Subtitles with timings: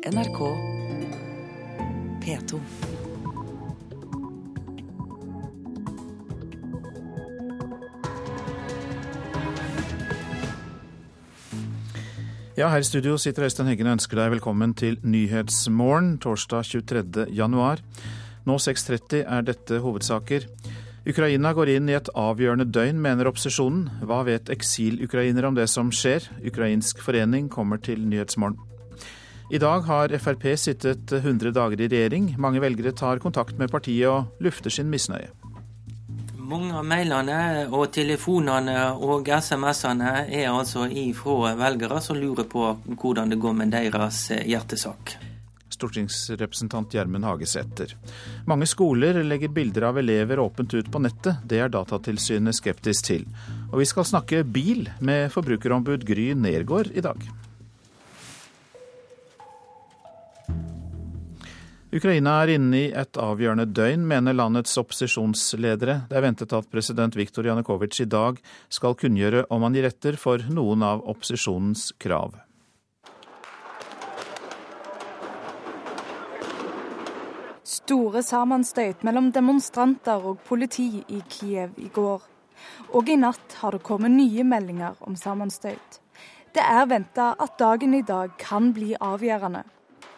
[0.00, 0.38] NRK
[2.24, 2.60] P2.
[12.56, 17.26] Ja, her i studio sitter Øystein Heggen og ønsker deg velkommen til Nyhetsmorgen torsdag 23.
[17.36, 17.84] januar.
[18.48, 20.48] Nå 6.30 er dette hovedsaker.
[21.04, 24.00] Ukraina går inn i et avgjørende døgn, mener opposisjonen.
[24.08, 26.24] Hva vet eksilukrainere om det som skjer?
[26.40, 28.69] Ukrainsk forening kommer til Nyhetsmorgen.
[29.50, 32.36] I dag har Frp sittet 100 dager i regjering.
[32.38, 35.32] Mange velgere tar kontakt med partiet og lufter sin misnøye.
[36.38, 43.34] Mange av mailene og telefonene og SMS-ene er altså ifra velgere som lurer på hvordan
[43.34, 45.16] det går med deres hjertesak.
[45.74, 47.96] Stortingsrepresentant Gjermund Hagesæter.
[48.46, 51.42] Mange skoler legger bilder av elever åpent ut på nettet.
[51.42, 53.26] Det er Datatilsynet skeptisk til.
[53.72, 57.30] Og vi skal snakke bil med forbrukerombud Gry Nergård i dag.
[61.90, 66.04] Ukraina er inne i et avgjørende døgn, mener landets opposisjonsledere.
[66.06, 68.38] Det er ventet at president Viktor Janukovitsj i dag
[68.70, 72.36] skal kunngjøre om han gir etter for noen av opposisjonens krav.
[77.66, 82.22] Store sammenstøyt mellom demonstranter og politi i Kiev i går.
[82.94, 85.98] Og i natt har det kommet nye meldinger om sammenstøyt.
[86.54, 89.66] Det er venta at dagen i dag kan bli avgjørende.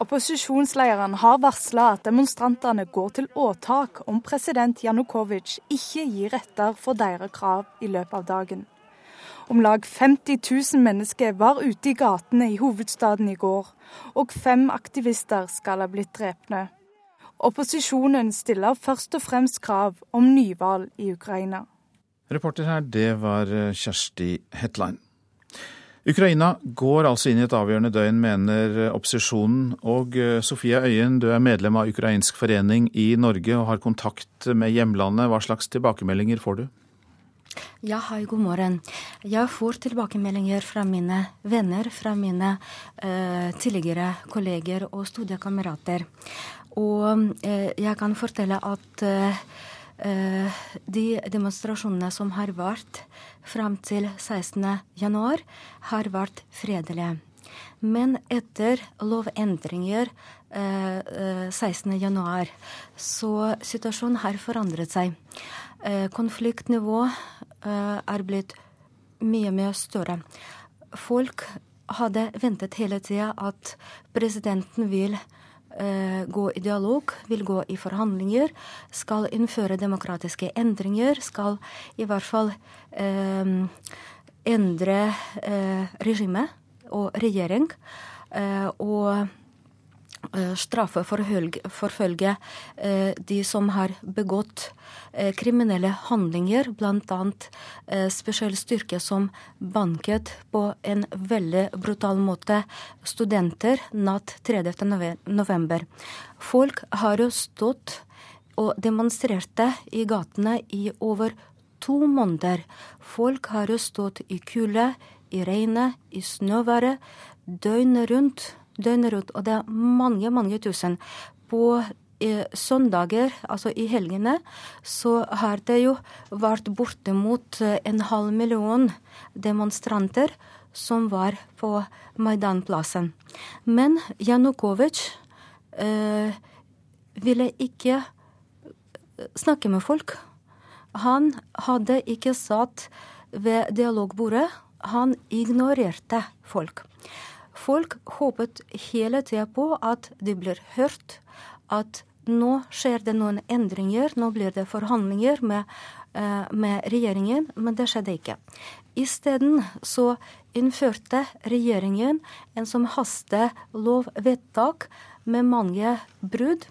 [0.02, 6.98] Opposisjonslederen har varsla at demonstrantene går til åtak om president Janukovitsj ikke gir etter for
[6.98, 8.64] deres krav i løpet av dagen.
[9.52, 10.40] Om lag 50
[10.74, 13.68] 000 mennesker var ute i gatene i hovedstaden i går,
[14.18, 16.64] og fem aktivister skal ha blitt drepne.
[17.38, 21.62] Opposisjonen stiller først og fremst krav om nyvalg i Ukraina.
[22.32, 24.98] Reporter her, det var Kjersti Hetlein.
[26.02, 29.76] Ukraina går altså inn i et avgjørende døgn, mener opposisjonen.
[29.86, 34.74] Og Sofia Øyen, du er medlem av ukrainsk forening i Norge og har kontakt med
[34.74, 35.30] hjemlandet.
[35.30, 36.64] Hva slags tilbakemeldinger får du?
[37.82, 38.76] Ja, hei, god morgen.
[39.26, 46.04] Jeg får tilbakemeldinger fra mine venner, fra mine uh, tidligere kolleger og studiekamerater.
[46.78, 49.42] Og uh, jeg kan fortelle at uh,
[50.02, 53.04] de demonstrasjonene som har vært
[53.46, 55.44] fram til 16.1,
[55.90, 57.20] har vært fredelige.
[57.82, 60.10] Men etter lovendringer
[60.52, 62.50] 16.1,
[62.96, 63.32] så
[63.64, 65.14] situasjonen har forandret seg.
[66.14, 67.10] Konfliktnivået
[67.66, 68.54] er blitt
[69.22, 70.20] mye, mye større.
[70.98, 71.46] Folk
[71.98, 73.76] hadde ventet hele tida at
[74.14, 75.16] presidenten vil
[76.28, 78.52] gå i dialog, vil gå i forhandlinger,
[78.92, 81.56] skal innføre demokratiske endringer, skal
[81.96, 82.52] i hvert fall
[82.92, 83.52] eh,
[84.44, 84.98] endre
[85.42, 86.48] eh, regime
[86.92, 87.68] og regjering.
[88.32, 89.28] Eh, og
[90.56, 92.36] straffe, forfølge
[93.30, 94.68] de som har begått
[95.36, 97.18] kriminelle handlinger, bl.a.
[98.12, 102.62] spesiell styrke som banket på en veldig brutal måte
[103.02, 104.86] studenter natt 30.
[105.26, 105.84] november.
[106.38, 107.98] Folk har jo stått
[108.60, 111.34] og demonstrerte i gatene i over
[111.82, 112.62] to måneder.
[113.00, 114.92] Folk har jo stått i kulde,
[115.32, 117.00] i regnet, i snøværet,
[117.46, 119.34] døgnet rundt døgnet rundt.
[119.34, 120.98] Og det er mange, mange tusen.
[121.50, 121.82] På
[122.20, 124.38] eh, søndager, altså i helgene,
[124.82, 125.96] så har det jo
[126.30, 128.90] vært bortimot en halv million
[129.34, 130.32] demonstranter
[130.72, 131.82] som var på
[132.16, 133.12] Maidan-plassen.
[133.64, 135.10] Men Janukovitsj
[135.76, 136.32] eh,
[137.22, 138.00] ville ikke
[139.38, 140.16] snakke med folk.
[141.04, 141.32] Han
[141.68, 142.88] hadde ikke satt
[143.32, 144.48] ved dialogbordet.
[144.92, 146.84] Han ignorerte folk.
[147.62, 151.20] Folk håpet hele tida på at de blir hørt,
[151.70, 155.70] at nå skjer det noen endringer, nå blir det forhandlinger med,
[156.14, 158.36] uh, med regjeringen, men det skjedde ikke.
[158.98, 160.16] Isteden så
[160.58, 162.20] innførte regjeringen
[162.54, 164.88] en som hastelovvedtak
[165.24, 166.68] med mange brudd,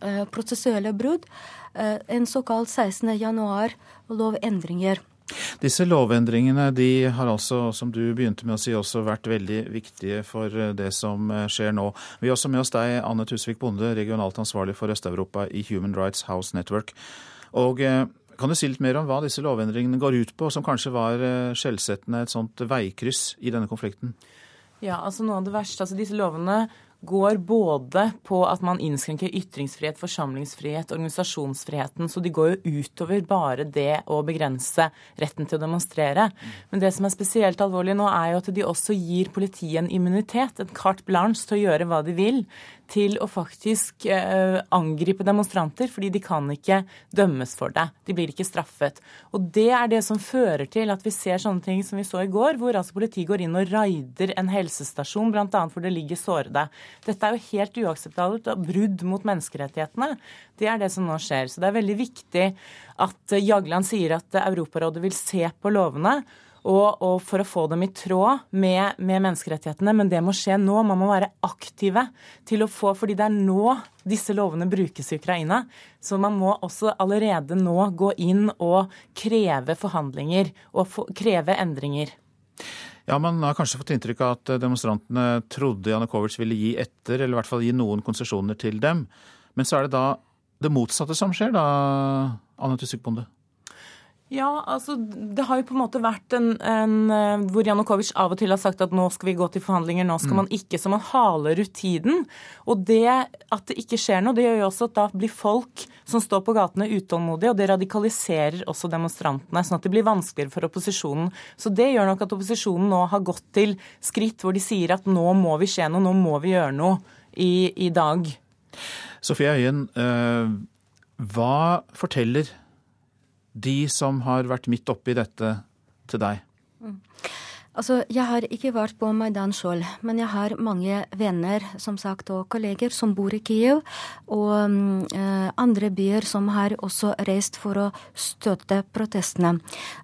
[0.00, 1.28] uh, prosessuelle brudd,
[1.76, 3.12] uh, en såkalt 16.
[3.18, 3.76] januar
[4.08, 5.02] lovendringer.
[5.60, 10.22] Disse lovendringene de har altså, som du begynte med å si, også vært veldig viktige
[10.26, 11.88] for eh, det som eh, skjer nå.
[12.20, 15.96] Vi har også med oss deg, Anne Tusvik Bonde, regionalt ansvarlig for Øst-Europa i Human
[15.98, 16.94] Rights House Network.
[17.58, 18.04] Og eh,
[18.36, 21.22] kan du si litt mer om hva disse lovendringene går ut på, som kanskje var
[21.56, 24.12] skjellsettende et sånt veikryss i denne konflikten?
[24.84, 26.66] Ja, altså noe av det verste, altså Disse lovene
[27.00, 32.08] går både på at man innskrenker ytringsfrihet, forsamlingsfrihet, organisasjonsfriheten.
[32.08, 34.88] Så de går jo utover bare det å begrense
[35.20, 36.30] retten til å demonstrere.
[36.70, 39.92] Men det som er spesielt alvorlig nå, er jo at de også gir politiet en
[39.92, 42.42] immunitet, en carte blanche til å gjøre hva de vil
[42.90, 46.82] til å faktisk eh, angripe demonstranter, fordi de kan ikke
[47.14, 47.88] dømmes for det.
[48.06, 49.00] De blir ikke straffet.
[49.34, 52.22] Og Det er det som fører til at vi ser sånne ting som vi så
[52.24, 55.46] i går, hvor altså politiet går inn og raider en helsestasjon, bl.a.
[55.50, 56.66] hvor det ligger sårede.
[57.06, 60.14] Dette er jo helt uakseptabelt og brudd mot menneskerettighetene.
[60.56, 61.50] Det er det som nå skjer.
[61.52, 62.48] Så det er veldig viktig
[63.02, 66.20] at Jagland sier at Europarådet vil se på lovene
[66.66, 69.94] og, og, for å få dem i tråd med, med, menneskerettighetene.
[69.94, 70.80] Men det må skje nå.
[70.86, 72.08] Man må være aktive
[72.48, 73.76] til å få Fordi det er nå
[74.06, 75.62] disse lovene brukes i Ukraina.
[76.02, 82.12] Så man må også allerede nå gå inn og kreve forhandlinger og få, kreve endringer.
[83.06, 87.36] Ja, Man har kanskje fått inntrykk av at demonstrantene trodde Janukovitsj ville gi etter, eller
[87.36, 89.04] i hvert fall gi noen konsesjoner til dem.
[89.54, 90.06] Men så er det da
[90.62, 91.64] det motsatte som skjer, da,
[92.58, 93.26] Anne Tusvik Bonde?
[94.28, 98.32] Ja, altså det har jo på en måte vært en, en eh, hvor Janukovitsj av
[98.34, 100.40] og til har sagt at nå skal vi gå til forhandlinger, nå skal mm.
[100.40, 100.80] man ikke.
[100.82, 102.24] Så man haler ut tiden.
[102.66, 105.86] Og det at det ikke skjer noe, det gjør jo også at da blir folk
[106.10, 109.62] som står på gatene utålmodige, og det radikaliserer også demonstrantene.
[109.62, 111.30] Sånn at det blir vanskeligere for opposisjonen.
[111.54, 115.06] Så det gjør nok at opposisjonen nå har gått til skritt hvor de sier at
[115.06, 116.98] nå må vi skje noe, nå må vi gjøre noe
[117.30, 118.26] i, i dag.
[119.22, 120.54] Sofie Øyen, øh,
[121.30, 122.50] hva forteller
[123.56, 125.56] de som har vært midt oppi dette,
[126.06, 126.42] til deg?
[126.84, 127.00] Mm.
[127.76, 132.30] Altså, Jeg har ikke vært på Maidan sjøl, men jeg har mange venner som sagt,
[132.32, 133.82] og kolleger som bor i Kiev,
[134.32, 135.04] og um,
[135.60, 139.58] andre byer som har også reist for å støtte protestene.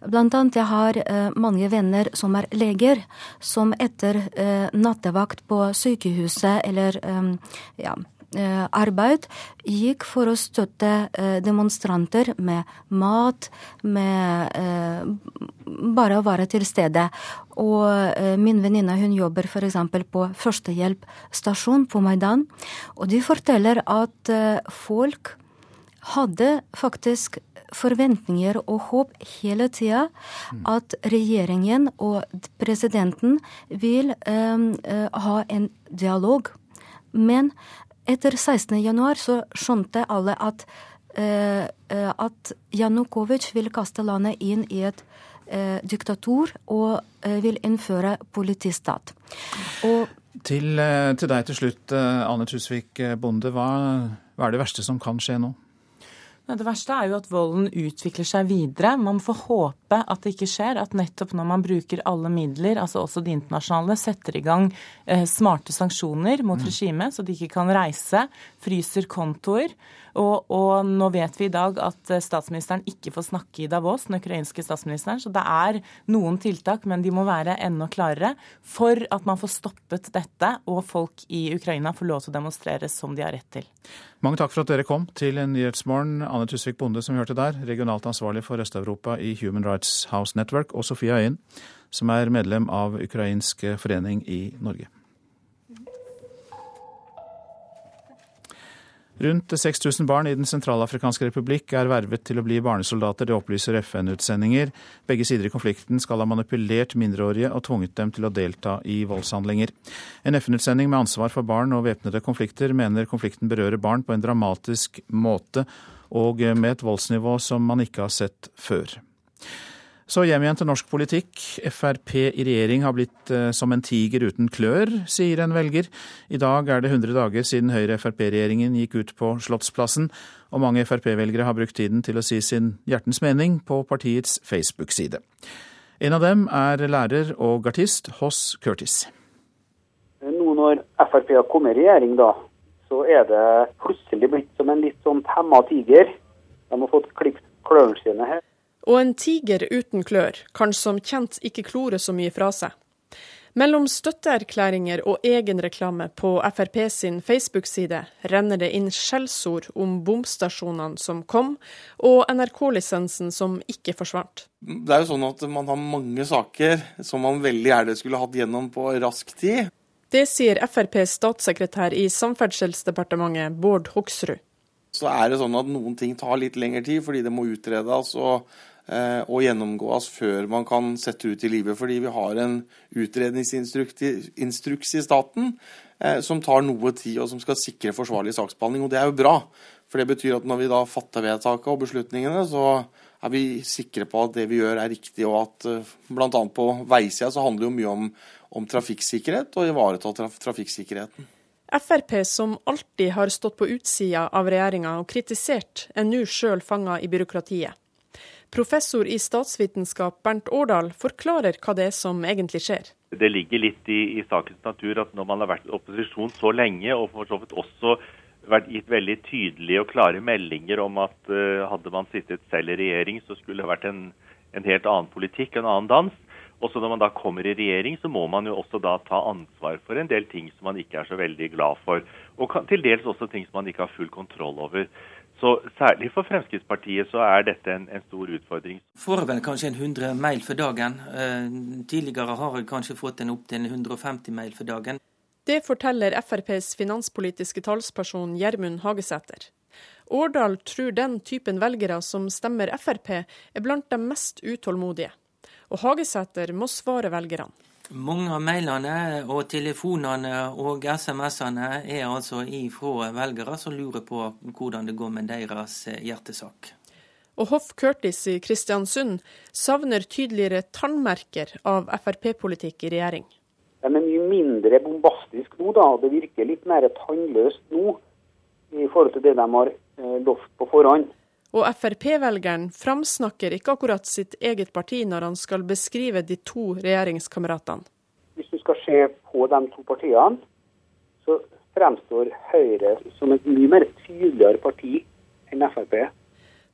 [0.04, 3.00] Blant annet jeg har uh, mange venner som er leger,
[3.40, 7.38] som etter uh, nattevakt på sykehuset eller um,
[7.80, 7.96] ja,
[8.34, 9.26] arbeid
[9.68, 13.50] gikk for å støtte eh, demonstranter med mat,
[13.82, 15.04] med eh,
[15.96, 17.08] bare å være til stede.
[17.60, 19.76] Og min venninne hun jobber f.eks.
[20.08, 22.46] på førstehjelpsstasjon på Maidan.
[22.96, 24.32] Og de forteller at
[24.72, 25.34] folk
[26.14, 27.38] hadde faktisk
[27.76, 30.06] forventninger og håp hele tida
[30.68, 32.24] at regjeringen og
[32.60, 33.38] presidenten
[33.68, 36.52] vil um, ha en dialog.
[37.12, 37.50] Men
[38.06, 38.78] etter 16.
[38.82, 40.64] januar så skjønte alle at,
[41.14, 45.04] eh, eh, at Janukovitsj vil kaste landet inn i et
[45.46, 49.14] eh, diktatur og eh, vil innføre politistat.
[49.84, 50.08] Og
[50.44, 53.52] til, eh, til, deg til slutt, Anne Ane Tusvik Bonde.
[53.52, 53.68] Hva,
[54.36, 55.52] hva er det verste som kan skje nå?
[56.42, 58.96] Det verste er jo at volden utvikler seg videre.
[59.00, 60.80] Man får håpe at det ikke skjer.
[60.82, 64.68] At nettopp når man bruker alle midler, altså også de internasjonale, setter i gang
[65.06, 66.66] eh, smarte sanksjoner mot mm.
[66.66, 68.26] regimet, så de ikke kan reise,
[68.64, 69.72] fryser kontoer
[70.18, 74.06] og, og, nå vet vi i dag at eh, statsministeren ikke får snakke i Davos,
[74.08, 75.20] den ukrainske statsministeren.
[75.22, 75.80] Så det er
[76.12, 80.82] noen tiltak, men de må være enda klarere for at man får stoppet dette, og
[80.88, 83.68] folk i Ukraina får lov til å demonstrere som de har rett til.
[84.22, 86.20] Mange takk for at dere kom til Nyhetsmorgen.
[86.28, 90.38] Anne Tusvik Bonde, som vi hørte der, regionalt ansvarlig for Øst-Europa i Human Rights House
[90.38, 91.40] Network, og Sofia Øyen,
[91.92, 94.92] som er medlem av Ukrainsk forening i Norge.
[99.22, 103.76] Rundt 6000 barn i Den sentralafrikanske republikk er vervet til å bli barnesoldater, det opplyser
[103.78, 104.72] FN-utsendinger.
[105.06, 109.04] Begge sider i konflikten skal ha manipulert mindreårige og tvunget dem til å delta i
[109.06, 109.70] voldshandlinger.
[110.26, 114.26] En FN-utsending med ansvar for barn og væpnede konflikter mener konflikten berører barn på en
[114.26, 115.68] dramatisk måte
[116.10, 118.98] og med et voldsnivå som man ikke har sett før.
[120.12, 121.40] Så hjem igjen til norsk politikk.
[121.72, 125.88] Frp i regjering har blitt eh, som en tiger uten klør, sier en velger.
[126.28, 130.10] I dag er det 100 dager siden Høyre-Frp-regjeringen gikk ut på Slottsplassen,
[130.52, 135.22] og mange Frp-velgere har brukt tiden til å si sin hjertens mening på partiets Facebook-side.
[136.04, 139.06] En av dem er lærer og artist Hoss Curtis.
[140.20, 142.34] Nå når Frp har kommet i regjering, da,
[142.92, 143.48] så er det
[143.80, 146.12] plutselig blitt som en litt sånn temma tiger.
[146.68, 148.44] De har fått klippet klørne sine her.
[148.86, 152.72] Og en tiger uten klør kan som kjent ikke klore så mye fra seg.
[153.52, 157.98] Mellom støtteerklæringer og egenreklame på Frp sin Facebook-side
[158.32, 161.58] renner det inn skjellsord om bomstasjonene som kom,
[162.00, 164.46] og NRK-lisensen som ikke forsvant.
[164.64, 168.40] Det er jo sånn at man har mange saker som man veldig gjerne skulle hatt
[168.40, 169.68] gjennom på rask tid.
[170.12, 174.40] Det sier FrPs statssekretær i Samferdselsdepartementet, Bård Hoksrud
[174.92, 178.12] så er det sånn at noen ting tar litt lengre tid fordi det må utredes
[178.20, 178.44] og
[178.90, 181.78] å gjennomgås før man kan sette ut i livet.
[181.78, 182.56] Fordi vi har en
[182.98, 185.52] utredningsinstruks i staten
[186.26, 188.82] som tar noe tid, og som skal sikre forsvarlig saksbehandling.
[188.86, 189.36] Og det er jo bra.
[189.92, 192.64] For det betyr at når vi da fatter vedtaket og beslutningene, så
[193.22, 195.26] er vi sikre på at det vi gjør er riktig.
[195.28, 195.68] Og at
[196.08, 196.42] bl.a.
[196.56, 198.08] på veisida så handler det jo mye om,
[198.56, 201.28] om trafikksikkerhet og ivareta traf trafikksikkerheten.
[201.72, 206.98] Frp, som alltid har stått på utsida av regjeringa og kritisert, er nå sjøl fanga
[207.00, 207.78] i byråkratiet.
[208.52, 212.90] Professor i statsvitenskap Bernt Årdal forklarer hva det er som egentlig skjer.
[213.08, 216.52] Det ligger litt i, i sakens natur at når man har vært i opposisjon så
[216.52, 217.94] lenge, og for så vidt også
[218.52, 222.76] vært gitt veldig tydelige og klare meldinger om at uh, hadde man sittet selv i
[222.82, 224.04] regjering, så skulle det vært en,
[224.52, 226.20] en helt annen politikk, en annen dans.
[226.62, 229.22] Og så når man da kommer i regjering, så må man jo også da ta
[229.32, 232.04] ansvar for en del ting som man ikke er så veldig glad for.
[232.36, 234.86] Og til dels også ting som man ikke har full kontroll over.
[235.42, 238.78] Så Særlig for Fremskrittspartiet så er dette en, en stor utfordring.
[239.04, 241.00] Får vel kanskje en 100 mail for dagen.
[241.10, 241.48] Eh,
[241.90, 245.00] tidligere har jeg kanskje fått en opptil 150 mail for dagen.
[245.44, 249.50] Det forteller FrPs finanspolitiske talsperson Gjermund Hagesæter.
[250.14, 255.10] Årdal tror den typen velgere som stemmer Frp, er blant de mest utålmodige
[255.72, 257.52] og Hagesæter må svare velgerne.
[257.92, 264.88] Mange av mailene og telefonene og SMS-ene er altså ifra velgere som lurer på hvordan
[264.88, 266.70] det går med deres hjertesak.
[267.36, 269.20] Og Hoff Curtis i Kristiansund
[269.52, 273.26] savner tydeligere tannmerker av Frp-politikk i regjering.
[273.84, 275.84] De er mye mindre bombastisk nå, da.
[276.00, 277.98] Det virker litt mer tannløst nå
[278.72, 281.10] i forhold til det de har eh, lovt på forhånd.
[281.52, 287.84] Og Frp-velgeren framsnakker ikke akkurat sitt eget parti når han skal beskrive de to regjeringskameratene.
[288.40, 290.40] Hvis du skal se på de to partiene,
[291.26, 291.36] så
[291.76, 295.02] fremstår Høyre som et mye mer tydeligere parti
[295.52, 295.98] enn Frp.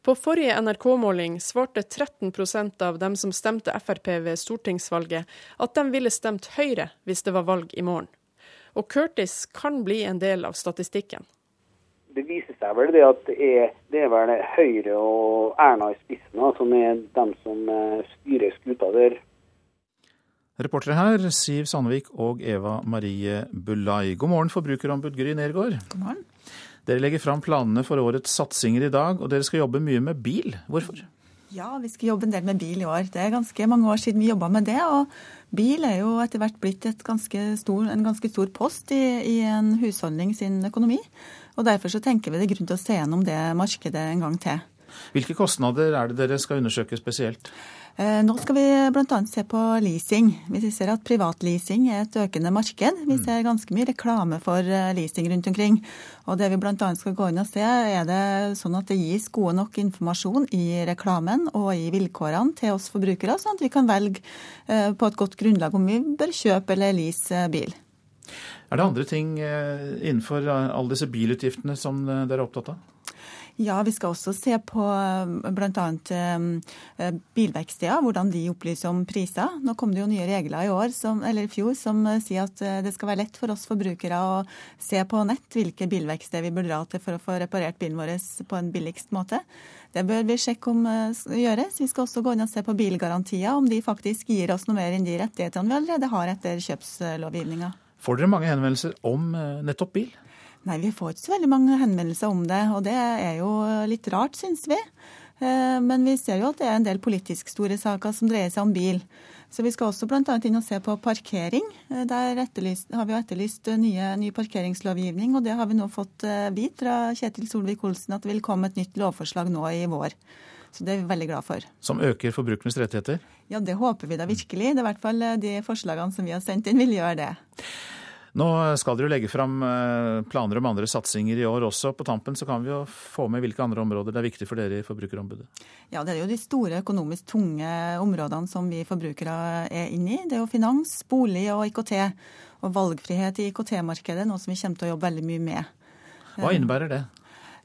[0.06, 5.26] På forrige NRK-måling svarte 13% av dem som stemte Frp ved stortingsvalget,
[5.58, 8.06] at de ville stemt Høyre hvis det var valg i morgen.
[8.78, 11.26] Og Curtis kan bli en del av statistikken
[12.18, 15.98] det viser seg vel det at det er, det er vel Høyre og Erna i
[16.02, 19.18] spissen som er dem som eh, styrer skuta der.
[20.58, 24.16] Reportere her Siv Sandvik og Eva Marie Bulai.
[24.18, 25.78] God morgen, forbrukerombud Gry Nergård.
[25.92, 26.24] God morgen.
[26.88, 30.18] Dere legger fram planene for årets satsinger i dag, og dere skal jobbe mye med
[30.24, 30.56] bil.
[30.66, 31.04] Hvorfor?
[31.54, 33.06] Ja, vi skal jobbe en del med bil i år.
[33.12, 34.80] Det er ganske mange år siden vi jobba med det.
[34.82, 35.06] Og
[35.54, 39.76] bil er jo etter hvert blitt ganske stor, en ganske stor post i, i en
[39.80, 40.98] husholdning sin økonomi.
[41.58, 44.22] Og Derfor så tenker vi det er grunn til å se gjennom det markedet en
[44.26, 44.62] gang til.
[45.12, 47.50] Hvilke kostnader er det dere skal undersøke spesielt?
[47.98, 49.16] Eh, nå skal vi bl.a.
[49.26, 50.28] se på leasing.
[50.54, 53.00] Vi ser at privatleasing er et økende marked.
[53.02, 53.24] Vi mm.
[53.24, 55.80] ser ganske mye reklame for eh, leasing rundt omkring.
[56.30, 56.92] Og det vi bl.a.
[56.94, 58.20] skal gå inn og se, er det
[58.60, 63.34] sånn at det gis gode nok informasjon i reklamen og i vilkårene til oss forbrukere,
[63.42, 64.22] sånn at vi kan velge
[64.70, 67.74] eh, på et godt grunnlag om vi bør kjøpe eller lease bil.
[68.68, 72.86] Er det andre ting eh, innenfor alle disse bilutgiftene som eh, dere er opptatt av?
[73.58, 75.86] Ja, vi skal også se på eh, bl.a.
[77.34, 79.56] bilverksteder, hvordan de opplyser om priser.
[79.64, 82.84] Nå kom det jo nye regler i år, som, eller i fjor som sier at
[82.84, 84.36] det skal være lett for oss forbrukere å
[84.76, 88.14] se på nett hvilke bilverksteder vi bør dra til for å få reparert bilen vår
[88.52, 89.40] på en billigst måte.
[89.96, 90.84] Det bør vi sjekke om
[91.32, 91.80] gjøres.
[91.80, 94.76] Vi skal også gå inn og se på bilgarantier, om de faktisk gir oss noe
[94.76, 97.74] mer enn de rettighetene vi allerede har etter kjøpslovgivninga.
[98.02, 100.10] Får dere mange henvendelser om eh, nettopp bil?
[100.68, 102.60] Nei, vi får ikke så veldig mange henvendelser om det.
[102.74, 103.50] Og det er jo
[103.90, 104.78] litt rart, syns vi.
[105.38, 108.52] Eh, men vi ser jo at det er en del politisk store saker som dreier
[108.54, 109.00] seg om bil.
[109.48, 110.20] Så vi skal også bl.a.
[110.44, 111.64] inn og se på parkering.
[111.90, 115.88] Eh, der etterlyst, har vi jo etterlyst nye, ny parkeringslovgivning, og det har vi nå
[115.92, 120.14] fått vite fra Kjetil Solvik-Olsen at det vil komme et nytt lovforslag nå i vår.
[120.74, 121.64] Så det er vi veldig glad for.
[121.80, 123.22] Som øker forbrukernes rettigheter?
[123.48, 124.72] Ja, det håper vi da virkelig.
[124.72, 127.30] Det er i hvert fall de forslagene som vi har sendt inn, vil gjøre det.
[128.38, 128.46] Nå
[128.78, 131.94] skal dere jo legge fram eh, planer om andre satsinger i år også.
[131.96, 134.60] På tampen så kan vi jo få med hvilke andre områder det er viktig for
[134.60, 135.46] dere i Forbrukerombudet?
[135.90, 137.70] Ja, Det er jo de store økonomisk tunge
[138.02, 140.20] områdene som vi forbrukere er inne i.
[140.28, 141.94] Det er jo finans, bolig og IKT.
[142.66, 145.74] Og valgfrihet i IKT-markedet, noe som vi kommer til å jobbe veldig mye med.
[146.38, 147.02] Hva innebærer det?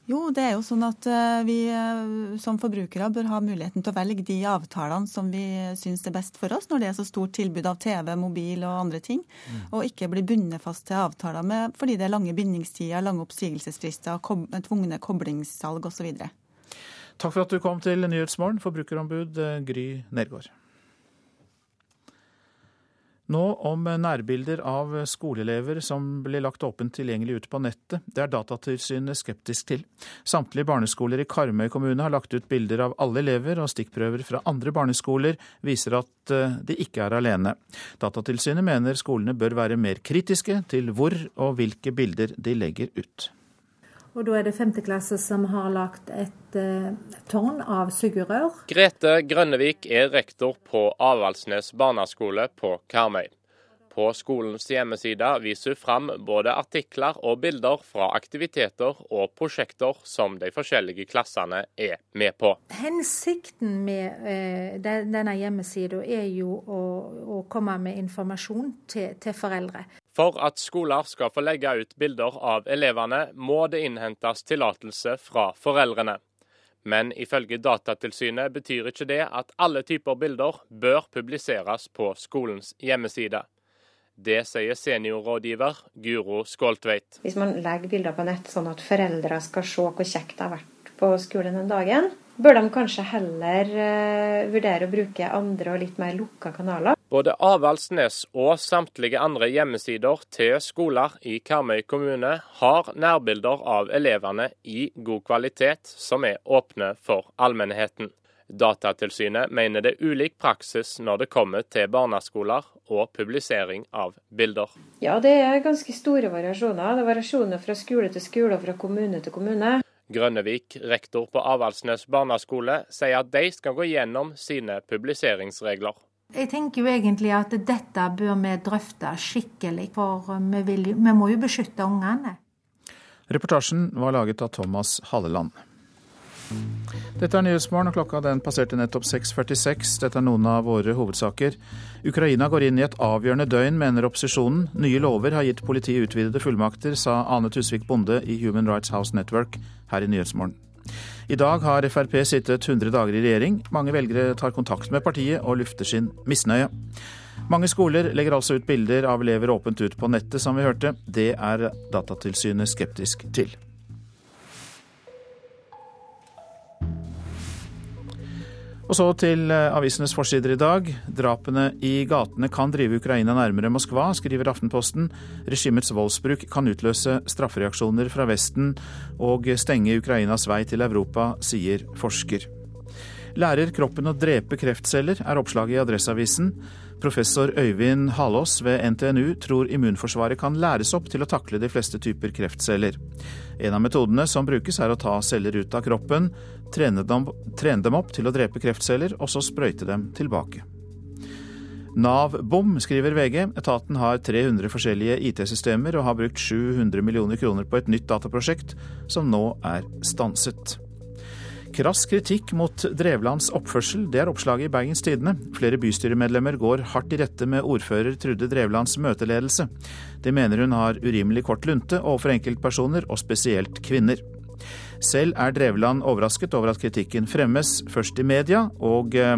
[0.04, 3.92] Jo, det er jo sånn at eh, vi eh, som forbrukere bør ha muligheten til
[3.92, 5.44] å velge de avtalene som vi
[5.80, 8.82] syns er best for oss, når det er så stort tilbud av TV, mobil og
[8.82, 9.22] andre ting.
[9.48, 9.62] Mm.
[9.70, 14.20] Og ikke bli bundet fast til avtaler med, fordi det er lange bindingstider, lange oppsigelsesfrister,
[14.24, 16.10] kob tvungne koblingssalg osv.
[16.20, 20.52] Takk for at du kom til Nyhetsmorgen, forbrukerombud eh, Gry Nergård.
[23.34, 28.04] Nå om nærbilder av skoleelever som blir lagt åpent tilgjengelig ut på nettet.
[28.06, 29.82] Det er Datatilsynet skeptisk til.
[30.22, 34.44] Samtlige barneskoler i Karmøy kommune har lagt ut bilder av alle elever, og stikkprøver fra
[34.46, 37.56] andre barneskoler viser at eh, de ikke er alene.
[38.02, 43.32] Datatilsynet mener skolene bør være mer kritiske til hvor og hvilke bilder de legger ut.
[44.14, 46.92] Og da er det femteklasse som har lagt et eh,
[47.30, 48.60] tårn av sugerør.
[48.70, 53.26] Grete Grønnevik er rektor på Avaldsnes barneskole på Karmøy.
[53.94, 60.34] På skolens hjemmeside viser hun fram både artikler og bilder fra aktiviteter og prosjekter som
[60.40, 62.56] de forskjellige klassene er med på.
[62.74, 66.80] Hensikten med eh, denne hjemmesida er jo å,
[67.36, 69.86] å, komme med informasjon til, til foreldre.
[70.18, 75.52] For at skoler skal få legge ut bilder av elevene, må det innhentes tillatelse fra
[75.54, 76.18] foreldrene.
[76.84, 83.46] Men ifølge Datatilsynet betyr ikke det at alle typer bilder bør publiseres på skolens hjemmeside.
[84.14, 87.20] Det sier seniorrådgiver Guro Skåltveit.
[87.24, 90.54] Hvis man legger bilder på nett sånn at foreldre skal se hvor kjekt det har
[90.54, 95.82] vært på skolen den dagen, bør de kanskje heller uh, vurdere å bruke andre og
[95.82, 96.98] litt mer lukka kanaler.
[97.10, 104.48] Både Avaldsnes og samtlige andre hjemmesider til skoler i Karmøy kommune har nærbilder av elevene
[104.62, 108.10] i god kvalitet som er åpne for allmennheten.
[108.48, 114.68] Datatilsynet mener det er ulik praksis når det kommer til barneskoler og publisering av bilder.
[115.00, 116.94] Ja, det er ganske store variasjoner.
[116.94, 119.78] Det er variasjoner fra skole til skole og fra kommune til kommune.
[120.12, 125.96] Grønnevik, rektor på Avaldsnes barneskole, sier at de skal gå gjennom sine publiseringsregler.
[126.34, 131.30] Jeg tenker jo egentlig at dette bør vi drøfte skikkelig, for vi, vil, vi må
[131.32, 132.36] jo beskytte ungene.
[133.32, 135.54] Reportasjen var laget av Thomas Halleland.
[137.20, 139.94] Dette er Nyhetsmorgen, og klokka den passerte nettopp 6.46.
[140.02, 141.56] Dette er noen av våre hovedsaker.
[142.10, 144.66] Ukraina går inn i et avgjørende døgn, mener opposisjonen.
[144.74, 149.16] Nye lover har gitt politiet utvidede fullmakter, sa Ane Tusvik Bonde i Human Rights House
[149.16, 149.58] Network
[149.92, 150.56] her i Nyhetsmorgen.
[151.32, 153.62] I dag har Frp sittet 100 dager i regjering.
[153.72, 156.68] Mange velgere tar kontakt med partiet og lufter sin misnøye.
[157.50, 160.94] Mange skoler legger altså ut bilder av elever åpent ut på nettet, som vi hørte.
[161.06, 163.56] Det er Datatilsynet skeptisk til.
[168.94, 170.86] Og så til eh, avisenes forsider i dag.
[171.18, 175.08] Drapene i gatene kan drive Ukraina nærmere Moskva, skriver Aftenposten.
[175.50, 178.70] Regimets voldsbruk kan utløse straffereaksjoner fra Vesten
[179.18, 182.46] og stenge Ukrainas vei til Europa, sier forsker.
[183.34, 186.54] Lærer kroppen å drepe kreftceller, er oppslaget i Adresseavisen.
[187.02, 191.98] Professor Øyvind Halås ved NTNU tror immunforsvaret kan læres opp til å takle de fleste
[191.98, 192.94] typer kreftceller.
[193.58, 196.30] En av metodene som brukes er å ta celler ut av kroppen,
[196.74, 197.26] trene dem,
[197.58, 200.64] trene dem opp til å drepe kreftceller, og så sprøyte dem tilbake.
[201.94, 203.36] Nav-bom, skriver VG.
[203.54, 208.74] Etaten har 300 forskjellige IT-systemer og har brukt 700 millioner kroner på et nytt dataprosjekt,
[209.06, 210.80] som nå er stanset.
[211.74, 215.32] Krass kritikk mot Drevlands oppførsel, det er oppslaget i Bergens Tidende.
[215.56, 219.66] Flere bystyremedlemmer går hardt i rette med ordfører Trude Drevlands møteledelse.
[220.22, 224.22] De mener hun har urimelig kort lunte overfor enkeltpersoner, og spesielt kvinner.
[225.02, 229.36] Selv er Drevland overrasket over at kritikken fremmes først i media, og eh,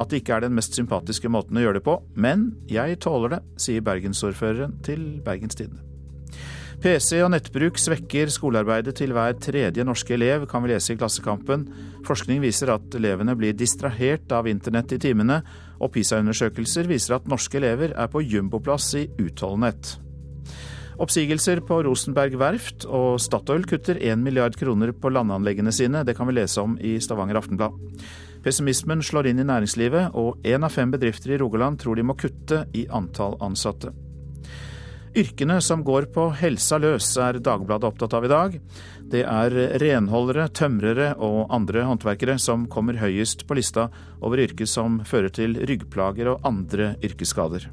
[0.00, 2.00] at det ikke er den mest sympatiske måten å gjøre det på.
[2.16, 5.86] Men jeg tåler det, sier bergensordføreren til Bergens Tidende.
[6.80, 11.66] PC og nettbruk svekker skolearbeidet til hver tredje norske elev, kan vi lese i Klassekampen.
[12.08, 15.42] Forskning viser at elevene blir distrahert av internett i timene,
[15.76, 19.98] og PISA-undersøkelser viser at norske elever er på jumboplass i utholdenhet.
[21.00, 26.02] Oppsigelser på Rosenberg verft og Statoil kutter 1 milliard kroner på landanleggene sine.
[26.04, 27.78] Det kan vi lese om i Stavanger Aftenblad.
[28.44, 32.18] Pessimismen slår inn i næringslivet, og én av fem bedrifter i Rogaland tror de må
[32.20, 33.94] kutte i antall ansatte.
[35.16, 38.60] Yrkene som går på helsa løs, er Dagbladet opptatt av i dag.
[39.10, 43.88] Det er renholdere, tømrere og andre håndverkere som kommer høyest på lista
[44.20, 47.70] over yrker som fører til ryggplager og andre yrkesskader.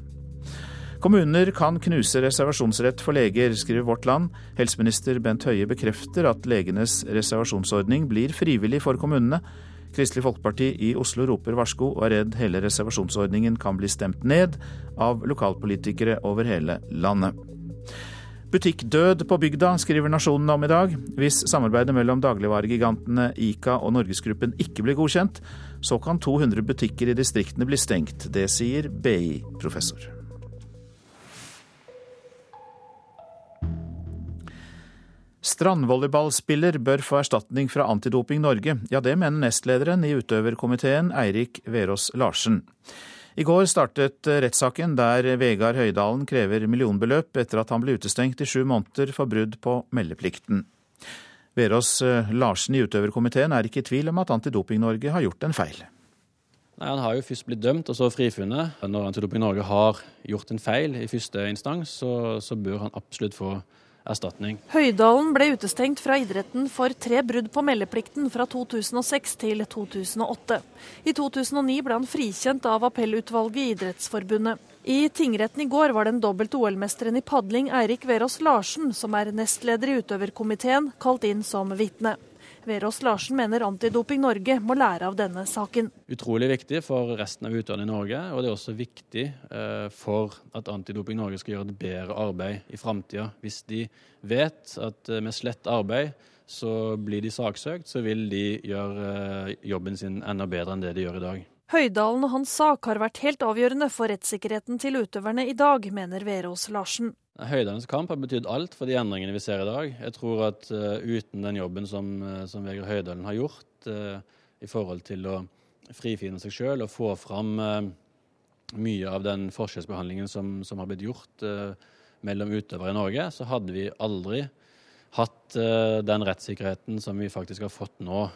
[0.98, 4.32] Kommuner kan knuse reservasjonsrett for leger, skriver Vårt Land.
[4.58, 9.38] Helseminister Bent Høie bekrefter at legenes reservasjonsordning blir frivillig for kommunene,
[9.94, 14.58] Kristelig Folkeparti i Oslo roper varsko og er redd hele reservasjonsordningen kan bli stemt ned
[15.00, 17.38] av lokalpolitikere over hele landet.
[18.48, 20.94] Butikkdød på bygda, skriver Nasjonen om i dag.
[21.20, 25.42] Hvis samarbeidet mellom dagligvaregigantene Ica og Norgesgruppen ikke blir godkjent,
[25.84, 28.30] så kan 200 butikker i distriktene bli stengt.
[28.32, 30.17] Det sier BI-professor.
[35.38, 38.74] Strandvolleyballspiller bør få erstatning fra Antidoping Norge.
[38.90, 42.64] Ja, det mener nestlederen i utøverkomiteen, Eirik Verås Larsen.
[43.38, 48.48] I går startet rettssaken der Vegard Høydalen krever millionbeløp etter at han ble utestengt i
[48.50, 50.64] sju måneder for brudd på meldeplikten.
[51.54, 52.00] Verås
[52.34, 55.78] Larsen i utøverkomiteen er ikke i tvil om at Antidoping Norge har gjort en feil.
[56.78, 58.82] Nei, Han har jo først blitt dømt og så frifunnet.
[58.82, 63.38] Når Antidoping Norge har gjort en feil i første instans, så, så bør han absolutt
[63.38, 63.84] få erstatning.
[64.72, 70.60] Høydalen ble utestengt fra idretten for tre brudd på meldeplikten fra 2006 til 2008.
[71.04, 74.62] I 2009 ble han frikjent av appellutvalget i Idrettsforbundet.
[74.88, 79.34] I tingretten i går var den dobbelt OL-mesteren i padling Eirik Verås Larsen, som er
[79.36, 82.16] nestleder i utøverkomiteen, kalt inn som vitne.
[82.68, 85.90] Verås Larsen mener Antidoping Norge må lære av denne saken.
[86.12, 90.36] Utrolig viktig for resten av utøverne i Norge, og det er også viktig eh, for
[90.58, 93.30] at Antidoping Norge skal gjøre et bedre arbeid i framtida.
[93.44, 93.86] Hvis de
[94.20, 96.12] vet at eh, med slett arbeid
[96.48, 100.94] så blir de saksøkt, så vil de gjøre eh, jobben sin enda bedre enn det
[100.96, 101.46] de gjør i dag.
[101.68, 106.24] Høydalen og hans sak har vært helt avgjørende for rettssikkerheten til utøverne i dag, mener
[106.24, 107.12] Verås Larsen.
[107.38, 109.92] Høydalens kamp har betydd alt for de endringene vi ser i dag.
[109.94, 114.18] Jeg tror at uh, uten den jobben som, uh, som Vegard Høydalen har gjort uh,
[114.58, 115.36] i forhold til å
[115.94, 117.54] frifinne seg sjøl og få fram
[118.76, 121.44] mye av den forskjellsbehandlingen som, som har blitt gjort
[122.28, 124.42] mellom utøvere i Norge, så hadde vi aldri
[125.16, 125.56] hatt
[126.04, 128.26] den rettssikkerheten som vi faktisk har fått nå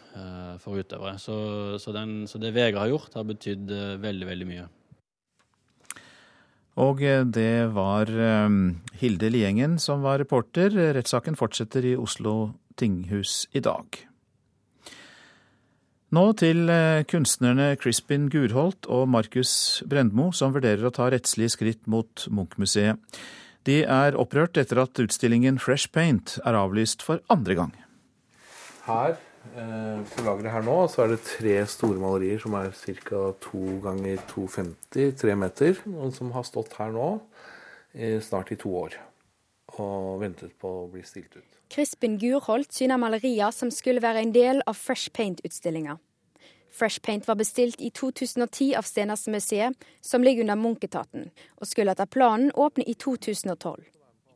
[0.63, 1.19] for utøvere.
[1.21, 1.35] Så,
[1.77, 4.65] så, den, så det Vegard har gjort, har betydd veldig, veldig mye.
[6.81, 8.49] Og eh, det var eh,
[9.01, 10.73] Hilde Liengen som var reporter.
[10.97, 13.99] Rettssaken fortsetter i Oslo tinghus i dag.
[16.13, 21.87] Nå til eh, kunstnerne Crispin Gurholt og Markus Brendmo, som vurderer å ta rettslige skritt
[21.89, 22.99] mot Munch-museet.
[23.65, 27.71] De er opprørt etter at utstillingen Fresh Paint er avlyst for andre gang.
[28.85, 29.15] Her
[29.53, 33.23] på lageret her nå så er det tre store malerier som er ca.
[33.43, 35.81] 2 ganger 2,50, tre meter.
[35.93, 37.09] Og som har stått her nå
[38.23, 38.95] snart i to år
[39.73, 41.59] og ventet på å bli stilt ut.
[41.73, 45.97] Crispin Gurholt syner malerier som skulle være en del av Fresh Paint-utstillinga.
[46.73, 52.09] Fresh Paint var bestilt i 2010 av Stenersmuseet, som ligger under Munch-etaten, og skulle etter
[52.09, 53.83] planen åpne i 2012.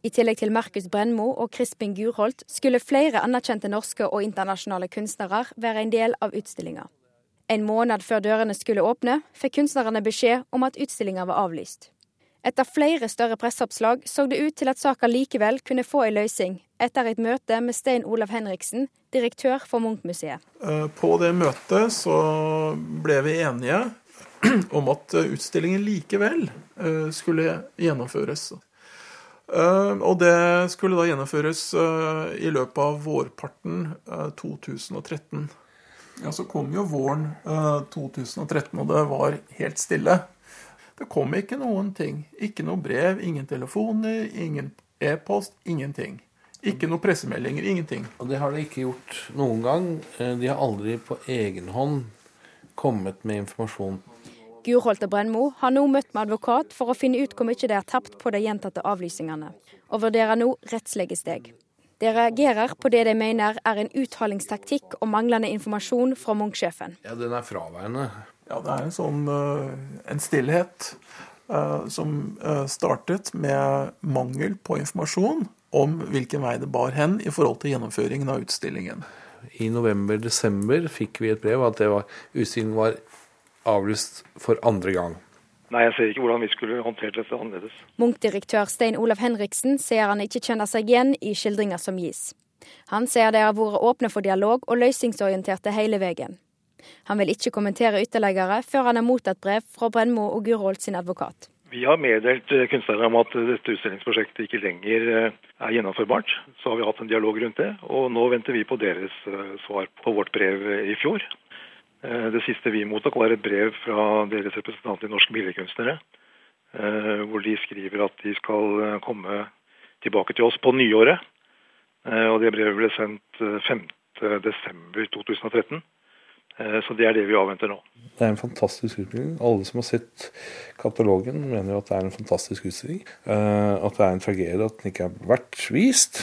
[0.05, 5.45] I tillegg til Markus Brennmo og Crispin Gurholt skulle flere anerkjente norske og internasjonale kunstnere
[5.57, 6.85] være en del av utstillinga.
[7.49, 11.89] En måned før dørene skulle åpne, fikk kunstnerne beskjed om at utstillinga var avlyst.
[12.45, 16.59] Etter flere større presseoppslag så det ut til at saka likevel kunne få en løsning,
[16.79, 20.43] etter et møte med Stein Olav Henriksen, direktør for Munch-museet.
[20.61, 22.19] Eh, på det møtet så
[22.75, 23.81] ble vi enige
[24.77, 28.51] om at utstillingen likevel eh, skulle gjennomføres.
[29.53, 33.93] Eh, og det skulle da gjennomføres eh, i løpet av vårparten
[34.35, 35.43] 2013.
[35.43, 37.29] Eh, ja, Så kom jo våren
[37.93, 40.19] 2013, og det var helt stille.
[40.97, 42.25] Det kom ikke noen ting.
[42.41, 46.17] Ikke noe brev, ingen telefoner, ingen e-post, ingenting.
[46.65, 48.07] Ikke noen pressemeldinger, ingenting.
[48.17, 49.85] Og det har de ikke gjort noen gang.
[50.17, 52.07] De har aldri på egen hånd
[52.77, 54.01] kommet med informasjon
[54.67, 57.75] Gurholt og Brennmo har nå møtt med advokat for å finne ut hvor mye de
[57.77, 59.53] har tapt på de gjentatte avlysningene,
[59.87, 61.53] og vurderer nå rettslige steg.
[62.03, 66.97] De reagerer på det de mener er en uthalingstaktikk og manglende informasjon fra Munch-sjefen.
[67.07, 68.09] Ja, den er fraværende.
[68.49, 69.71] Ja, det er en sånn uh,
[70.11, 70.91] en stillhet
[71.49, 77.31] uh, som uh, startet med mangel på informasjon om hvilken vei det bar hen i
[77.33, 79.07] forhold til gjennomføringen av utstillingen.
[79.63, 82.99] I november-desember fikk vi et brev at var, utstillingen var
[83.67, 85.17] avlyst for andre gang.
[85.73, 87.75] Nei, jeg ser ikke hvordan vi skulle håndtert dette annerledes.
[87.99, 92.31] Munch-direktør Stein Olav Henriksen sier han ikke kjenner seg igjen i skildringer som gis.
[92.91, 96.39] Han sier de har vært åpne for dialog og løsningsorienterte hele veien.
[97.11, 100.95] Han vil ikke kommentere ytterligere før han har mottatt brev fra Brennmo og Gurholt sin
[100.95, 101.49] advokat.
[101.69, 105.33] Vi har meddelt eh, kunstnerne om at dette utstillingsprosjektet ikke lenger eh,
[105.67, 106.31] er gjennomførbart.
[106.61, 109.57] Så har vi hatt en dialog rundt det, og nå venter vi på deres eh,
[109.65, 111.25] svar på vårt brev i fjor.
[112.05, 115.97] Eh, det siste vi mottok, var et brev fra deres representant i Norske Billedkunstnere,
[116.77, 119.45] eh, hvor de skriver at de skal eh, komme
[120.05, 121.19] tilbake til oss på nyåret.
[122.07, 125.81] Og det brevet ble sendt 5.12.2013.
[126.85, 127.75] Så det er det vi avventer nå.
[128.15, 129.33] Det er en fantastisk utstilling.
[129.43, 130.29] Alle som har sett
[130.79, 133.01] katalogen, mener at det er en fantastisk utstilling.
[133.27, 136.21] At det er en tragedie at den ikke har vært vist.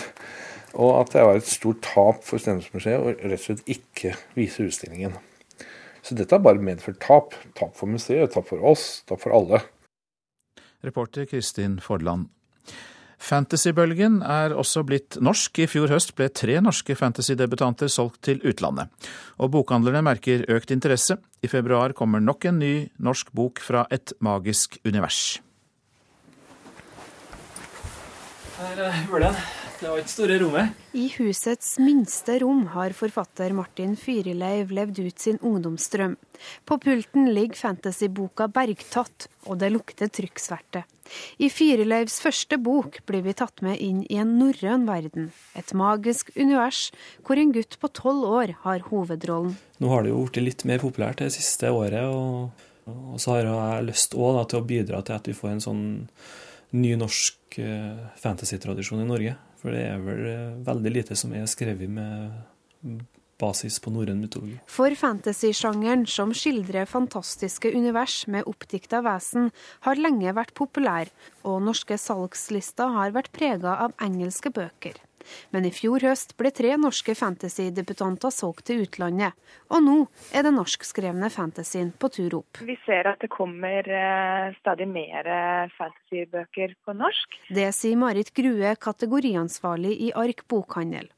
[0.73, 4.65] Og at det var et stort tap for Stenungsmuseet å rett og slett ikke vise
[4.65, 5.21] utstillingen.
[6.05, 7.33] Så dette har bare medført tap.
[7.57, 9.63] Tap for museet, tap for oss, tap for alle.
[10.85, 12.29] Reporter Kristin Fordland.
[13.25, 15.63] Fantasybølgen er også blitt norsk.
[15.65, 18.93] I fjor høst ble tre norske fantasydebutanter solgt til utlandet.
[19.41, 21.17] Og bokhandlerne merker økt interesse.
[21.41, 25.39] I februar kommer nok en ny norsk bok fra et magisk univers.
[28.59, 29.45] Her er hulen.
[29.85, 30.77] Det var ikke store rommet.
[30.97, 36.15] I husets minste rom har forfatter Martin Fyrileiv levd ut sin ungdomsdrøm.
[36.65, 40.87] På pulten ligger fantasyboka 'Bergtatt', og det lukter trykksverte.
[41.37, 45.33] I Fyrileivs første bok blir vi tatt med inn i en norrøn verden.
[45.53, 46.89] Et magisk univers
[47.21, 49.59] hvor en gutt på tolv år har hovedrollen.
[49.85, 52.57] Nå har det jo blitt litt mer populært det siste året, og,
[52.89, 55.89] og så har jeg lyst også, til å bidra til at vi får en sånn
[56.73, 59.43] ny norsk eh, fantasytradisjon i Norge.
[59.65, 63.01] For det er vel eh, veldig lite som er skrevet med
[63.41, 64.59] basis på norrøn mytologi.
[64.71, 69.49] For fantasy-sjangeren, som skildrer fantastiske univers med oppdikta vesen,
[69.89, 71.11] har lenge vært populær,
[71.49, 75.01] og norske salgslister har vært prega av engelske bøker.
[75.55, 79.35] Men i fjor høst ble tre norske fantasy-debutanter solgt til utlandet,
[79.71, 79.97] og nå
[80.35, 82.63] er den norskskrevne fantasyen på tur opp.
[82.65, 87.41] Vi ser at det kommer uh, stadig mer eh, fantasybøker på norsk.
[87.55, 91.11] Det sier Marit Grue, kategoriansvarlig i Ark bokhandel.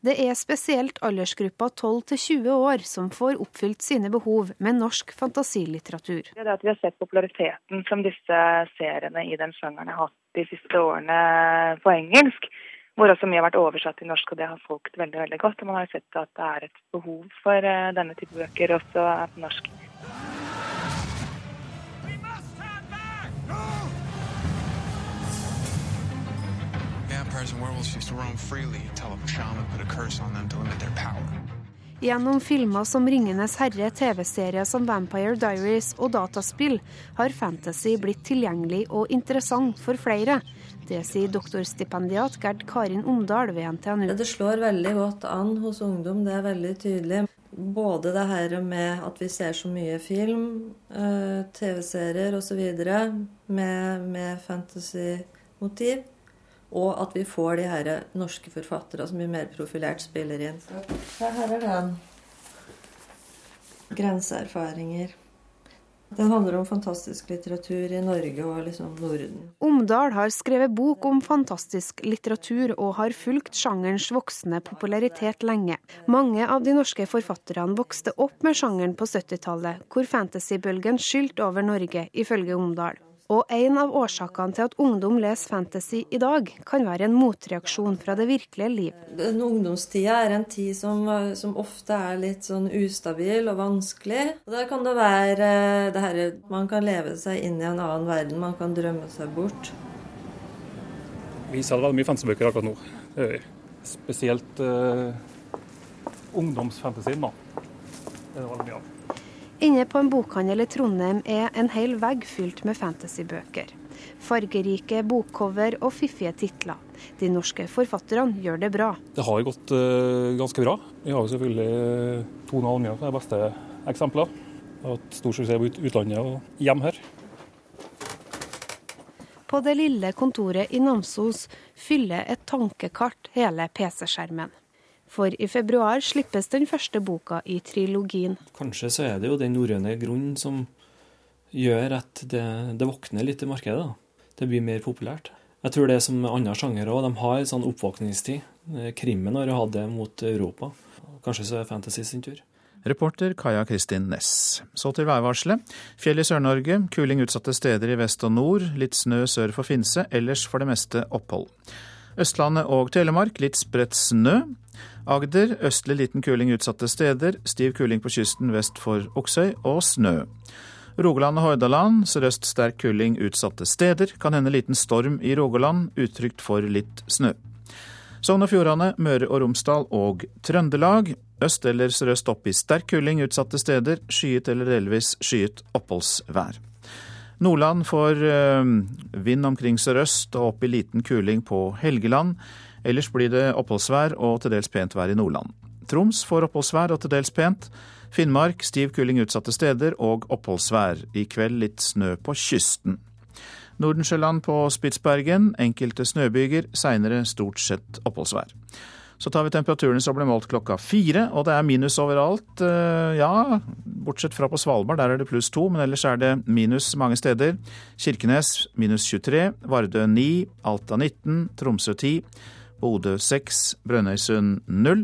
[0.00, 5.12] Det er spesielt aldersgruppa 12 til 20 år som får oppfylt sine behov med norsk
[5.18, 6.32] fantasilitteratur.
[6.34, 8.40] Det er at Vi har sett populariteten som disse
[8.78, 12.50] seriene i den sjangeren har hatt de siste årene på engelsk
[12.98, 15.62] hvor også mye har vært oversatt til norsk, og det har folket veldig veldig godt.
[15.62, 19.04] Og man har sett at det er et behov for uh, denne type bøker også
[19.34, 19.70] på norsk.
[31.98, 36.80] Gjennom filmer som 'Ringenes herre', TV-serier som 'Vampire Diaries' og dataspill
[37.18, 40.40] har fantasy blitt tilgjengelig og interessant for flere.
[40.88, 44.14] Det sier doktorstipendiat Gerd Karin Omdal ved NTNU.
[44.16, 47.18] Det slår veldig godt an hos ungdom, det er veldig tydelig.
[47.50, 50.46] Både det her med at vi ser så mye film,
[50.88, 52.62] eh, TV-serier osv.
[53.46, 56.04] Med, med fantasy-motiv.
[56.70, 60.60] Og at vi får de her norske forfattere som blir mer profilert, spiller inn.
[61.20, 61.96] Her er den.
[63.96, 65.16] Grenseerfaringer.
[66.16, 69.34] Den handler om fantastisk litteratur i Norge og liksom Norden.
[69.64, 75.76] Omdal har skrevet bok om fantastisk litteratur og har fulgt sjangerens voksende popularitet lenge.
[76.08, 81.66] Mange av de norske forfatterne vokste opp med sjangeren på 70-tallet, hvor fantasybølgen skylte over
[81.66, 83.02] Norge, ifølge Omdal.
[83.28, 87.98] Og en av årsakene til at ungdom leser fantasy i dag, kan være en motreaksjon
[88.00, 89.02] fra det virkelige liv.
[89.18, 91.02] Den ungdomstida er en tid som,
[91.36, 94.24] som, ofte er litt sånn ustabil og vanskelig.
[94.48, 95.52] Og Der kan det være
[95.92, 99.28] det her, Man kan leve seg inn i en annen verden, man kan drømme seg
[99.36, 99.74] bort.
[101.52, 102.76] Vi selger veldig mye fantasybøker akkurat nå.
[103.84, 105.12] Spesielt uh,
[106.32, 107.20] ungdomsfantasien.
[107.20, 107.34] da.
[107.60, 108.94] Det er det veldig mye av.
[109.58, 113.72] Inne på en bokhandel i Trondheim er en hel vegg fylt med fantasybøker.
[114.22, 116.78] Fargerike bokcover og fiffige titler.
[117.18, 118.92] De norske forfatterne gjør det bra.
[119.16, 120.76] Det har gått uh, ganske bra.
[121.02, 123.40] Vi har jo selvfølgelig Tone Almia som er beste
[123.90, 124.30] eksempler.
[124.84, 127.02] Hatt stor suksess på utlandet og hjem her.
[129.50, 134.54] På det lille kontoret i Namsos fyller et tankekart hele PC-skjermen.
[135.08, 138.36] For i februar slippes den første boka i trilogien.
[138.56, 140.66] Kanskje så er det jo den norrøne grunnen som
[141.54, 142.44] gjør at det,
[142.78, 143.86] det våkner litt i markedet.
[143.88, 144.26] Da.
[144.38, 145.32] Det blir mer populært.
[145.64, 147.02] Jeg tror det er som andre sjangere òg.
[147.08, 148.44] De har en sånn oppvåkningstid.
[148.98, 150.70] Krimmen har hatt det mot Europa.
[151.24, 152.38] Kanskje så er fantasy sin tur.
[152.86, 154.62] Reporter Kaja Kristin Næss.
[154.74, 155.64] Så til værvarselet.
[155.98, 158.68] Fjell i Sør-Norge, kuling utsatte steder i vest og nord.
[158.78, 161.50] Litt snø sør for Finse, ellers for det meste opphold.
[162.18, 164.40] Østlandet og Telemark litt spredt snø.
[165.08, 170.24] Agder østlig liten kuling utsatte steder, stiv kuling på kysten vest for Oksøy og snø.
[170.98, 176.42] Rogaland og Hordaland sørøst sterk kuling utsatte steder, kan hende liten storm i Rogaland, utrygt
[176.42, 177.32] for litt snø.
[178.20, 181.14] Sogn og Fjordane, Møre og Romsdal og Trøndelag.
[181.38, 186.58] Øst eller sørøst opp i sterk kuling utsatte steder, skyet eller delvis skyet oppholdsvær.
[187.38, 188.64] Nordland får øh,
[189.24, 192.34] vind omkring sørøst og opp i liten kuling på Helgeland.
[192.84, 195.54] Ellers blir det oppholdsvær og til dels pent vær i Nordland.
[195.88, 197.70] Troms får oppholdsvær og til dels pent.
[198.10, 201.04] Finnmark stiv kuling utsatte steder og oppholdsvær.
[201.14, 202.98] I kveld litt snø på kysten.
[203.78, 208.50] Nordensjøland på Spitsbergen enkelte snøbyger, seinere stort sett oppholdsvær.
[209.18, 212.62] Så tar vi temperaturen som ble målt klokka fire, og det er minus overalt.
[212.62, 213.58] Eh, ja,
[214.06, 217.18] bortsett fra på Svalbard, der er det pluss to, men ellers er det minus mange
[217.18, 217.56] steder.
[217.98, 220.28] Kirkenes minus 23, Vardø 9,
[220.70, 222.22] Alta 19, Tromsø 10,
[222.78, 225.02] Bodø 6, Brønnøysund 0.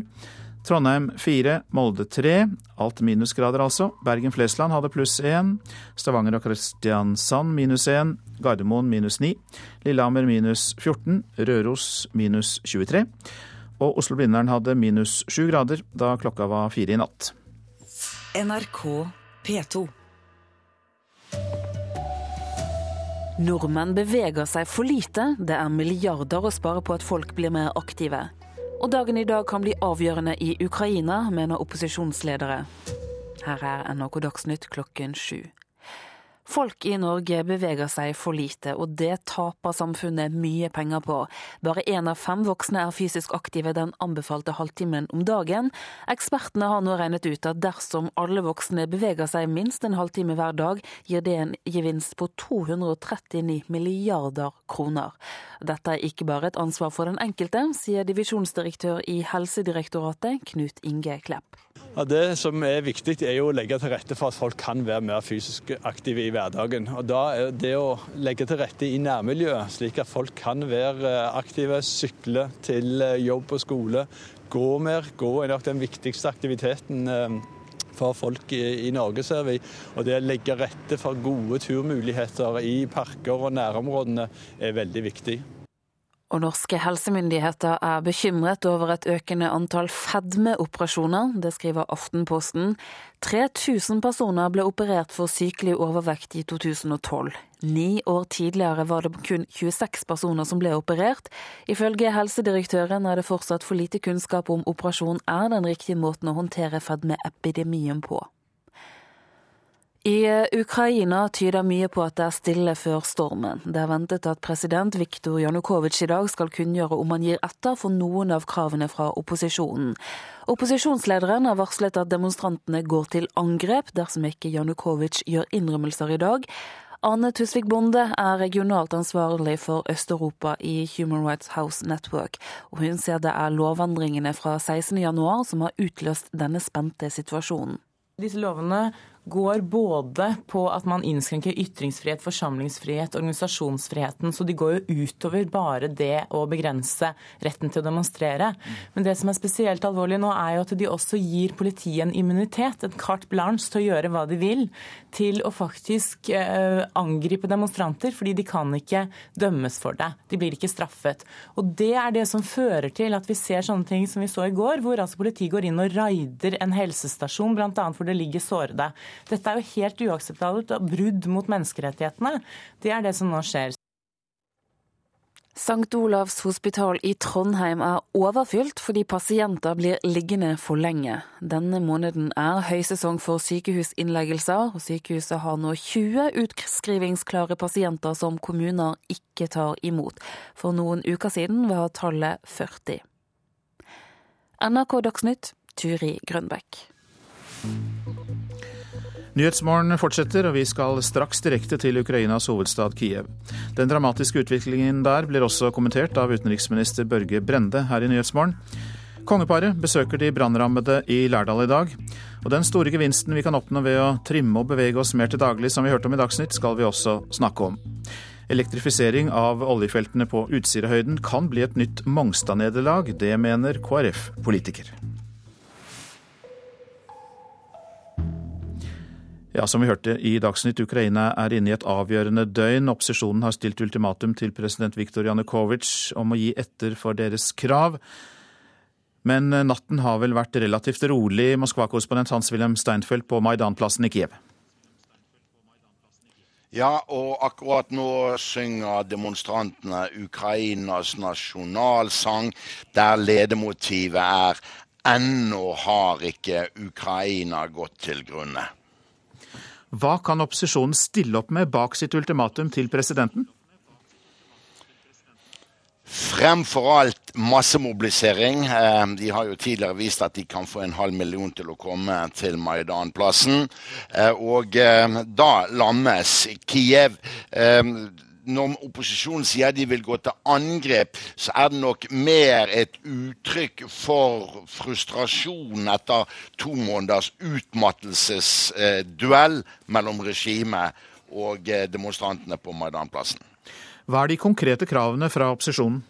[0.65, 2.37] Trondheim 4, Molde 3,
[2.81, 3.91] alt minusgrader altså.
[4.07, 5.51] Bergen-Flesland hadde pluss 1.
[5.99, 8.15] Stavanger og Kristiansand minus 1.
[8.41, 9.35] Gardermoen minus 9.
[9.85, 11.19] Lillehammer minus 14.
[11.37, 13.03] Røros minus 23
[13.79, 17.33] og Oslo-Blindern hadde minus sju grader da klokka var fire i natt.
[18.35, 18.81] NRK
[19.45, 19.85] P2
[23.35, 25.33] Nordmenn beveger seg for lite.
[25.35, 28.21] Det er milliarder å spare på at folk blir mer aktive.
[28.79, 32.61] Og dagen i dag kan bli avgjørende i Ukraina, mener opposisjonsledere.
[33.43, 35.41] Her er NRK Dagsnytt klokken sju.
[36.45, 41.17] Folk i Norge beveger seg for lite, og det taper samfunnet mye penger på.
[41.65, 45.71] Bare én av fem voksne er fysisk aktive den anbefalte halvtimen om dagen.
[46.11, 50.53] Ekspertene har nå regnet ut at dersom alle voksne beveger seg minst en halvtime hver
[50.53, 55.17] dag, gir det en gevinst på 239 milliarder kroner.
[55.65, 61.17] Dette er ikke bare et ansvar for den enkelte, sier divisjonsdirektør i Helsedirektoratet, Knut Inge
[61.25, 61.64] Klepp.
[61.95, 65.05] Ja, det som er viktig, er å legge til rette for at folk kan være
[65.07, 66.89] mer fysisk aktive i hverdagen.
[66.91, 71.13] Og da er Det å legge til rette i nærmiljøet, slik at folk kan være
[71.39, 74.05] aktive, sykle til jobb og skole,
[74.51, 75.07] gå mer.
[75.15, 77.39] Gå er nok den viktigste aktiviteten eh,
[77.95, 79.61] for folk i Norge, ser vi.
[79.95, 84.27] Og det å legge rette for gode turmuligheter i parker og nærområdene
[84.59, 85.43] er veldig viktig.
[86.33, 91.35] Og norske helsemyndigheter er bekymret over et økende antall fedmeoperasjoner.
[91.41, 92.73] Det skriver Aftenposten.
[93.21, 97.29] 3000 personer ble operert for sykelig overvekt i 2012.
[97.69, 101.29] Ni år tidligere var det kun 26 personer som ble operert.
[101.69, 106.37] Ifølge helsedirektøren er det fortsatt for lite kunnskap om operasjon er den riktige måten å
[106.41, 108.25] håndtere fedmeepidemien på.
[110.05, 113.63] I eh, Ukraina tyder mye på at det er stille før stormen.
[113.65, 117.73] Det er ventet at president Viktor Janukovitsj i dag skal kunngjøre om han gir etter
[117.73, 119.95] for noen av kravene fra opposisjonen.
[120.53, 126.45] Opposisjonslederen har varslet at demonstrantene går til angrep dersom ikke Janukovitsj gjør innrømmelser i dag.
[127.01, 132.37] Ane Tusvik Bonde er regionalt ansvarlig for Øst-Europa i Human Rights House Network,
[132.69, 137.81] og hun ser det er lovendringene fra 16.1 som har utløst denne spente situasjonen.
[138.21, 138.93] Disse lovene
[139.25, 144.33] går både på at man innskrenker ytringsfrihet, forsamlingsfrihet, organisasjonsfriheten.
[144.33, 147.11] Så de går jo utover bare det å begrense
[147.43, 148.51] retten til å demonstrere.
[148.93, 152.13] Men det som er spesielt alvorlig nå, er jo at de også gir politiet en
[152.13, 154.67] immunitet, en carte blanche, til å gjøre hva de vil.
[155.15, 160.11] Til å faktisk eh, angripe demonstranter, fordi de kan ikke dømmes for det.
[160.29, 161.25] De blir ikke straffet.
[161.57, 164.45] Og det er det som fører til at vi ser sånne ting som vi så
[164.45, 167.71] i går, hvor altså politiet går inn og raider en helsestasjon, bl.a.
[167.73, 168.91] hvor det ligger sårede.
[169.29, 172.39] Dette er jo helt uakseptabelt brudd mot menneskerettighetene.
[172.83, 173.75] Det er det som nå skjer.
[175.57, 175.95] St.
[175.95, 181.21] Olavs hospital i Trondheim er overfylt fordi pasienter blir liggende for lenge.
[181.39, 188.99] Denne måneden er høysesong for sykehusinnleggelser, og sykehuset har nå 20 utskrivingsklare pasienter som kommuner
[189.07, 190.19] ikke tar imot.
[190.59, 192.99] For noen uker siden var tallet 40.
[194.59, 196.83] NRK Dagsnytt, Turi Grønbekk.
[199.35, 203.25] Nyhetsmorgen fortsetter, og vi skal straks direkte til Ukrainas hovedstad Kiev.
[203.75, 208.55] Den dramatiske utviklingen der blir også kommentert av utenriksminister Børge Brende her i Nyhetsmorgen.
[209.27, 211.91] Kongeparet besøker de brannrammede i Lærdal i dag.
[212.45, 215.43] Og den store gevinsten vi kan oppnå ved å trimme og bevege oss mer til
[215.43, 217.77] daglig, som vi hørte om i Dagsnytt, skal vi også snakke om.
[218.47, 223.11] Elektrifisering av oljefeltene på Utsirahøyden kan bli et nytt Mongstad-nederlag.
[223.19, 224.95] Det mener KrF-politiker.
[229.55, 232.89] Ja, Som vi hørte i Dagsnytt, Ukraina er inne i et avgjørende døgn.
[232.91, 237.95] Opposisjonen har stilt ultimatum til president Viktor Janukovitsj om å gi etter for deres krav.
[239.23, 244.35] Men natten har vel vært relativt rolig, Moskva-korrespondent Hans-Wilhelm Steinfeld på Maidanplassen i Kiev.
[246.75, 252.51] Ja, og akkurat nå synger demonstrantene Ukrainas nasjonalsang,
[252.91, 254.59] der ledemotivet er
[255.05, 258.74] 'Ennå har ikke Ukraina gått til grunne'.
[259.95, 263.47] Hva kan opposisjonen stille opp med bak sitt ultimatum til presidenten?
[266.05, 268.65] Fremfor alt massemobilisering.
[268.65, 271.77] Eh, de har jo tidligere vist at de kan få en halv million til å
[271.79, 273.65] komme til Maidanplassen.
[274.13, 276.35] Eh, og eh, da lammes
[276.69, 277.17] Kiev.
[278.45, 283.83] Når opposisjonen sier de vil gå til angrep, så er det nok mer et uttrykk
[283.91, 286.25] for frustrasjon etter
[286.61, 290.91] to måneders utmattelsesduell mellom regimet
[291.35, 291.59] og
[291.91, 293.39] demonstrantene på Maidanplassen.
[294.05, 296.03] Hva er de konkrete kravene fra opposisjonen?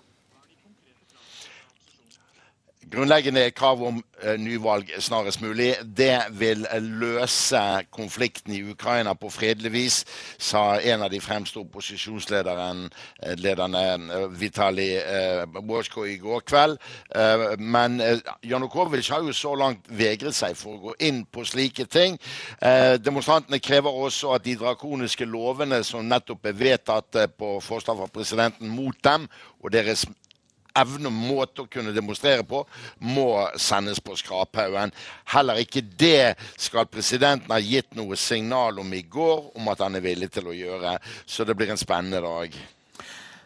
[2.92, 5.72] Grunnleggende krav om uh, nyvalg snarest mulig.
[5.98, 7.60] Det vil løse
[7.92, 9.96] konflikten i Ukraina på fredelig vis,
[10.38, 12.90] sa en av de fremste opposisjonslederne,
[13.26, 16.78] uh, Vitalij uh, i går kveld.
[17.60, 18.02] Men
[18.44, 22.18] Janukovitsj har jo så langt vegret seg for å gå inn på slike ting.
[23.06, 28.70] demonstrantene krever også at de drakoniske lovene som nettopp er vedtatt på forslag fra presidenten
[28.70, 29.28] mot dem,
[29.64, 30.06] og deres
[30.76, 32.63] evne og måte å kunne demonstrere på,
[33.07, 33.30] må
[33.61, 34.93] sendes på skraphaugen.
[35.34, 39.97] Heller ikke det skal presidenten ha gitt noe signal om i går om at han
[39.97, 40.97] er villig til å gjøre.
[41.26, 42.55] Så det blir en spennende dag.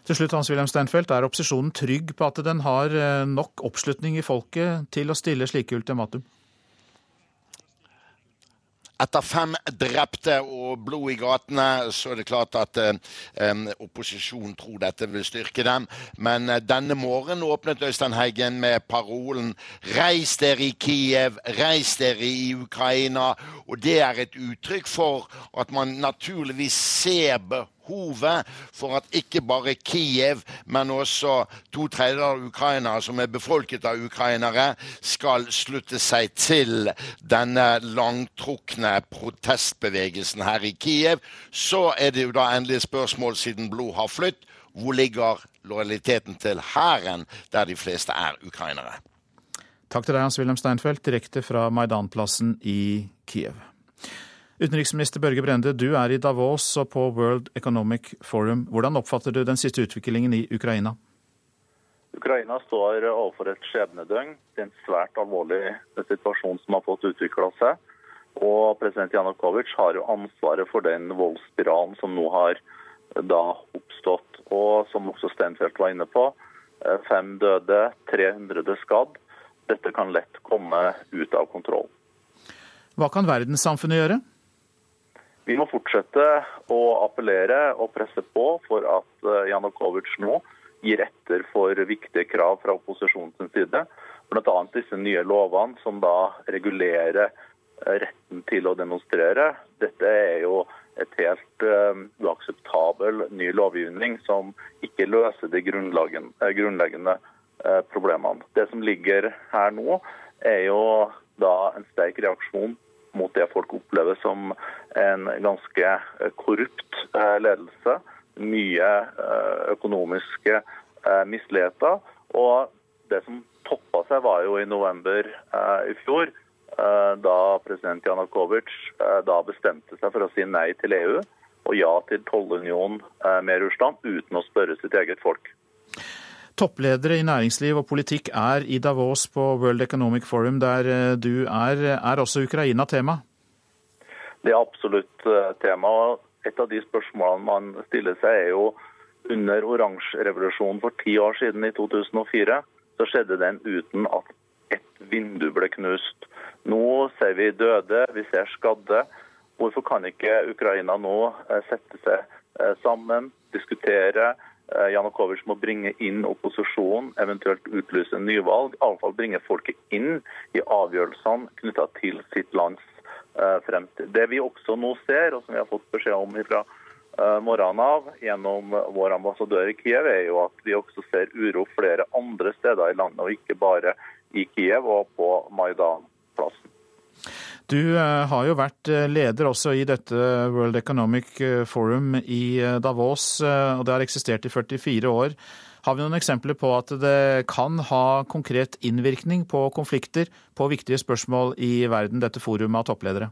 [0.09, 4.25] Til slutt, Hans-Wilhelm Steinfeld, Er opposisjonen trygg på at den har eh, nok oppslutning i
[4.25, 6.23] folket til å stille slike ultimatum?
[8.99, 14.81] Etter fem drepte og blod i gatene, så er det klart at eh, opposisjonen tror
[14.81, 15.87] dette vil styrke dem.
[16.19, 19.53] Men eh, denne morgenen åpnet Øystein Heggen med parolen
[19.95, 23.33] 'Reis dere i Kiev, reis dere i Ukraina'.
[23.67, 29.41] Og det er et uttrykk for at man naturligvis ser behov behovet for at ikke
[29.41, 35.99] bare Kiev, men også to tredjedeler av Ukraina, som er befolket av ukrainere, skal slutte
[35.99, 41.23] seg til denne langtrukne protestbevegelsen her i Kiev.
[41.51, 46.61] Så er det jo da endelig spørsmål, siden blod har flytt, hvor ligger lojaliteten til
[46.73, 48.99] hæren, der de fleste er ukrainere?
[49.89, 53.57] Takk til deg, Hans-Wilhelm Steinfeld, direkte fra Maidanplassen i Kiev.
[54.59, 58.65] Utenriksminister Børge Brende, du er i Davos og på World Economic Forum.
[58.67, 60.97] Hvordan oppfatter du den siste utviklingen i Ukraina?
[62.11, 64.33] Ukraina står overfor et skjebnedøgn.
[64.57, 65.61] Det er en svært alvorlig
[65.95, 67.79] situasjon som har fått utvikla seg.
[68.43, 72.59] Og president Janukovitsj har jo ansvaret for den voldsspiralen som nå har
[73.31, 73.43] da
[73.79, 74.41] oppstått.
[74.51, 76.25] Og som også Steinfeld var inne på,
[77.07, 77.79] fem døde,
[78.11, 79.15] 300 skadd.
[79.71, 80.83] Dette kan lett komme
[81.15, 81.87] ut av kontroll.
[82.99, 84.19] Hva kan verdenssamfunnet gjøre?
[85.49, 86.23] Vi må fortsette
[86.69, 90.35] å appellere og presse på for at eh, Janukovitsj nå
[90.85, 93.81] gir etter for viktige krav fra opposisjonens side.
[94.29, 94.57] Bl.a.
[94.75, 99.55] disse nye lovene som da regulerer eh, retten til å demonstrere.
[99.81, 100.67] Dette er jo
[100.99, 104.49] et helt uh, uakseptabel ny lovgivning som
[104.83, 107.13] ikke løser de grunnleggende,
[107.93, 108.43] problemene.
[108.55, 110.01] Det som ligger her nå,
[110.43, 110.81] er jo
[111.39, 112.75] da en sterk reaksjon
[113.11, 114.53] mot det folk opplever som
[114.95, 115.87] en ganske
[116.19, 117.99] eh, korrupt eh, ledelse.
[118.39, 120.61] Mye eh, økonomiske
[121.31, 122.01] misligheter.
[122.35, 122.71] Og
[123.09, 125.29] det som toppa seg, var jo i november
[125.87, 126.27] i fjor,
[127.23, 128.75] da president Janukovitsj
[129.25, 131.15] da bestemte seg for å si nei til EU
[131.71, 132.99] og ja til tollunion
[133.47, 135.47] med Russland, uten å spørre sitt eget folk.
[136.59, 141.45] Toppledere i næringsliv og politikk er i Davos på World Economic Forum, der eh, du
[141.47, 141.83] er.
[141.95, 143.21] Er også Ukraina tema?
[144.43, 145.91] Det er absolutt eh, tema.
[146.43, 148.73] Et av de spørsmålene man stiller seg, er jo
[149.31, 152.59] under oransjerevolusjonen for ti år siden, i 2004,
[152.99, 154.35] så skjedde den uten at
[154.75, 156.27] et vindu ble knust.
[156.67, 159.05] Nå ser vi døde, vi ser skadde.
[159.55, 162.27] Hvorfor kan ikke Ukraina nå eh, sette seg
[162.83, 164.33] sammen, diskutere,
[164.93, 168.75] Janukovitsj må bringe inn opposisjonen, eventuelt utlyse nyvalg.
[168.79, 170.19] Iallfall bringe folket inn
[170.57, 172.83] i avgjørelsene knytta til sitt lands
[173.39, 174.11] eh, fremtid.
[174.15, 177.83] Det vi også nå ser, og som vi har fått beskjed om fra eh, morgenen
[177.85, 182.53] av gjennom vår ambassadør i Kiev, er jo at vi også ser uro flere andre
[182.59, 183.95] steder i landet, og ikke bare
[184.37, 186.78] i Kiev og på Maidan-plassen.
[187.69, 190.17] Du eh, har jo vært eh, leder også i dette
[190.49, 195.35] World Economic eh, Forum i Davos, og det har eksistert i 44 år.
[195.85, 200.97] Har vi noen eksempler på at det kan ha konkret innvirkning på konflikter på viktige
[200.97, 203.29] spørsmål i verden, dette forumet av toppledere?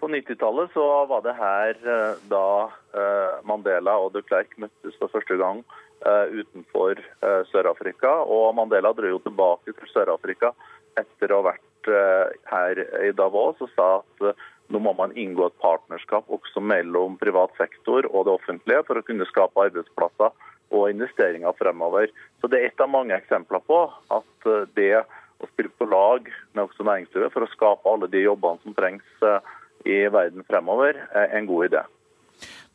[0.00, 1.76] På 90-tallet så var det her
[2.32, 2.46] da
[3.46, 5.60] Mandela og de Klerk møttes for første gang
[6.02, 6.98] utenfor
[7.52, 8.16] Sør-Afrika.
[8.26, 10.50] Og Mandela dro jo tilbake til Sør-Afrika
[10.98, 12.78] etter å ha vært Eh, her
[13.08, 17.52] i Davos og sa at eh, nå må man inngå et partnerskap også mellom privat
[17.58, 20.30] sektor og det offentlige for å kunne skape arbeidsplasser
[20.72, 22.12] og investeringer fremover.
[22.40, 23.80] Så Det er et av mange eksempler på
[24.14, 28.22] at eh, det å spille på lag med også næringslivet for å skape alle de
[28.22, 29.26] jobbene som trengs
[29.82, 31.80] i verden fremover, er en god idé.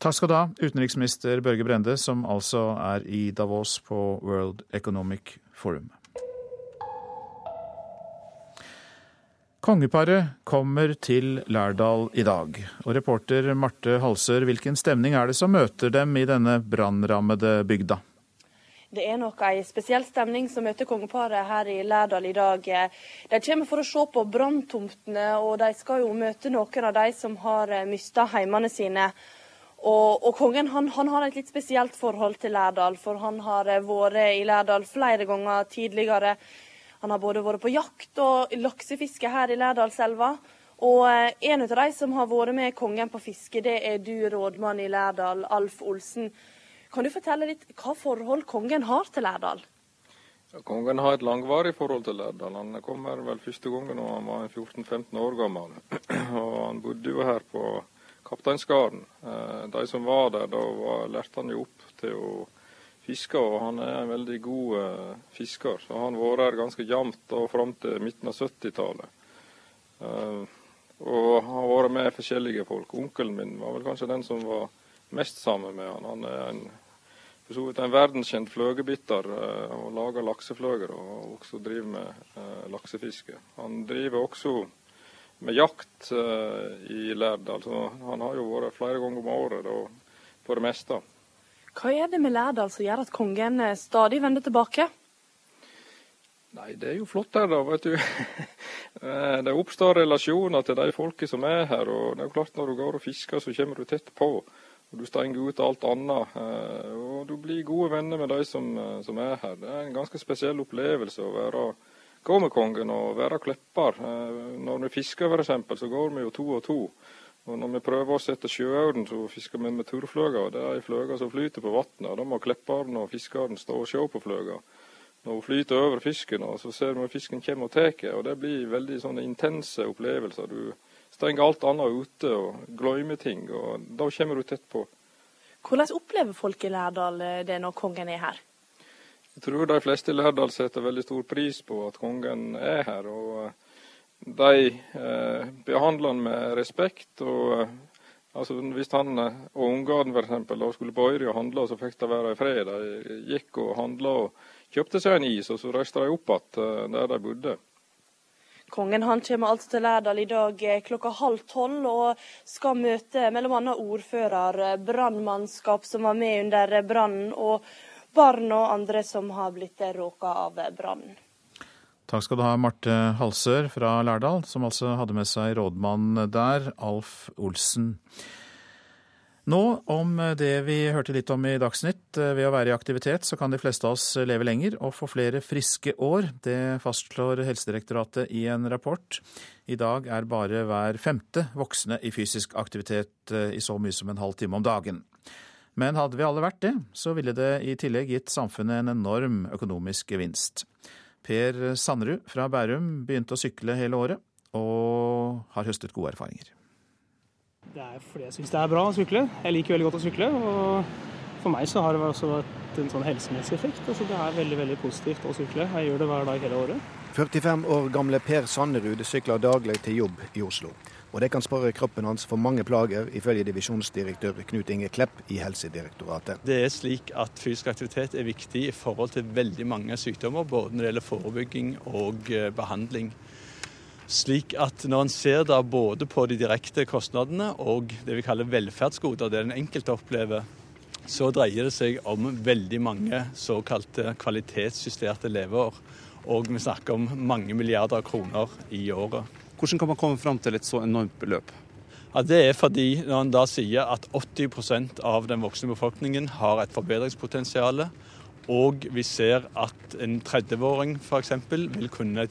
[0.04, 5.38] Takk skal du ha, utenriksminister Børge Brende, som altså er i Davos på World Economic
[5.56, 5.88] Forum.
[9.68, 12.54] Kongeparet kommer til Lærdal i dag.
[12.86, 17.98] Og reporter Marte Halsør, hvilken stemning er det som møter dem i denne brannrammede bygda?
[18.88, 22.70] Det er nok en spesiell stemning som møter kongeparet her i Lærdal i dag.
[23.28, 27.12] De kommer for å se på branntomtene, og de skal jo møte noen av de
[27.18, 29.10] som har mista heimene sine.
[29.82, 33.68] Og, og kongen han, han, har et litt spesielt forhold til Lærdal, for han har
[33.84, 36.38] vært i Lærdal flere ganger tidligere.
[37.02, 40.32] Han har både vært på jakt og laksefiske her i Lærdalselva.
[40.86, 41.06] Og
[41.50, 44.90] en av de som har vært med kongen på fiske, det er du, rådmann i
[44.90, 46.30] Lærdal, Alf Olsen.
[46.94, 49.64] Kan du fortelle litt hva forhold kongen har til Lærdal?
[50.52, 52.54] Ja, kongen har et langvarig forhold til Lærdal.
[52.56, 55.74] Han kom her vel første gangen da han var 14-15 år gammel.
[56.42, 57.64] Og han bodde jo her på
[58.28, 59.02] Kapteinsgarden.
[59.22, 60.62] Eh, de som var der da,
[61.10, 62.30] lærte han jo opp til å
[63.08, 65.80] fiske, og han er en veldig god uh, fisker.
[65.82, 69.16] Så han har vært her ganske jevnt fram til midten av 70-tallet.
[69.98, 70.56] Uh, eh,
[70.98, 72.94] og har vært med forskjellige folk.
[72.98, 74.68] Onkelen min var vel kanskje den som var
[75.14, 76.04] mest sammen med han.
[76.04, 76.62] Han er en,
[77.48, 83.38] en verdenskjent fløgebitter eh, og lager laksefløger og også driver med eh, laksefiske.
[83.60, 84.56] Han driver også
[85.46, 89.78] med jakt eh, i Lærdal, så han har jo vært flere ganger om året da,
[90.44, 91.00] på det meste.
[91.78, 94.88] Hva er det med Lærdal som gjør at kongen stadig vender tilbake?
[96.58, 97.60] Nei, det er jo flott her, da.
[97.68, 97.92] vet du.
[99.46, 101.86] det oppstår relasjoner til de folka som er her.
[101.86, 104.30] og det er jo klart Når du går og fisker, så kommer du tett på.
[104.88, 106.34] Og Du stenger ut alt annet.
[106.40, 109.56] Eh, og du blir gode venner med de som, eh, som, er her.
[109.60, 111.64] Det er en ganske spesiell opplevelse å være
[112.24, 114.00] gå med kongen og være klepper.
[114.00, 116.78] Eh, når vi fisker f.eks., så går vi jo to og to.
[117.48, 120.50] Og når vi prøver å sette sjøauren, så fisker vi med turfløger.
[120.52, 122.10] Det er ei fløge som flyter på vannet.
[122.18, 124.58] Da må klepperen og fiskeren stå og se på fløga.
[125.24, 127.96] Når hun flyter over fisken, så ser vi at fisken kommer og tar.
[128.12, 130.52] Og det blir veldig sånne intense opplevelser.
[130.52, 133.48] Du stenger alt annet ute og glemmer ting.
[133.48, 134.84] og Da kommer du tett på.
[135.64, 138.36] Hvordan opplever folk i Lærdal eh, det når kongen er her?
[139.34, 143.08] Jeg tror de fleste i Lærdal setter veldig stor pris på at kongen er her.
[143.08, 143.56] og eh,
[144.18, 147.20] De eh, behandler han med respekt.
[147.20, 147.76] og eh,
[148.34, 150.74] altså Hvis han og ungene f.eks.
[150.74, 152.64] skulle på Øyri og handle, så fikk de være i fred.
[152.66, 156.96] De gikk og handla og kjøpte seg en is, og så reiste de opp igjen
[156.98, 157.58] der de bodde.
[158.68, 163.30] Kongen han kommer altså til Lærdal i dag eh, klokka halv tolv og skal møte
[163.32, 163.60] bl.a.
[163.74, 167.64] ordfører, eh, brannmannskap som var med under brannen, og
[168.14, 171.16] barn og andre som har blitt råka av brannen.
[172.08, 176.70] Takk skal du ha, Marte Halsør fra Lærdal, som altså hadde med seg rådmann der,
[176.80, 177.98] Alf Olsen.
[179.48, 179.60] Nå
[179.92, 182.16] om det vi hørte litt om i Dagsnytt.
[182.16, 185.08] Ved å være i aktivitet så kan de fleste av oss leve lenger og få
[185.08, 186.30] flere friske år.
[186.44, 189.20] Det fastslår Helsedirektoratet i en rapport.
[189.68, 194.12] I dag er bare hver femte voksne i fysisk aktivitet eh, i så mye som
[194.12, 195.00] en halv time om dagen.
[195.80, 199.46] Men hadde vi alle vært det, så ville det i tillegg gitt samfunnet en enorm
[199.56, 200.67] økonomisk gevinst.
[201.28, 204.22] Per Sanderud fra Bærum begynte å sykle hele året,
[204.56, 206.54] og har høstet gode erfaringer.
[207.74, 209.26] Det er fordi jeg syns det er bra å sykle.
[209.44, 210.28] Jeg liker veldig godt å sykle.
[210.32, 213.82] Og for meg så har det også vært en sånn helsemessig effekt.
[213.84, 215.68] Altså det er veldig veldig positivt å sykle.
[215.74, 216.94] Jeg gjør det hver dag hele året.
[217.18, 220.72] 45 år gamle Per Sannerud sykler daglig til jobb i Oslo.
[221.08, 225.38] Og det kan spare kroppen hans for mange plager, ifølge divisjonsdirektør Knut Inge Klepp i
[225.40, 226.42] Helsedirektoratet.
[226.44, 230.74] Det er slik at fysisk aktivitet er viktig i forhold til veldig mange sykdommer, både
[230.74, 233.08] når det gjelder forebygging og eh, behandling.
[234.08, 238.48] Slik at når en ser da både på de direkte kostnadene og det vi kaller
[238.48, 240.44] velferdsgoder, det den enkelte opplever,
[241.08, 245.76] så dreier det seg om veldig mange såkalte kvalitetsjusterte leveår.
[246.28, 249.47] Og vi snakker om mange milliarder kroner i året.
[249.58, 251.50] Hvordan kan man komme fram til et så enormt beløp?
[252.14, 256.62] Ja, det er fordi når en da sier at 80% av den voksne befolkningen har
[256.62, 257.88] et forbedringspotensial,
[258.48, 261.34] og vi ser at en 30-åring f.eks.
[261.50, 262.24] vil kunne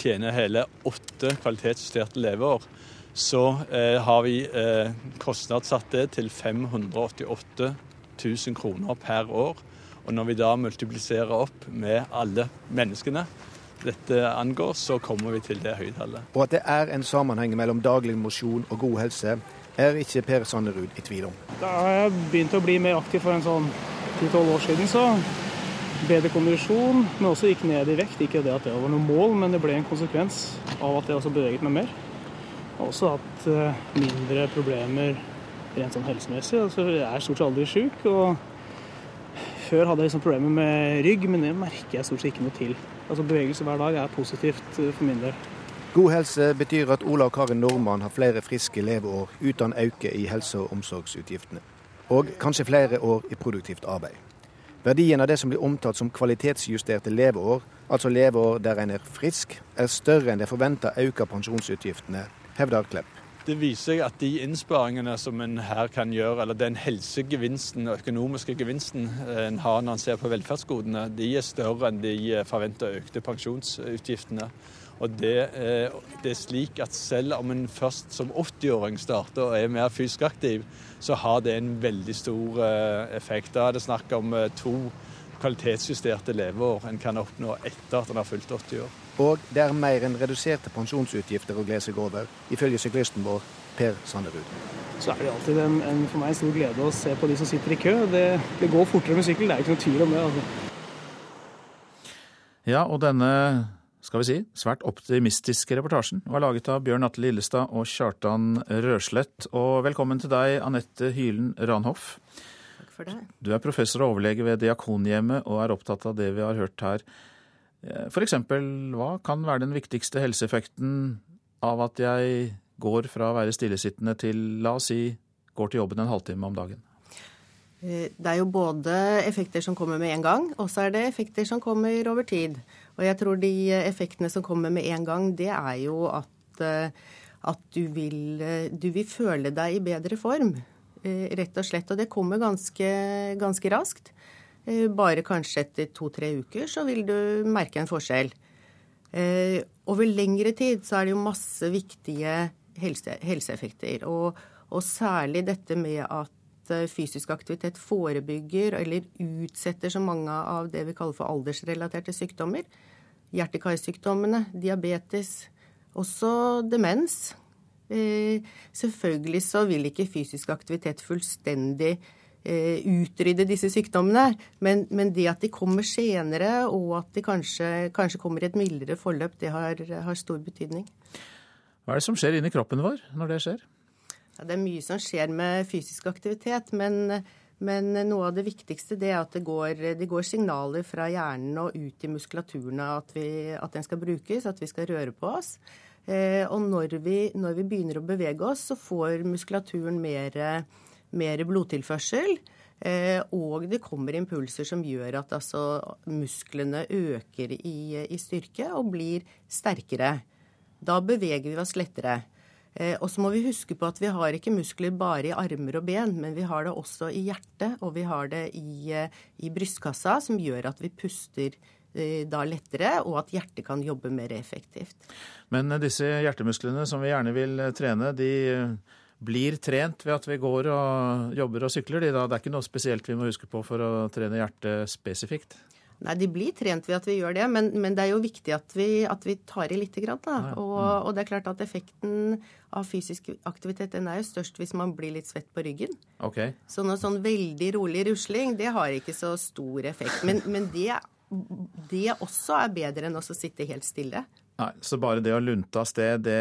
[0.00, 2.66] tjene hele åtte kvalitetsjusterte leveår,
[3.16, 4.90] så eh, har vi eh,
[5.22, 7.70] kostnadssatt det til 588
[8.20, 9.62] 000 kroner per år.
[10.06, 13.24] Og når vi da multipliserer opp med alle menneskene
[13.86, 16.32] dette angår, så kommer vi til det høytallet.
[16.34, 19.38] Og at det er en sammenheng mellom daglig mosjon og god helse,
[19.76, 21.34] er ikke Per Sanderud i tvil om.
[21.60, 23.68] Da jeg begynte å bli mer aktiv for en sånn
[24.22, 25.04] 10-12 år siden, så
[26.08, 28.20] bedre kondisjon, men også gikk ned i vekt.
[28.24, 31.20] Ikke det at det var noe mål, men det ble en konsekvens av at jeg
[31.20, 31.94] også beveget meg mer.
[32.82, 35.16] Også hatt eh, mindre problemer
[35.76, 36.60] rent sånn helsemessig.
[36.66, 38.04] Altså, jeg er stort sett aldri sjuk.
[38.08, 38.36] Og
[39.68, 42.56] før hadde jeg liksom problemer med rygg, men det merker jeg stort sett ikke noe
[42.56, 42.76] til.
[43.08, 45.34] Altså Bevegelse hver dag er positivt eh, for min del.
[45.94, 50.26] God helse betyr at Ola og Karin Nordmann har flere friske leveår uten øke i
[50.26, 51.60] helse- og omsorgsutgiftene.
[52.08, 54.18] Og kanskje flere år i produktivt arbeid.
[54.84, 59.62] Verdien av det som blir omtalt som kvalitetsjusterte leveår, altså leveår der en er frisk,
[59.76, 62.26] er større enn det forventa økte pensjonsutgiftene,
[62.58, 63.15] hevder Klepp.
[63.46, 68.00] Det viser seg at de innsparingene som en her kan gjøre, eller den helsegevinsten og
[68.00, 72.16] økonomiske gevinsten en har når en ser på velferdsgodene, de er større enn de
[72.48, 74.48] forventa økte pensjonsutgiftene.
[74.98, 75.36] Og det,
[76.24, 80.26] det, er slik at selv om en først som 80-åring starter og er mer fysisk
[80.26, 80.66] aktiv,
[80.98, 82.62] så har det en veldig stor
[83.14, 83.54] effekt.
[83.54, 84.74] Da er det snakk om to
[85.38, 89.02] kvalitetsjusterte leveår en kan oppnå etter at en har fylt 80 år.
[89.22, 93.44] Og det er mer enn reduserte pensjonsutgifter å glede seg over, ifølge syklisten vår
[93.76, 94.52] Per Sanderud.
[95.00, 97.36] Så er det alltid en, en, for meg en stor glede å se på de
[97.36, 97.94] som sitter i kø.
[98.12, 98.26] Det,
[98.60, 100.22] det går fortere med sykkel, det er ikke noe tvil om det.
[100.28, 100.42] altså.
[102.66, 103.30] Ja, og denne
[104.06, 109.48] skal vi si, svært optimistiske reportasjen var laget av Bjørn Atle Lillestad og Kjartan Røslett.
[109.50, 112.16] Og velkommen til deg, Anette Hylen Ranhoff.
[112.78, 113.16] Takk for det.
[113.42, 116.86] Du er professor og overlege ved Diakonhjemmet og er opptatt av det vi har hørt
[116.86, 117.04] her.
[117.86, 118.34] F.eks.
[118.96, 121.20] hva kan være den viktigste helseeffekten
[121.64, 122.50] av at jeg
[122.82, 125.16] går fra å være stillesittende til, la oss si,
[125.56, 126.82] går til jobben en halvtime om dagen?
[127.86, 128.92] Det er jo både
[129.28, 132.56] effekter som kommer med en gang, og så er det effekter som kommer over tid.
[132.96, 137.60] Og jeg tror de effektene som kommer med en gang, det er jo at, at
[137.76, 138.40] du, vil,
[138.72, 140.54] du vil føle deg i bedre form.
[141.04, 141.92] Rett og slett.
[141.92, 142.88] Og det kommer ganske,
[143.38, 144.10] ganske raskt.
[144.66, 148.32] Bare kanskje etter to-tre uker så vil du merke en forskjell.
[149.86, 152.32] Over lengre tid så er det jo masse viktige
[152.82, 154.06] helse, helseeffekter.
[154.10, 154.34] Og,
[154.70, 156.32] og, særlig dette med at
[156.90, 162.66] fysisk aktivitet forebygger eller utsetter så mange av det vi kaller for aldersrelaterte sykdommer.
[163.36, 165.46] Hjerte-karsykdommene, diabetes,
[165.94, 167.36] også demens.
[168.74, 171.96] Selvfølgelig så vil ikke fysisk aktivitet fullstendig
[172.46, 174.34] utrydde disse sykdommene.
[174.64, 178.58] Men, men, det at de kommer senere, og at de kanskje, kanskje kommer i et
[178.58, 180.86] mildere forløp, det har, har, stor betydning.
[181.86, 183.66] Hva er det som skjer inni kroppen vår når det skjer?
[184.36, 186.72] Ja, det er mye som skjer med fysisk aktivitet.
[186.76, 187.22] Men,
[187.64, 191.62] men noe av det viktigste det er at det går, det går, signaler fra hjernen
[191.62, 195.36] og ut i muskulaturen at, vi, at den skal brukes, at vi skal røre på
[195.38, 195.56] oss.
[196.06, 200.36] Eh, og når vi, når vi begynner å bevege oss, så får muskulaturen mer
[201.18, 202.38] mer blodtilførsel.
[202.84, 205.60] Eh, og det kommer impulser som gjør at altså,
[206.12, 210.18] musklene øker i, i, styrke og blir sterkere.
[210.76, 212.18] Da beveger vi oss lettere.
[212.76, 215.80] Eh, og så må vi huske på at vi har ikke muskler bare i armer
[215.80, 219.54] og ben, men vi har det også i hjertet og vi har det i, i
[219.54, 221.56] brystkassa, som gjør at vi puster
[221.96, 225.08] eh, da lettere, og at hjertet kan jobbe mer effektivt.
[225.48, 228.32] Men disse hjertemusklene som vi gjerne vil trene, de
[229.18, 232.26] blir trent ved at vi går og jobber og sykler, de da?
[232.26, 235.56] Det er ikke noe spesielt vi må huske på for å trene hjertet spesifikt?
[236.04, 238.52] Nei, de blir trent ved at vi gjør det, men, men det er jo viktig
[238.52, 240.20] at vi, at vi tar i lite grann.
[240.24, 240.52] Da.
[240.60, 242.36] Og, og, det er klart at effekten
[242.76, 245.96] av fysisk aktivitet den er jo størst hvis man blir litt svett på ryggen.
[246.28, 246.52] Okay.
[246.68, 250.20] Så noe sånn veldig rolig rusling, det har ikke så stor effekt.
[250.28, 250.98] Men, men det,
[251.88, 254.26] det også er bedre enn å sitte helt stille.
[254.56, 256.40] Nei, Så bare det å lunte av sted, det,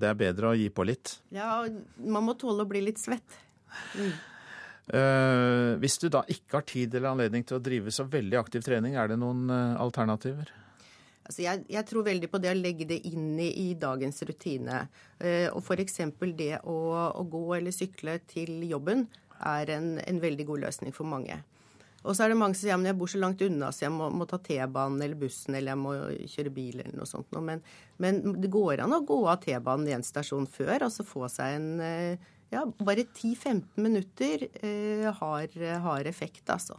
[0.00, 1.16] det, er bedre å gi på litt?
[1.32, 1.62] Ja,
[2.04, 3.38] man må tåle å bli litt svett.
[3.96, 4.12] Mm.
[4.84, 8.66] Uh, hvis du da ikke har tid eller anledning til å drive så veldig aktiv
[8.66, 10.52] trening, er det noen uh, alternativer?
[11.24, 14.82] Altså jeg, jeg, tror veldig på det å legge det inn i, i dagens rutine.
[15.16, 16.02] Uh, og f.eks.
[16.36, 16.76] det å,
[17.08, 19.06] å, gå eller sykle til jobben
[19.40, 21.40] er en, en veldig god løsning for mange.
[22.04, 23.94] Og så er det mange som sier at jeg bor så langt unna, så jeg
[23.94, 25.94] må, må ta T-banen eller bussen eller jeg må
[26.34, 27.32] kjøre bil eller noe sånt.
[27.40, 27.62] Men,
[28.02, 31.30] men det går an å gå av T-banen i en stasjon før, og så få
[31.32, 36.76] seg en eh, ja, bare 10-15 minutter eh, har, har, effekt, altså.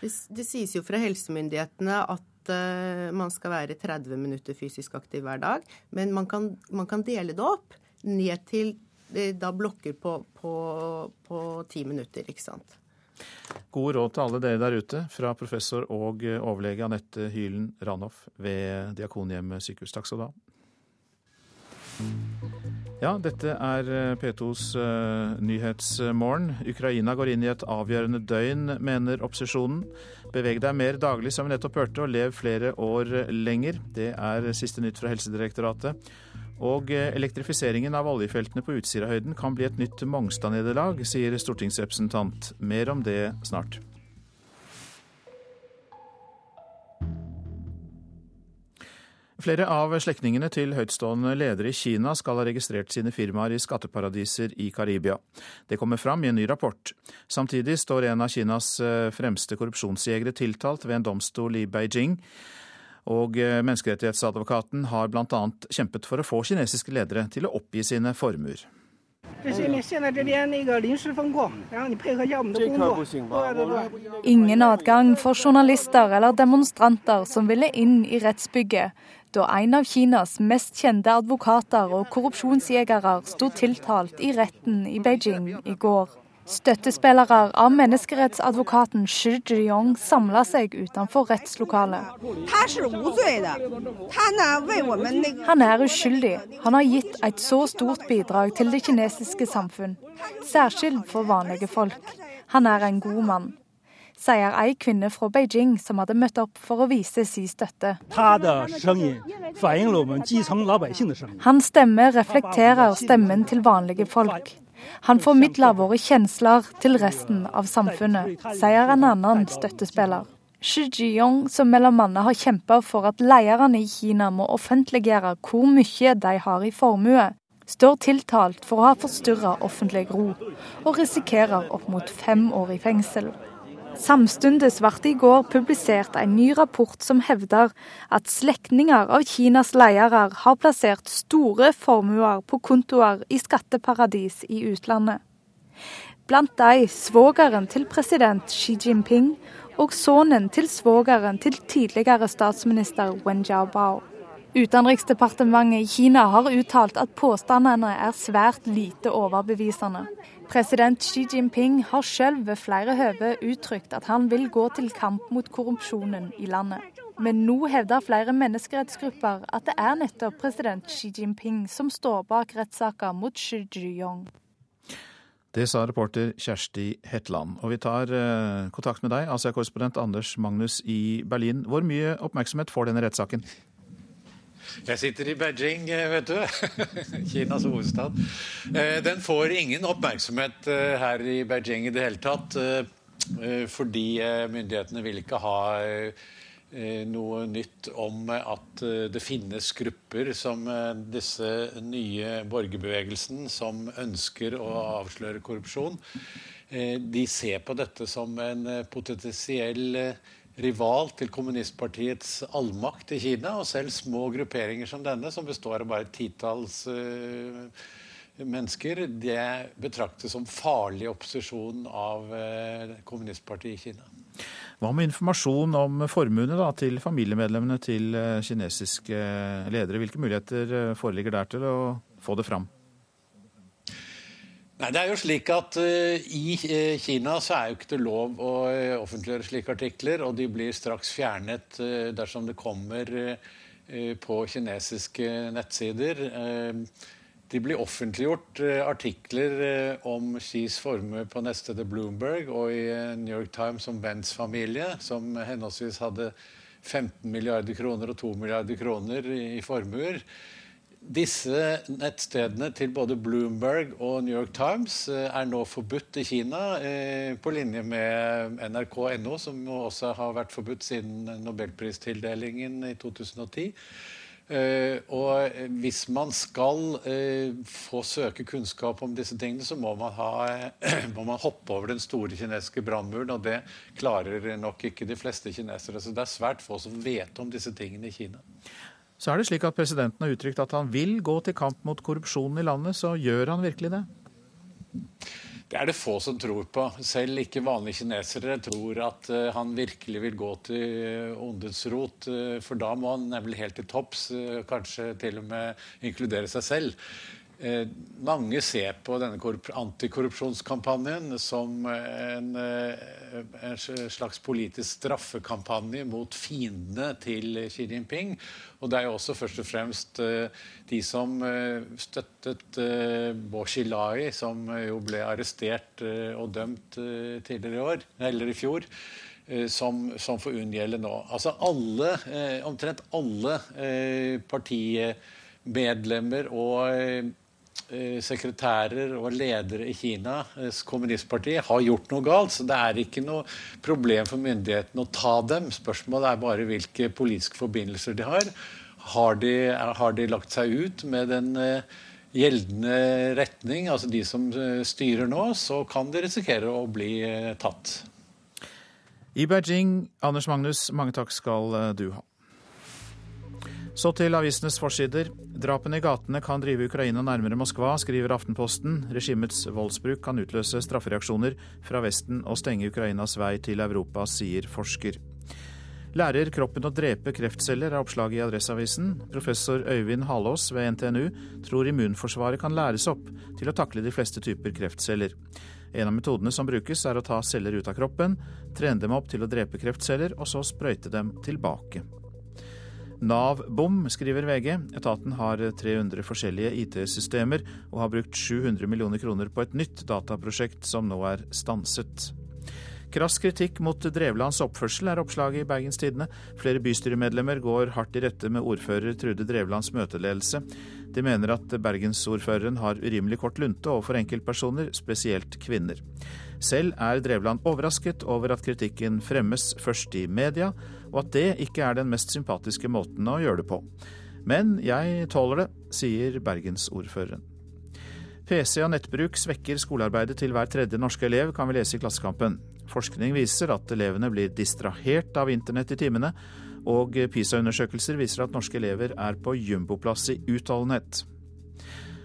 [0.00, 5.26] Det, det, sies jo fra helsemyndighetene at eh, man skal være 30 minutter fysisk aktiv
[5.26, 5.66] hver dag,
[5.96, 7.74] men man kan, man kan dele det opp
[8.06, 8.76] ned til
[9.10, 10.52] da blokker på, på,
[11.26, 12.78] på 10 minutter, ikke sant.
[13.70, 18.96] Gode råd til alle dere der ute fra professor og overlege Anette Hylen Ranhoff ved
[18.98, 19.94] Diakonhjemmet sykehus.
[19.94, 20.32] Takk skal du ha.
[23.00, 23.86] Ja, dette er
[24.20, 26.50] P2s uh, Nyhetsmorgen.
[26.68, 29.86] Ukraina går inn i et avgjørende døgn, mener opposisjonen.
[30.34, 33.80] Beveg deg mer daglig, som vi nettopp hørte, og lev flere år lenger.
[33.96, 36.12] Det er siste nytt fra Helsedirektoratet.
[36.60, 42.52] Og elektrifiseringen av oljefeltene på Utsirahøyden kan bli et nytt Mongstad-nederlag, sier stortingsrepresentant.
[42.60, 43.80] Mer om det snart.
[49.40, 54.52] Flere av slektningene til høytstående ledere i Kina skal ha registrert sine firmaer i skatteparadiser
[54.60, 55.16] i Karibia.
[55.64, 56.92] Det kommer fram i en ny rapport.
[57.24, 62.18] Samtidig står en av Kinas eh, fremste korrupsjonsjegere tiltalt ved en domstol i Beijing.
[63.10, 65.40] Og eh, menneskerettighetsadvokaten har bl.a.
[65.70, 68.62] kjempet for å få kinesiske ledere til å oppgi sine formuer.
[74.24, 78.92] Ingen adgang for journalister eller demonstranter som ville inn i rettsbygget,
[79.32, 85.54] da en av Kinas mest kjente advokater og korrupsjonsjegere sto tiltalt i retten i Beijing
[85.64, 86.19] i går.
[86.50, 92.02] Støttespillere av menneskerettsadvokaten Shi Zhiyong samla seg utenfor rettslokalet.
[95.46, 96.34] Han er uskyldig.
[96.64, 99.96] Han har gitt et så stort bidrag til det kinesiske samfunn,
[100.46, 102.14] særskilt for vanlige folk.
[102.56, 103.50] Han er en god mann
[104.20, 107.96] sier ei kvinne fra Beijing som hadde møtt opp for å vise sin støtte.
[111.46, 114.52] Hans stemme reflekterer stemmen til vanlige folk.
[115.08, 120.28] Han formidler våre kjensler til resten av samfunnet, sier en annen støttespiller.
[120.60, 125.64] Shi Jiyong, som mellom annet har kjempa for at lederne i Kina må offentliggjøre hvor
[125.72, 127.30] mye de har i formue,
[127.70, 130.34] står tiltalt for å ha forstyrra offentlig ro,
[130.84, 133.30] og risikerer opp mot fem år i fengsel.
[134.00, 137.74] Samtidig ble i går publisert en ny rapport som hevder
[138.08, 145.20] at slektninger av Kinas ledere har plassert store formuer på kontoer i skatteparadis i utlandet.
[146.30, 149.34] Blant de svogeren til president Xi Jinping
[149.76, 154.00] og sønnen til svogeren til tidligere statsminister Wen Jiabao.
[154.56, 160.06] Utenriksdepartementet i Kina har uttalt at påstandene er svært lite overbevisende.
[160.50, 165.28] President Xi Jinping har selv ved flere høve uttrykt at han vil gå til kamp
[165.30, 166.82] mot korrupsjonen i landet.
[167.22, 172.56] Men nå hevder flere menneskerettsgrupper at det er nettopp president Xi Jinping som står bak
[172.58, 174.26] rettssaker mot Xi Jiyong.
[175.54, 177.60] Det sa reporter Kjersti Hetland.
[177.62, 181.62] Og vi tar eh, kontakt med deg, Asia-korrespondent Anders Magnus i Berlin.
[181.66, 183.46] Hvor mye oppmerksomhet får denne rettssaken?
[184.86, 186.36] Jeg sitter i Beijing, eh, vet du.
[187.30, 188.16] Kinas hovedstad.
[188.70, 192.58] Eh, den får ingen oppmerksomhet eh, her i Beijing i det hele tatt.
[193.70, 194.04] Fordi
[194.50, 195.58] myndighetene vil ikke ha
[197.06, 198.80] noe nytt om at
[199.12, 200.64] det finnes grupper som
[201.12, 201.50] disse
[201.84, 204.70] nye borgerbevegelsen som ønsker å
[205.02, 206.00] avsløre korrupsjon.
[207.12, 210.00] De ser på dette som en potensiell
[210.62, 213.56] rival til kommunistpartiets allmakt i Kina.
[213.60, 217.66] Og selv små grupperinger som denne, som består av bare titalls uh,
[218.40, 219.44] mennesker, det
[219.80, 224.08] betraktes som farlig opposisjon av uh, kommunistpartiet i Kina.
[224.80, 229.24] Hva med informasjon om formuene da, til familiemedlemmene til uh, kinesiske
[229.72, 230.00] ledere?
[230.02, 231.78] Hvilke muligheter foreligger der til å
[232.24, 232.68] få det fram?
[234.80, 238.00] Nei, det er jo slik at uh, I uh, Kina så er jo ikke det
[238.00, 241.80] lov å uh, offentliggjøre slike artikler, og de blir straks fjernet
[242.16, 243.10] dersom det kommer
[244.22, 246.20] på kinesiske nettsider.
[247.50, 249.56] De blir offentliggjort artikler
[250.06, 252.84] om Xis formue på nettstedet Bloomberg og i
[253.18, 256.30] New York Times om Bens familie, som henholdsvis hadde
[256.84, 260.22] 15 milliarder kroner og 2 milliarder kroner i formuer.
[261.00, 266.60] Disse nettstedene til både Bloomberg og New York Times eh, er nå forbudt i Kina,
[266.84, 273.70] eh, på linje med nrk.no, som også har vært forbudt siden nobelpristildelingen i 2010.
[274.50, 276.96] Uh, og hvis man skal
[277.70, 280.30] få søke kunnskap om disse tingene, så må man, ha,
[281.14, 283.30] må man hoppe over den store kinesiske brannmuren.
[283.30, 283.60] Og det
[284.00, 286.02] klarer nok ikke de fleste kinesere.
[286.02, 288.42] Så det er svært få som vet om disse tingene i Kina.
[289.20, 291.98] Så er det slik at presidenten har uttrykt at han vil gå til kamp mot
[292.00, 292.96] korrupsjonen i landet.
[292.96, 294.04] Så gjør han virkelig det?
[295.70, 296.86] Det er det få som tror på.
[297.04, 302.26] Selv ikke vanlige kinesere tror at uh, han virkelig vil gå til ondets rot.
[302.26, 304.30] Uh, for da må han nemlig helt til topps,
[304.70, 306.96] kanskje til og med inkludere seg selv.
[307.60, 307.88] Eh,
[308.24, 309.36] mange ser på denne
[309.76, 313.00] antikorrupsjonskampanjen som en, eh,
[313.60, 313.76] en,
[314.08, 318.32] slags politisk straffekampanje mot fiendene til Xi Jinping.
[318.80, 320.48] Og det er jo også først og fremst eh,
[320.88, 321.36] de som
[322.00, 322.80] støttet
[323.52, 326.96] Bo Xilai, som jo ble arrestert og dømt
[327.44, 328.88] tidligere i år, eller i fjor.
[329.66, 331.10] Som, som får unngjelde nå.
[331.34, 332.12] Altså alle,
[332.68, 333.56] omtrent alle
[334.46, 335.16] partier
[335.66, 337.32] medlemmer og
[338.22, 342.54] sekretærer og ledere i Kinas kommunistparti har gjort noe galt.
[342.54, 343.42] Så det er ikke noe
[343.82, 345.72] problem for myndighetene å ta dem.
[345.74, 348.52] Spørsmålet er bare hvilke politiske forbindelser de har.
[349.14, 351.50] Har de, har de lagt seg ut med den
[352.36, 357.52] gjeldende retning, altså de som eh, styrer nå, så kan de risikere å bli eh,
[357.58, 358.00] tatt.
[359.38, 362.22] I Beijing, Anders Magnus, mange takk skal eh, du ha.
[363.94, 365.28] Så til avisenes forsider.
[365.60, 369.08] Drapene i gatene kan drive Ukraina nærmere Moskva, skriver Aftenposten.
[369.12, 375.18] Regimets voldsbruk kan utløse straffereaksjoner fra Vesten og stenge Ukrainas vei til Europa, sier forsker.
[376.18, 379.12] Lærer kroppen å drepe kreftceller, er oppslaget i Adresseavisen.
[379.30, 381.26] Professor Øyvind Halås ved NTNU
[381.66, 383.28] tror immunforsvaret kan læres opp
[383.58, 385.36] til å takle de fleste typer kreftceller.
[385.92, 388.38] En av metodene som brukes, er å ta celler ut av kroppen,
[388.74, 392.02] trene dem opp til å drepe kreftceller, og så sprøyte dem tilbake.
[393.20, 394.78] Nav-bom, skriver VG.
[394.96, 400.88] Etaten har 300 forskjellige IT-systemer og har brukt 700 millioner kroner på et nytt dataprosjekt
[400.88, 402.30] som nå er stanset.
[403.10, 406.28] Krass kritikk mot Drevlands oppførsel, er oppslaget i Bergens Tidende.
[406.60, 410.62] Flere bystyremedlemmer går hardt i rette med ordfører Trude Drevlands møteledelse.
[411.10, 415.98] De mener at bergensordføreren har urimelig kort lunte overfor enkeltpersoner, spesielt kvinner.
[416.62, 420.70] Selv er Drevland overrasket over at kritikken fremmes først i media,
[421.12, 423.80] og at det ikke er den mest sympatiske måten å gjøre det på.
[424.48, 427.42] Men jeg tåler det, sier bergensordføreren.
[428.50, 432.56] PC og nettbruk svekker skolearbeidet til hver tredje norske elev, kan vi lese i Klassekampen.
[432.90, 436.32] Forskning viser at elevene blir distrahert av internett i timene,
[436.88, 441.22] og PISA-undersøkelser viser at norske elever er på jumboplass i utholdenhet.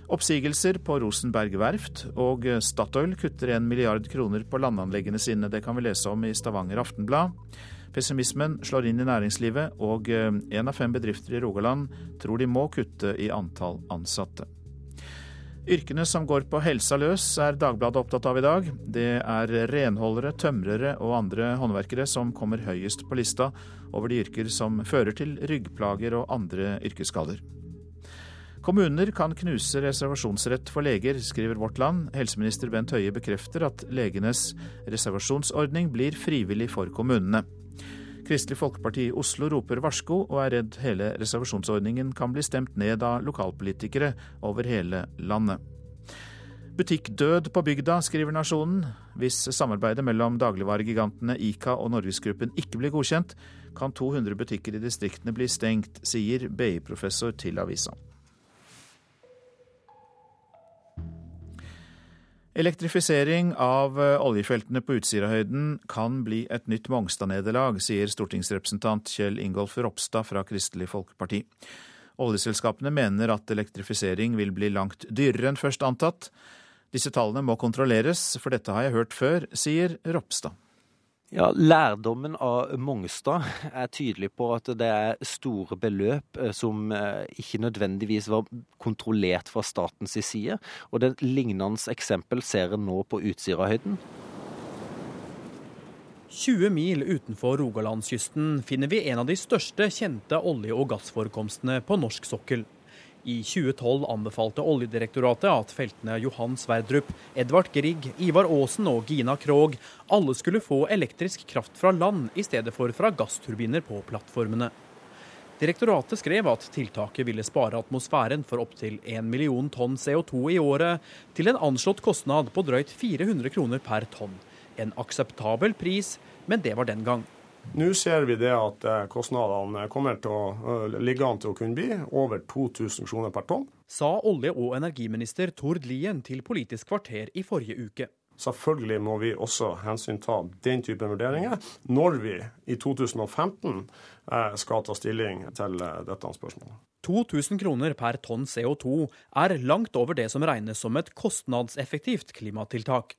[0.05, 5.49] Oppsigelser på Rosenberg verft, og Statoil kutter en milliard kroner på landanleggene sine.
[5.49, 7.33] Det kan vi lese om i Stavanger Aftenblad.
[7.95, 11.89] Pessimismen slår inn i næringslivet, og én av fem bedrifter i Rogaland
[12.21, 14.45] tror de må kutte i antall ansatte.
[15.65, 18.67] Yrkene som går på helsa løs, er Dagbladet opptatt av i dag.
[18.85, 23.49] Det er renholdere, tømrere og andre håndverkere som kommer høyest på lista
[23.89, 27.41] over de yrker som fører til ryggplager og andre yrkesskader.
[28.65, 32.07] Kommuner kan knuse reservasjonsrett for leger, skriver Vårt Land.
[32.17, 34.55] Helseminister Bent Høie bekrefter at legenes
[34.89, 37.43] reservasjonsordning blir frivillig for kommunene.
[38.25, 43.05] Kristelig Folkeparti i Oslo roper varsko og er redd hele reservasjonsordningen kan bli stemt ned
[43.05, 44.15] av lokalpolitikere
[44.49, 45.61] over hele landet.
[46.75, 48.81] Butikkdød på bygda, skriver Nasjonen.
[49.13, 53.37] Hvis samarbeidet mellom dagligvaregigantene Ica og Norgesgruppen ikke blir godkjent,
[53.77, 57.93] kan 200 butikker i distriktene bli stengt, sier BI-professor til avisa.
[62.55, 69.75] Elektrifisering av eh, oljefeltene på Utsirahøyden kan bli et nytt Mongstad-nederlag, sier stortingsrepresentant Kjell Ingolf
[69.75, 71.41] Ropstad fra Kristelig Folkeparti.
[72.23, 76.29] Oljeselskapene mener at elektrifisering vil bli langt dyrere enn først antatt.
[76.95, 80.55] Disse tallene må kontrolleres, for dette har jeg hørt før, sier Ropstad.
[81.33, 87.25] Ja, Lærdommen av Mongstad er tydelig på at det er store beløp eh, som eh,
[87.41, 88.45] ikke nødvendigvis var
[88.77, 90.59] kontrollert fra statens side.
[90.93, 93.97] Og det lignende eksempel ser en nå på Utsirahøyden.
[96.35, 101.97] 20 mil utenfor Rogalandskysten finner vi en av de største kjente olje- og gassforekomstene på
[101.97, 102.67] norsk sokkel.
[103.25, 109.73] I 2012 anbefalte Oljedirektoratet at feltene Johan Sverdrup, Edvard Grieg, Ivar Aasen og Gina Krog
[110.13, 114.69] alle skulle få elektrisk kraft fra land i stedet for fra gassturbiner på plattformene.
[115.57, 121.01] Direktoratet skrev at tiltaket ville spare atmosfæren for opptil 1 million tonn CO2 i året,
[121.33, 124.37] til en anslått kostnad på drøyt 400 kroner per tonn.
[124.77, 127.25] En akseptabel pris, men det var den gang.
[127.73, 131.57] Nå ser vi det at eh, kostnadene kommer til å eh, ligge an til å
[131.57, 133.65] kunne bli over 2000 kroner per tonn.
[133.91, 138.07] Sa olje- og energiminister Tord Lien til Politisk kvarter i forrige uke.
[138.39, 141.55] Selvfølgelig må vi også hensynta den type vurderinger
[141.87, 142.35] når vi
[142.71, 143.85] i 2015
[144.31, 146.79] eh, skal ta stilling til dette spørsmålet.
[147.05, 149.05] 2000 kroner per tonn CO2
[149.43, 153.13] er langt over det som regnes som et kostnadseffektivt klimatiltak.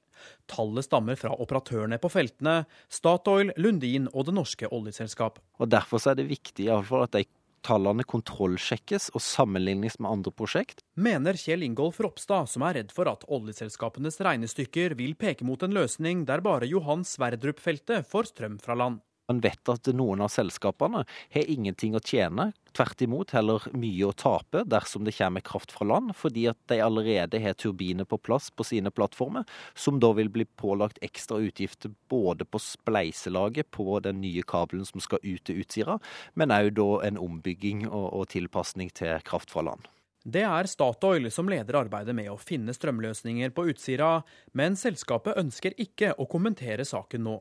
[0.50, 2.62] Tallet stammer fra operatørene på feltene,
[2.92, 5.40] Statoil, Lundin og det norske oljeselskap.
[5.60, 7.26] Og Derfor er det viktig at de
[7.66, 10.82] tallene kontrollsjekkes og sammenlignes med andre prosjekt.
[10.94, 15.74] Mener Kjell Ingolf Ropstad, som er redd for at oljeselskapenes regnestykker vil peke mot en
[15.74, 19.02] løsning der bare Johan Sverdrup-feltet får strøm fra land.
[19.26, 21.02] Man vet at noen av selskapene
[21.34, 25.88] har ingenting å tjene, tvert imot heller mye å tape dersom det kommer kraft fra
[25.88, 29.42] land, fordi at de allerede har turbiner på plass på sine plattformer,
[29.74, 35.02] som da vil bli pålagt ekstra utgifter både på spleiselaget på den nye kabelen som
[35.02, 35.98] skal ut til Utsira,
[36.38, 39.90] men òg da en ombygging og, og tilpasning til kraft fra land.
[40.26, 44.24] Det er Statoil som leder arbeidet med å finne strømløsninger på Utsira,
[44.58, 47.36] men selskapet ønsker ikke å kommentere saken nå.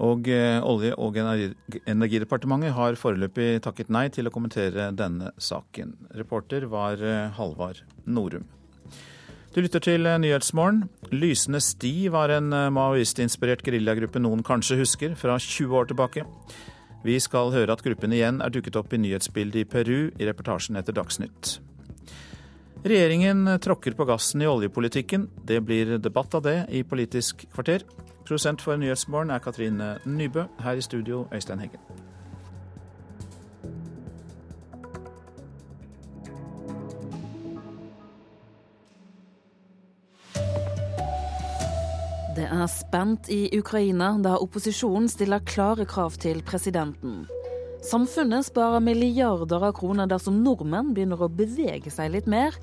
[0.00, 5.92] Og eh, Olje- og energidepartementet har foreløpig takket nei til å kommentere denne saken.
[6.16, 8.46] Reporter var eh, Halvard Norum.
[9.52, 10.86] Du lytter til eh, Nyhetsmorgen.
[11.12, 16.24] Lysende sti var en maoistinspirert geriljagruppe noen kanskje husker, fra 20 år tilbake.
[17.04, 20.80] Vi skal høre at gruppen igjen er dukket opp i nyhetsbildet i Peru i reportasjen
[20.80, 21.58] etter Dagsnytt.
[22.80, 25.26] Regjeringen tråkker på gassen i oljepolitikken.
[25.44, 27.84] Det blir debatt av det i Politisk kvarter.
[28.30, 30.44] Prosent for Nyhetsmorgen er Katrine Nybø.
[30.62, 31.80] Her i studio, Øystein Heggen.
[42.36, 47.26] Det er spent i Ukraina da opposisjonen stiller klare krav til presidenten.
[47.90, 52.54] Samfunnet sparer milliarder av kroner dersom nordmenn begynner å bevege seg litt mer.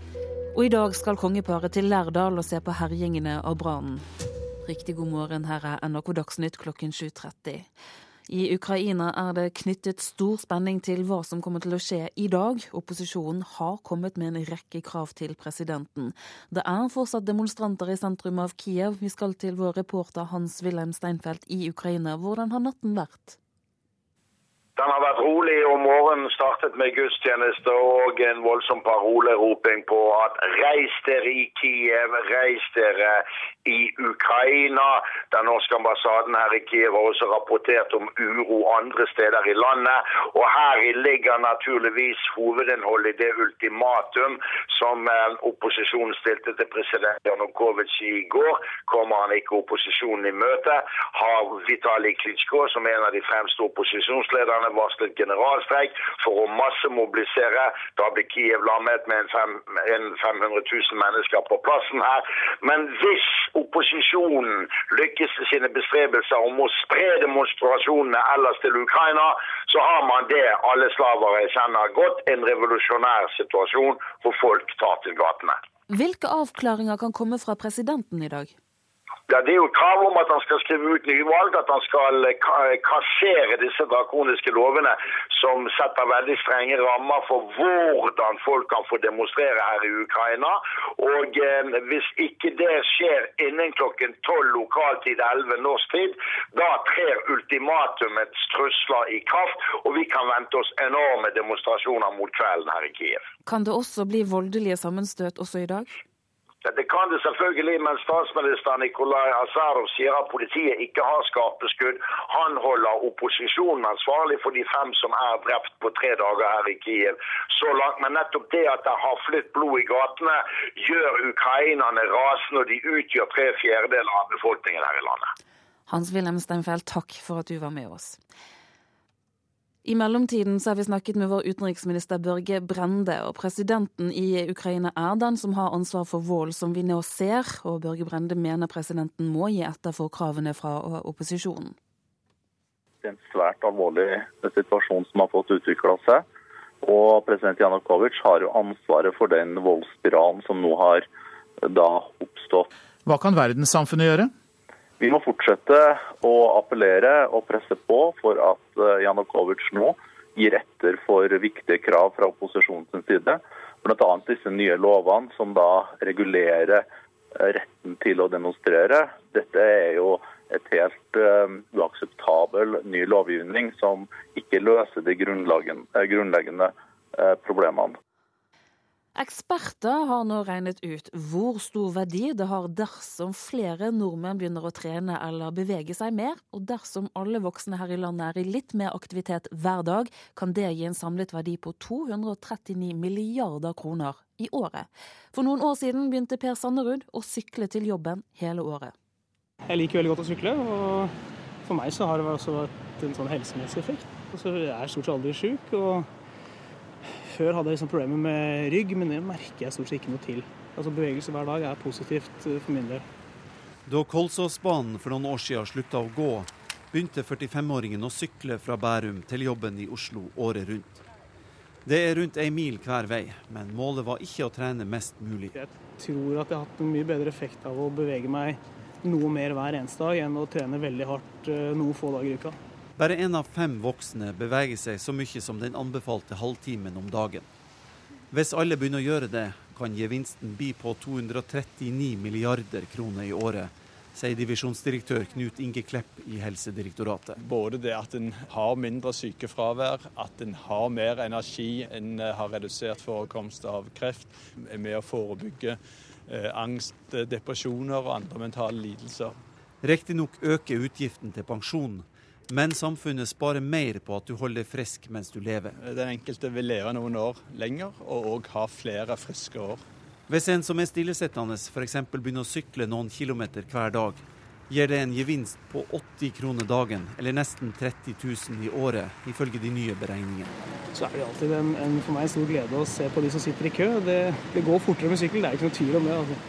[0.56, 4.00] Og i dag skal kongeparet til Lærdal og se på herjingene av brannen.
[4.68, 7.62] Riktig god morgen, her er NRK Dagsnytt klokken 7.30.
[8.36, 12.26] I Ukraina er det knyttet stor spenning til hva som kommer til å skje i
[12.28, 12.60] dag.
[12.76, 16.12] Opposisjonen har kommet med en rekke krav til presidenten.
[16.52, 19.00] Det er fortsatt demonstranter i sentrum av Kiev.
[19.00, 22.20] Vi skal til vår reporter Hans-Wilhelm Steinfeld i Ukraina.
[22.20, 23.40] Hvordan har natten vært?
[24.78, 30.38] Den har vært rolig, og morgenen startet med gudstjeneste og en voldsom paroleroping på at
[30.60, 33.14] reis dere i Kiev, reis dere
[33.76, 33.80] i
[34.12, 34.88] Ukraina.
[35.36, 40.00] Den norske ambassaden her i Kiev har også rapportert om uro andre steder i landet.
[40.40, 40.76] Og her
[41.08, 44.34] ligger naturligvis hovedinnholdet i det ultimatum
[44.80, 48.54] som eh, opposisjonen stilte til president Janukovitsj i går.
[48.94, 50.76] Kommer han ikke opposisjonen i møte,
[51.22, 55.92] har Vitalij Klitsjko, som er en av de fremste opposisjonslederne, varslet generalstreik
[56.24, 57.66] for å massemobilisere.
[58.00, 59.20] Da blir Kiev lammet med
[59.96, 62.22] en 500 000 mennesker på plassen her.
[62.70, 63.28] Men hvis
[63.62, 64.68] opposisjonen
[65.00, 69.28] lykkes i sine bestrebelser om å spre demonstrasjonene ellers til Ukraina,
[69.74, 75.18] så har man det alle slavere kjenner godt, en revolusjonær situasjon hvor folk tar til
[75.20, 75.58] gatene.
[75.98, 78.50] Hvilke avklaringer kan komme fra presidenten i dag?
[79.32, 81.84] Ja, Det er jo krav om at han skal skrive ut nye valg, at han
[81.90, 84.94] skal eh, kassere disse drakoniske lovene
[85.42, 90.54] som setter veldig strenge rammer for hvordan folk kan få demonstrere her i Ukraina.
[91.12, 96.16] Og eh, Hvis ikke det skjer innen klokken tolv lokaltid, 11 norsk tid,
[96.60, 102.72] da trer ultimatumets trusler i kraft, og vi kan vente oss enorme demonstrasjoner mot kvelden
[102.76, 103.32] her i Kiev.
[103.52, 105.98] Kan det også bli voldelige sammenstøt også i dag?
[106.80, 111.98] Det kan det selvfølgelig, men statsminister Nikolai Asarov sier at politiet ikke har skarpeskudd.
[112.38, 116.78] Han holder opposisjonen ansvarlig for de fem som er drept på tre dager her i
[116.86, 117.16] Kiev.
[117.60, 120.38] Så langt, Men nettopp det at det har flytt blod i gatene,
[120.90, 125.32] gjør ukrainerne rasende, og de utgjør tre fjerdedeler av befolkningen her i landet.
[125.94, 128.08] Hans-Wilhelm Steinfeld, takk for at du var med oss.
[129.88, 134.92] I mellomtiden så har vi snakket med vår utenriksminister Børge Brende, og presidenten i Ukraina
[135.00, 138.68] er den som har ansvar for vold som vi nå ser, og Børge Brende mener
[138.68, 140.74] presidenten må gi etter for kravene fra
[141.08, 141.72] opposisjonen.
[143.00, 144.10] Det er en svært alvorlig
[144.58, 146.28] situasjon som har fått utvikla seg.
[146.84, 151.08] Og president Janukovitsj har jo ansvaret for den voldsspiralen som nå har
[151.64, 151.88] da
[152.28, 152.76] oppstått.
[153.08, 154.28] Hva kan verdenssamfunnet gjøre?
[154.98, 155.78] Vi må fortsette
[156.26, 159.92] å appellere og presse på for at eh, Janukovitsj nå
[160.38, 163.38] gir etter for viktige krav fra opposisjonens side.
[163.86, 164.10] Bl.a.
[164.26, 169.06] disse nye lovene som da regulerer eh, retten til å demonstrere.
[169.38, 170.18] Dette er jo
[170.48, 174.06] et helt uh, uakseptabel ny lovgivning som
[174.40, 176.70] ikke løser de grunnleggende,
[177.44, 178.00] problemene.
[179.18, 184.72] Eksperter har nå regnet ut hvor stor verdi det har dersom flere nordmenn begynner å
[184.76, 188.76] trene eller bevege seg mer, og dersom alle voksne her i landet er i litt
[188.78, 194.52] mer aktivitet hver dag, kan det gi en samlet verdi på 239 milliarder kroner i
[194.54, 194.86] året.
[195.34, 198.94] For noen år siden begynte Per Sanderud å sykle til jobben hele året.
[199.66, 201.18] Jeg liker veldig godt å sykle, og
[201.66, 204.06] for meg så har det også vært en sånn helsemessig effekt.
[204.30, 205.74] Altså, jeg er stort sett aldri sjuk.
[205.74, 206.17] og
[207.38, 210.24] før hadde jeg liksom problemer med rygg, men det merker jeg stort sett ikke noe
[210.26, 210.44] til.
[210.76, 213.02] Altså Bevegelse hver dag er positivt eh, for min del.
[213.88, 216.32] Da Kolsåsbanen for noen år siden slutta å gå,
[216.92, 221.04] begynte 45-åringen å sykle fra Bærum til jobben i Oslo året rundt.
[221.88, 223.24] Det er rundt ei mil hver vei,
[223.56, 225.54] men målet var ikke å trene mest mulig.
[225.56, 225.70] Jeg
[226.04, 228.58] tror at jeg har hatt en mye bedre effekt av å bevege meg
[229.08, 232.40] noe mer hver eneste dag enn å trene veldig hardt eh, noen få dager i
[232.42, 232.52] uka.
[232.98, 237.44] Bare én av fem voksne beveger seg så mye som den anbefalte halvtimen om dagen.
[238.34, 243.70] Hvis alle begynner å gjøre det, kan gevinsten bli på 239 milliarder kroner i året,
[244.18, 247.38] sier divisjonsdirektør Knut Inge Klepp i Helsedirektoratet.
[247.38, 253.06] Både det at en har mindre sykefravær, at en har mer energi, en har redusert
[253.06, 254.26] forekomst av kreft,
[254.66, 259.38] er med å forebygge eh, angst, depresjoner og andre mentale lidelser.
[259.86, 262.00] Riktignok øker utgiften til pensjon,
[262.52, 265.76] men samfunnet sparer mer på at du holder deg frisk mens du lever.
[265.98, 269.82] Den enkelte vil leve noen år lenger, og òg ha flere friske år.
[270.28, 272.02] Hvis en som er stillesittende f.eks.
[272.12, 274.18] begynner å sykle noen kilometer hver dag,
[274.70, 279.62] gir det en gevinst på 80 kroner dagen, eller nesten 30 000 i året, ifølge
[279.64, 280.52] de nye beregningene.
[280.94, 283.44] Så er det alltid en, en, for meg stor glede å se på de som
[283.44, 283.90] sitter i kø.
[284.04, 284.20] Det,
[284.56, 286.18] det går fortere med sykkel, det er ikke noe tvil om det.
[286.24, 286.40] altså.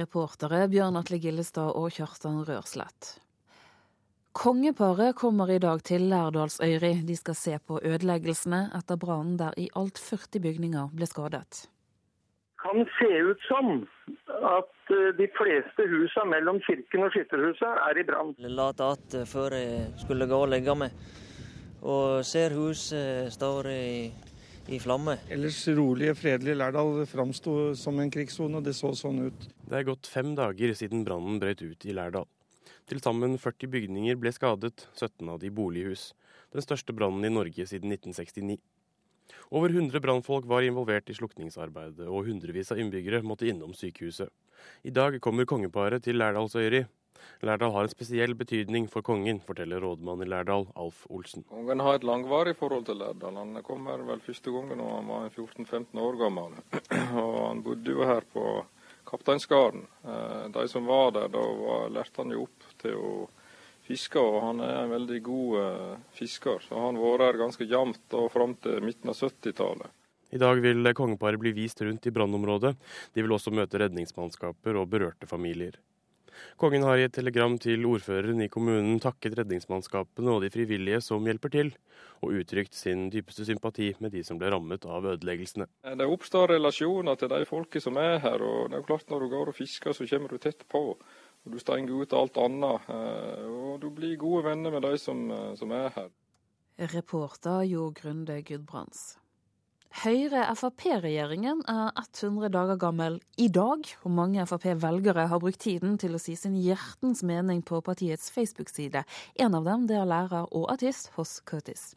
[0.00, 3.14] Reportere Bjørn Atle Gillestad og Kjartan Rørslett.
[4.32, 6.92] Kongeparet kommer i dag til Lærdalsøyri.
[7.02, 11.66] De skal se på ødeleggelsene etter brannen der i alt 40 bygninger ble skadet.
[11.66, 13.66] Det Kan se ut som
[14.28, 18.34] at eh, de fleste husene mellom kirken og skytterhuset er i brann.
[18.38, 20.90] Jeg la att før jeg skulle gå og legge meg,
[21.82, 24.12] og ser huset står i,
[24.68, 25.16] i flamme.
[25.30, 29.48] Ellers rolige, fredelige Lærdal framsto som en krigssone, og det så sånn ut.
[29.68, 32.28] Det er gått fem dager siden brannen brøt ut i Lærdal.
[32.90, 36.08] Til sammen 40 bygninger ble skadet, 17 av de bolighus.
[36.50, 38.56] Den største brannen i Norge siden 1969.
[39.54, 44.32] Over 100 brannfolk var involvert i slukningsarbeidet, og hundrevis av innbyggere måtte innom sykehuset.
[44.82, 46.82] I dag kommer kongeparet til Lærdalsøyri.
[47.46, 51.46] Lærdal har en spesiell betydning for kongen, forteller rådmann i Lærdal, Alf Olsen.
[51.52, 53.38] Kongen har et langvarig forhold til Lærdal.
[53.38, 56.58] Han kommer vel første gangen da han var 14-15 år gammel.
[57.22, 58.46] Og han bodde jo her på
[59.10, 59.86] Kapteinsgarden.
[60.04, 61.46] Eh, de som var der, da
[61.90, 63.14] lærte han jo opp til å
[63.86, 66.62] fiske, og han er en veldig god uh, fisker.
[66.66, 69.96] Så han har vært her ganske jevnt fram til midten av 70-tallet.
[70.30, 72.76] I dag vil kongeparet bli vist rundt i brannområdet.
[73.14, 75.80] De vil også møte redningsmannskaper og berørte familier.
[76.60, 81.26] Kongen har i et telegram til ordføreren i kommunen takket redningsmannskapene og de frivillige som
[81.26, 81.72] hjelper til,
[82.20, 85.68] og uttrykt sin dypeste sympati med de som ble rammet av ødeleggelsene.
[85.98, 88.42] Det oppstår relasjoner til de folket som er her.
[88.42, 90.96] og det er klart Når du går og fisker, så kommer du tett på.
[91.44, 92.90] Og Du stenger ut alt annet.
[92.90, 96.10] Eh, og du blir gode venner med de som, eh, som er her.
[96.78, 99.18] Reporter Jo Grunde Gudbrands.
[99.90, 106.20] Høyre-Frp-regjeringen er 100 dager gammel i dag, og mange Frp-velgere har brukt tiden til å
[106.22, 109.02] si sin hjertens mening på partiets Facebook-side.
[109.34, 111.96] En av dem det er lærer og artist hos Curtis.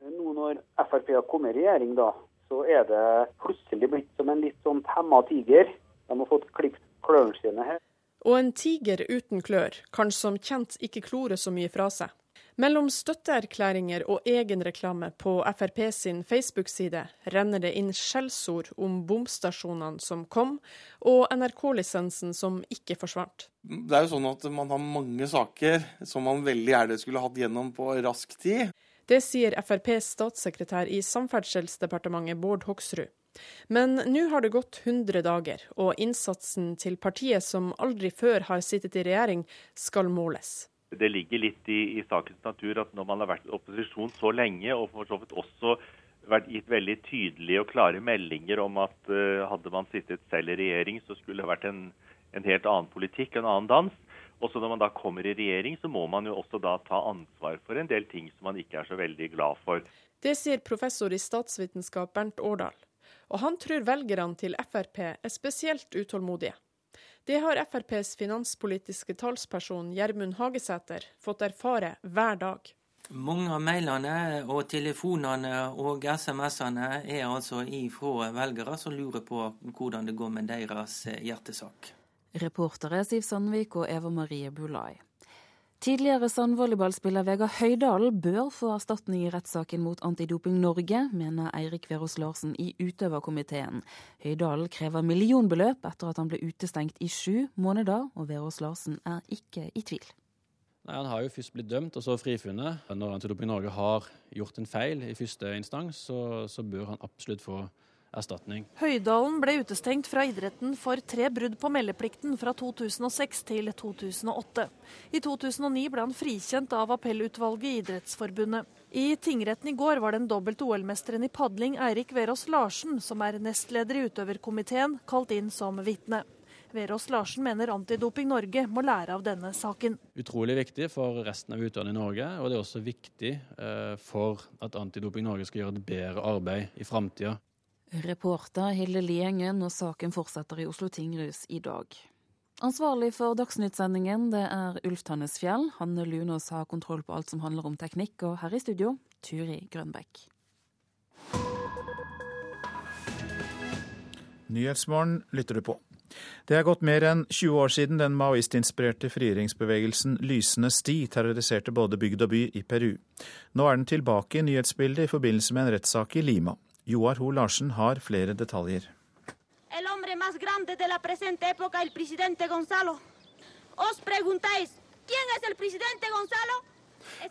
[0.00, 2.12] Nå når Frp har kommet i regjering, da,
[2.48, 3.04] så er det
[3.42, 5.74] plutselig blitt som en litt sånn temma tiger.
[6.06, 7.82] De har fått klippet klørne sine her.
[8.26, 12.10] Og en tiger uten klør kan som kjent ikke klore så mye fra seg.
[12.56, 17.02] Mellom støtteerklæringer og egenreklame på Frp sin Facebook-side
[17.34, 20.54] renner det inn skjellsord om bomstasjonene som kom,
[21.04, 23.50] og NRK-lisensen som ikke forsvant.
[23.60, 27.36] Det er jo sånn at man har mange saker som man veldig gjerne skulle hatt
[27.44, 28.72] gjennom på rask tid.
[29.06, 33.12] Det sier FrPs statssekretær i Samferdselsdepartementet Bård Hoksrud.
[33.68, 38.64] Men nå har det gått 100 dager, og innsatsen til partiet som aldri før har
[38.64, 43.22] sittet i regjering, skal måles det ligger litt i, i, sakens natur at når man
[43.22, 45.76] har vært i opposisjon så lenge, og for så vidt også
[46.30, 50.58] vært gitt veldig tydelige og klare meldinger om at uh, hadde man sittet selv i
[50.62, 51.84] regjering, så skulle det vært en,
[52.34, 54.02] en helt annen politikk, en annen dans.
[54.42, 56.98] Og så når man da kommer i regjering, så må man jo også da ta
[57.08, 59.86] ansvar for en del ting som man ikke er så veldig glad for.
[60.24, 62.74] Det sier professor i statsvitenskap Bernt Årdal.
[63.28, 66.54] Og han tror velgerne til Frp er spesielt utålmodige.
[67.26, 72.70] Det har FrPs finanspolitiske talsperson Gjermund Hagesæter fått erfare hver dag.
[73.10, 79.42] Mange av mailene og telefonene og SMS-ene er altså ifra velgere som lurer på
[79.78, 81.92] hvordan det går med deres hjertesak.
[82.42, 84.94] Reportere Siv Sandvik og Eva Marie Bulai.
[85.86, 92.16] Tidligere sandvolleyballspiller Vegard Høydalen bør få erstatning i rettssaken mot Antidoping Norge, mener Eirik Verås
[92.18, 93.84] Larsen i utøverkomiteen.
[94.24, 99.22] Høydalen krever millionbeløp etter at han ble utestengt i sju måneder, og Verås Larsen er
[99.30, 100.02] ikke i tvil.
[100.90, 102.82] Nei, Han har jo først blitt dømt og så frifunnet.
[102.90, 107.46] Når Antidoping Norge har gjort en feil i første instans, så, så bør han absolutt
[107.46, 107.85] få erstatning.
[108.80, 114.64] Høydalen ble utestengt fra idretten for tre brudd på meldeplikten fra 2006 til 2008.
[115.12, 118.64] I 2009 ble han frikjent av appellutvalget i Idrettsforbundet.
[118.96, 123.36] I tingretten i går var den dobbelt OL-mesteren i padling Eirik Verås Larsen, som er
[123.42, 126.22] nestleder i utøverkomiteen, kalt inn som vitne.
[126.72, 129.98] Verås Larsen mener Antidoping Norge må lære av denne saken.
[130.18, 134.44] Utrolig viktig for resten av utøverne i Norge, og det er også viktig eh, for
[134.64, 137.36] at Antidoping Norge skal gjøre et bedre arbeid i framtida.
[137.92, 141.86] Reporter Hilde Liengen, og saken fortsetter i Oslo tingrus i dag.
[142.64, 145.68] Ansvarlig for Dagsnytt-sendingen det er Ulf Tannesfjell.
[145.76, 149.60] Hanne Lunås har kontroll på alt som handler om teknikk, og her i studio Turi
[149.70, 150.24] Grønbekk.
[154.48, 155.78] Nyhetsmorgen lytter du på.
[156.46, 161.98] Det er gått mer enn 20 år siden den maoistinspirerte frigjøringsbevegelsen Lysende sti terroriserte både
[162.00, 162.92] bygd og by i Peru.
[163.58, 166.54] Nå er den tilbake i nyhetsbildet i forbindelse med en rettssak i Lima.
[166.86, 168.84] Joar Ho Larsen har flere detaljer.
[169.78, 173.00] El hombre más grande de la presente época, el presidente Gonzalo.
[173.76, 174.70] Os preguntáis,
[175.04, 176.62] ¿quién es el presidente Gonzalo?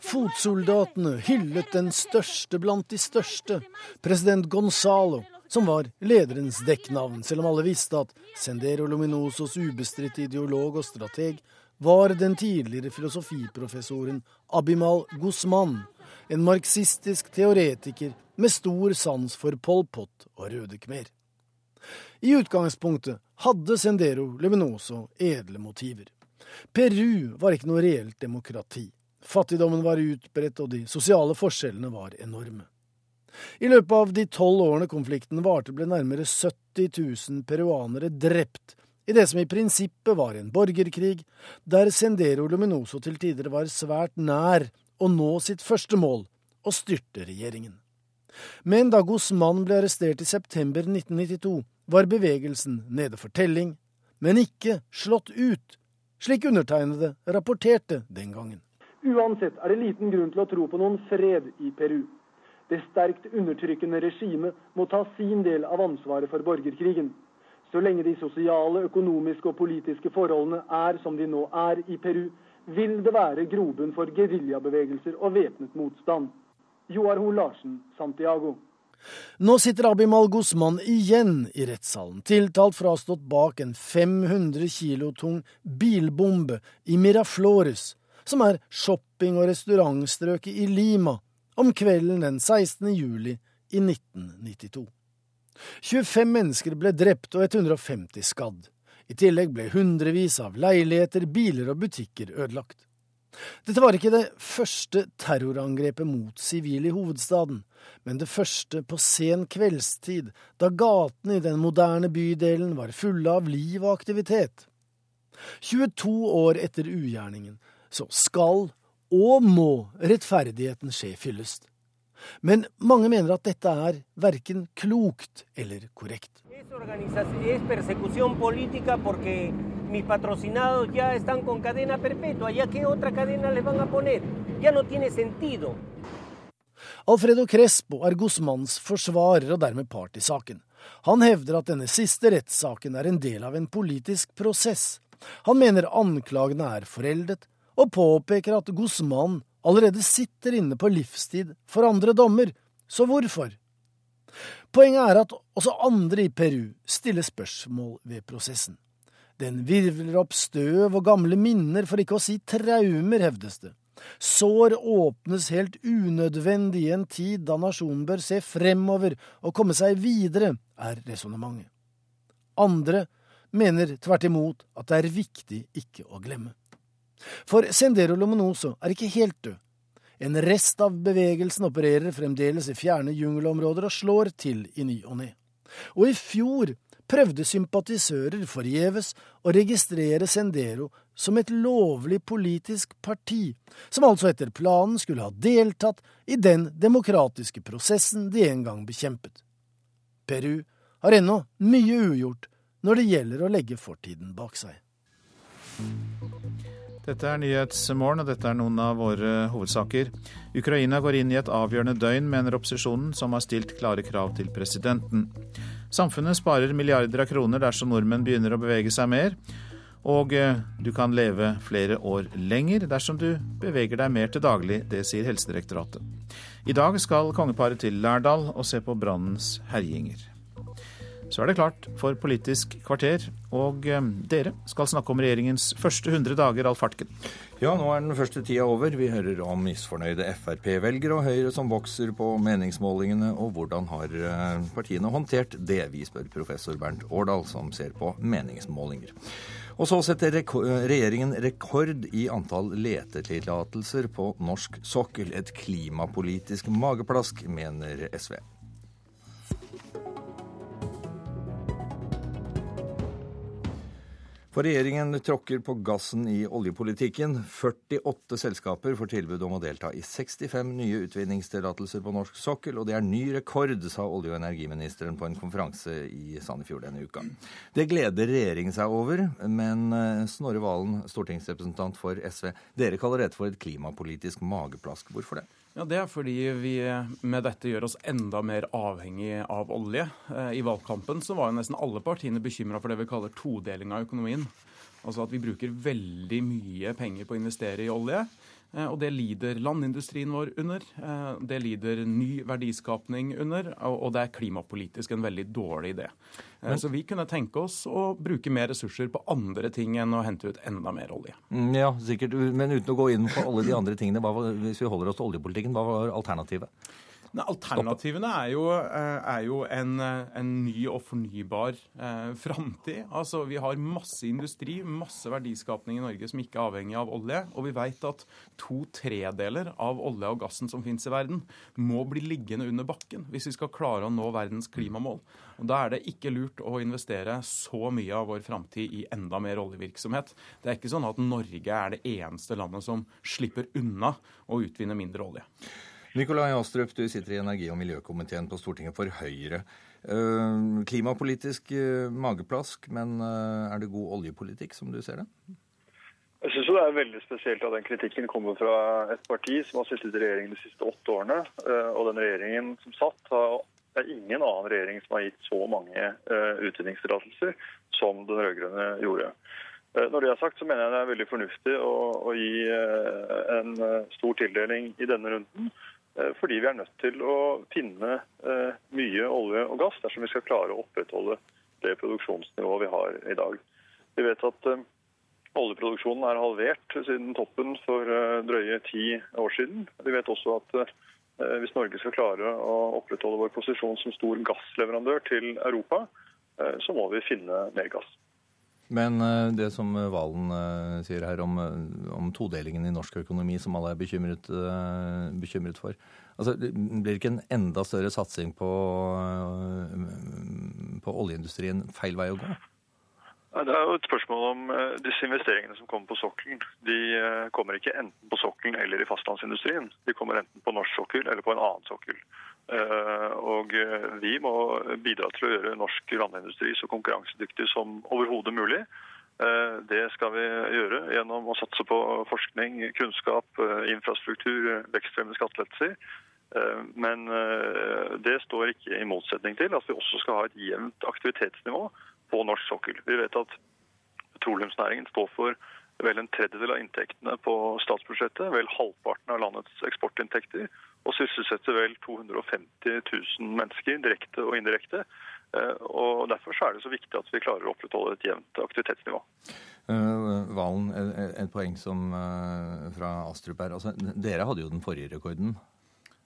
[0.00, 3.62] Fotsoldatene hyllet den største blant de største,
[4.04, 10.82] president Gonzalo, som var lederens dekknavn, selv om alle visste at Sendero Luminosos ubestridte ideolog
[10.82, 11.40] og strateg
[11.78, 14.20] var den tidligere filosofiprofessoren
[14.52, 15.78] Abimal Guzman,
[16.28, 21.08] en marxistisk teoretiker med stor sans for Pol Pot og Røde Khmer.
[22.20, 26.08] I utgangspunktet hadde Sendero Luminoso edle motiver.
[26.72, 28.86] Peru var ikke noe reelt demokrati.
[29.26, 32.64] Fattigdommen var utbredt, og de sosiale forskjellene var enorme.
[33.60, 38.76] I løpet av de tolv årene konflikten varte, ble nærmere 70 000 peruanere drept
[39.06, 41.20] i det som i prinsippet var en borgerkrig,
[41.64, 44.66] der Sendero Luminoso til tider var svært nær
[44.98, 46.24] å nå sitt første mål,
[46.66, 47.76] å styrte regjeringen.
[48.64, 53.76] Men da Guzman ble arrestert i september 1992, var bevegelsen nede for telling,
[54.18, 55.78] men ikke slått ut,
[56.20, 58.60] slik undertegnede rapporterte den gangen.
[59.06, 62.00] Uansett er det liten grunn til å tro på noen fred i Peru.
[62.66, 67.12] Det sterkt undertrykkende regimet må ta sin del av ansvaret for borgerkrigen.
[67.70, 72.26] Så lenge de sosiale, økonomiske og politiske forholdene er som de nå er i Peru,
[72.74, 76.32] vil det være grobunn for geriljabevegelser og væpnet motstand.
[76.88, 78.56] Joar Ho Larsen, Santiago.
[79.38, 84.68] Nå sitter Abimal Guzman igjen i rettssalen, tiltalt for å ha stått bak en 500
[84.72, 87.94] kilo tung bilbombe i Miraflores,
[88.24, 91.18] som er shopping- og restaurantstrøket i Lima,
[91.56, 92.94] om kvelden den 16.
[92.94, 93.36] juli
[93.70, 94.86] i 1992.
[95.80, 98.66] 25 mennesker ble drept og 150 skadd.
[99.08, 102.85] I tillegg ble hundrevis av leiligheter, biler og butikker ødelagt.
[103.66, 107.62] Dette var ikke det første terrorangrepet mot sivile i hovedstaden,
[108.06, 113.48] men det første på sen kveldstid, da gatene i den moderne bydelen var fulle av
[113.50, 114.66] liv og aktivitet.
[115.60, 117.58] 22 år etter ugjerningen
[117.92, 118.68] så skal
[119.14, 119.70] og må
[120.02, 121.68] rettferdigheten skje fyllest.
[122.40, 126.42] Men mange mener at dette er verken klokt eller korrekt.
[137.06, 140.60] Alfredo Crespo er Guzmans forsvarer og dermed part i saken.
[141.08, 145.00] Han hevder at denne siste rettssaken er en del av en politisk prosess.
[145.48, 147.46] Han mener anklagene er foreldet,
[147.76, 152.52] og påpeker at Guzman allerede sitter inne på livstid for andre dommer,
[152.88, 153.50] så hvorfor?
[154.72, 158.76] Poenget er at også andre i Peru stiller spørsmål ved prosessen.
[159.40, 163.72] Den virvler opp støv og gamle minner, for ikke å si traumer, hevdes det.
[164.20, 169.98] Sår åpnes helt unødvendig i en tid da nasjonen bør se fremover og komme seg
[170.00, 171.68] videre, er resonnementet.
[172.56, 173.04] Andre
[173.56, 176.54] mener tvert imot at det er viktig ikke å glemme.
[177.48, 179.56] For Sendero Lomonoso er ikke helt død.
[180.18, 185.18] En rest av bevegelsen opererer fremdeles i fjerne jungelområder og slår til i ny og
[185.20, 185.34] ne.
[185.92, 186.72] Og i fjor
[187.08, 189.12] prøvde sympatisører forgjeves
[189.46, 193.54] å registrere Sendero som et lovlig politisk parti,
[193.88, 199.42] som altså etter planen skulle ha deltatt i den demokratiske prosessen de en gang bekjempet.
[200.26, 200.60] Peru
[201.06, 202.50] har ennå mye ugjort
[202.86, 204.74] når det gjelder å legge fortiden bak seg.
[207.06, 210.08] Dette er Nyhetsmorgen, og dette er noen av våre hovedsaker.
[210.58, 214.50] Ukraina går inn i et avgjørende døgn, mener opposisjonen, som har stilt klare krav til
[214.50, 215.28] presidenten.
[215.90, 219.36] Samfunnet sparer milliarder av kroner dersom nordmenn begynner å bevege seg mer.
[220.06, 223.32] Og eh, du kan leve flere år lenger dersom du
[223.62, 224.84] beveger deg mer til daglig.
[224.90, 226.02] Det sier Helsedirektoratet.
[226.66, 230.35] I dag skal kongeparet til Lærdal og se på brannens herjinger.
[231.36, 236.08] Så er det klart for Politisk kvarter, og eh, dere skal snakke om regjeringens første
[236.08, 237.10] 100 dager, Alf Hartken.
[237.60, 238.96] Ja, nå er den første tida over.
[238.96, 244.64] Vi hører om misfornøyde Frp-velgere og Høyre som vokser på meningsmålingene, og hvordan har eh,
[244.72, 245.82] partiene håndtert det?
[245.92, 249.12] Vi spør professor Bernt Årdal, som ser på meningsmålinger.
[249.76, 255.36] Og så setter regjeringen rekord i antall letetillatelser på norsk sokkel.
[255.36, 258.38] Et klimapolitisk mageplask, mener SV.
[264.56, 267.34] For regjeringen tråkker på gassen i oljepolitikken.
[267.44, 272.86] 48 selskaper får tilbud om å delta i 65 nye utvinningstillatelser på norsk sokkel, og
[272.88, 277.26] det er ny rekord, sa olje- og energiministeren på en konferanse i Sandefjord denne uka.
[277.76, 283.36] Det gleder regjeringen seg over, men eh, Snorre Valen, stortingsrepresentant for SV, dere kaller dette
[283.36, 285.12] for et klimapolitisk mageplask.
[285.12, 285.48] Hvorfor det?
[285.76, 286.78] Ja, Det er fordi vi
[287.20, 290.06] med dette gjør oss enda mer avhengig av olje.
[290.32, 293.92] Eh, I valgkampen så var jo nesten alle partiene bekymra for det vi kaller todeling
[293.92, 294.46] av økonomien.
[295.04, 298.22] Altså at vi bruker veldig mye penger på å investere i olje.
[298.76, 300.84] Eh, og det lider landindustrien vår under.
[301.00, 306.10] Eh, det lider ny verdiskapning under, og det er klimapolitisk en veldig dårlig idé.
[306.60, 310.12] Eh, Men, så vi kunne tenke oss å bruke mer ressurser på andre ting enn
[310.14, 311.34] å hente ut enda mer olje.
[311.50, 312.36] Mm, ja, sikkert.
[312.36, 315.20] Men uten å gå inn på alle de andre tingene, var, hvis vi holder oss
[315.20, 316.68] til oljepolitikken, hva var alternativet?
[317.44, 323.04] Alternativene er jo, eh, er jo en, eh, en, ny og fornybar eh, framtid.
[323.10, 327.42] Altså, vi har masse industri, masse verdiskapning i Norge som ikke er avhengig av olje.
[327.54, 328.24] Og vi vet at
[328.56, 331.42] to tredeler av olje og gassen som finnes i verden,
[331.76, 335.20] må bli liggende under bakken hvis vi skal klare å nå verdens klimamål.
[335.60, 339.40] Og Da er det ikke lurt å investere så mye av vår framtid i enda
[339.42, 340.32] mer oljevirksomhet.
[340.62, 344.14] Det er ikke sånn at Norge er det eneste landet som slipper unna
[344.48, 345.44] å utvinne mindre olje.
[346.16, 349.58] Nikolai Astrup, du sitter i energi- og miljøkomiteen på Stortinget for Høyre.
[350.08, 350.54] Eh,
[350.88, 355.26] klimapolitisk eh, mageplask, men eh, er det god oljepolitikk, som du ser det?
[356.46, 358.78] Jeg syns det er veldig spesielt at den kritikken kommer fra
[359.12, 361.40] et parti som har sittet i regjering de siste åtte årene.
[361.96, 366.10] Og den regjeringen som satt, det er ingen annen regjering som har gitt så mange
[366.68, 367.56] utvinningstillatelser
[367.98, 369.32] som den rød-grønne gjorde.
[369.96, 371.92] Når det er sagt, så mener jeg det er veldig fornuftig å,
[372.30, 372.52] å gi
[373.56, 373.74] en
[374.14, 375.72] stor tildeling i denne runden.
[376.18, 377.36] Eh, fordi vi er nødt til å
[377.74, 378.18] finne
[378.48, 381.36] eh, mye olje og gass dersom vi skal klare å opprettholde
[381.84, 383.58] det produksjonsnivået vi har i dag.
[384.16, 384.84] Vi vet at eh,
[385.60, 388.08] oljeproduksjonen er halvert siden toppen for
[388.48, 389.86] drøye ti år siden.
[390.04, 390.96] Vi vet også at
[391.36, 396.02] hvis Norge skal klare å opprettholde vår posisjon som stor gassleverandør til Europa,
[396.84, 398.08] så må vi finne mer gass.
[398.88, 403.58] Men eh, det som Valen eh, sier her om, eh, om, todelingen i norsk økonomi,
[403.58, 404.46] som alle er bekymret,
[405.40, 405.96] bekymret for
[406.36, 408.70] altså, Blir det ikke en enda større satsing på,
[411.02, 412.56] på oljeindustrien feil vei å gå?
[413.56, 414.64] Det er jo et spørsmål om
[415.00, 416.58] disse investeringene som kommer på sokkelen.
[416.84, 416.98] De
[417.56, 419.88] kommer ikke enten på sokkelen eller i fastlandsindustrien.
[420.04, 422.18] De kommer enten på norsk sokkel eller på en annen sokkel.
[422.66, 424.52] Eh, og eh, vi må
[424.98, 428.80] bidra til å gjøre norsk landindustri så konkurransedyktig som overhodet mulig.
[429.38, 430.42] Eh, det skal vi
[430.74, 431.98] gjøre gjennom å satse på
[432.30, 433.46] forskning, kunnskap,
[433.92, 435.98] infrastruktur, vekstfremmende skattelettelser.
[436.94, 437.24] Men
[438.22, 441.80] det står ikke i motsetning til at vi også skal ha et jevnt aktivitetsnivå
[442.30, 443.00] på norsk sokkel.
[443.04, 443.56] Vi vet at
[444.36, 445.58] petroleumsnæringen står for
[446.04, 447.54] vel en tredjedel av inntektene på
[447.84, 450.66] statsbudsjettet, vel halvparten av landets eksportinntekter
[451.06, 455.04] og sysselsetter vel 250 000 mennesker direkte og indirekte.
[455.56, 459.22] Eh, og Derfor er det så viktig at vi klarer å opprettholde et jevnt aktivitetsnivå.
[459.86, 460.90] Uh, Valen,
[461.38, 463.76] et poeng som, uh, fra Astrup her.
[463.76, 465.54] Altså, dere hadde jo den forrige rekorden.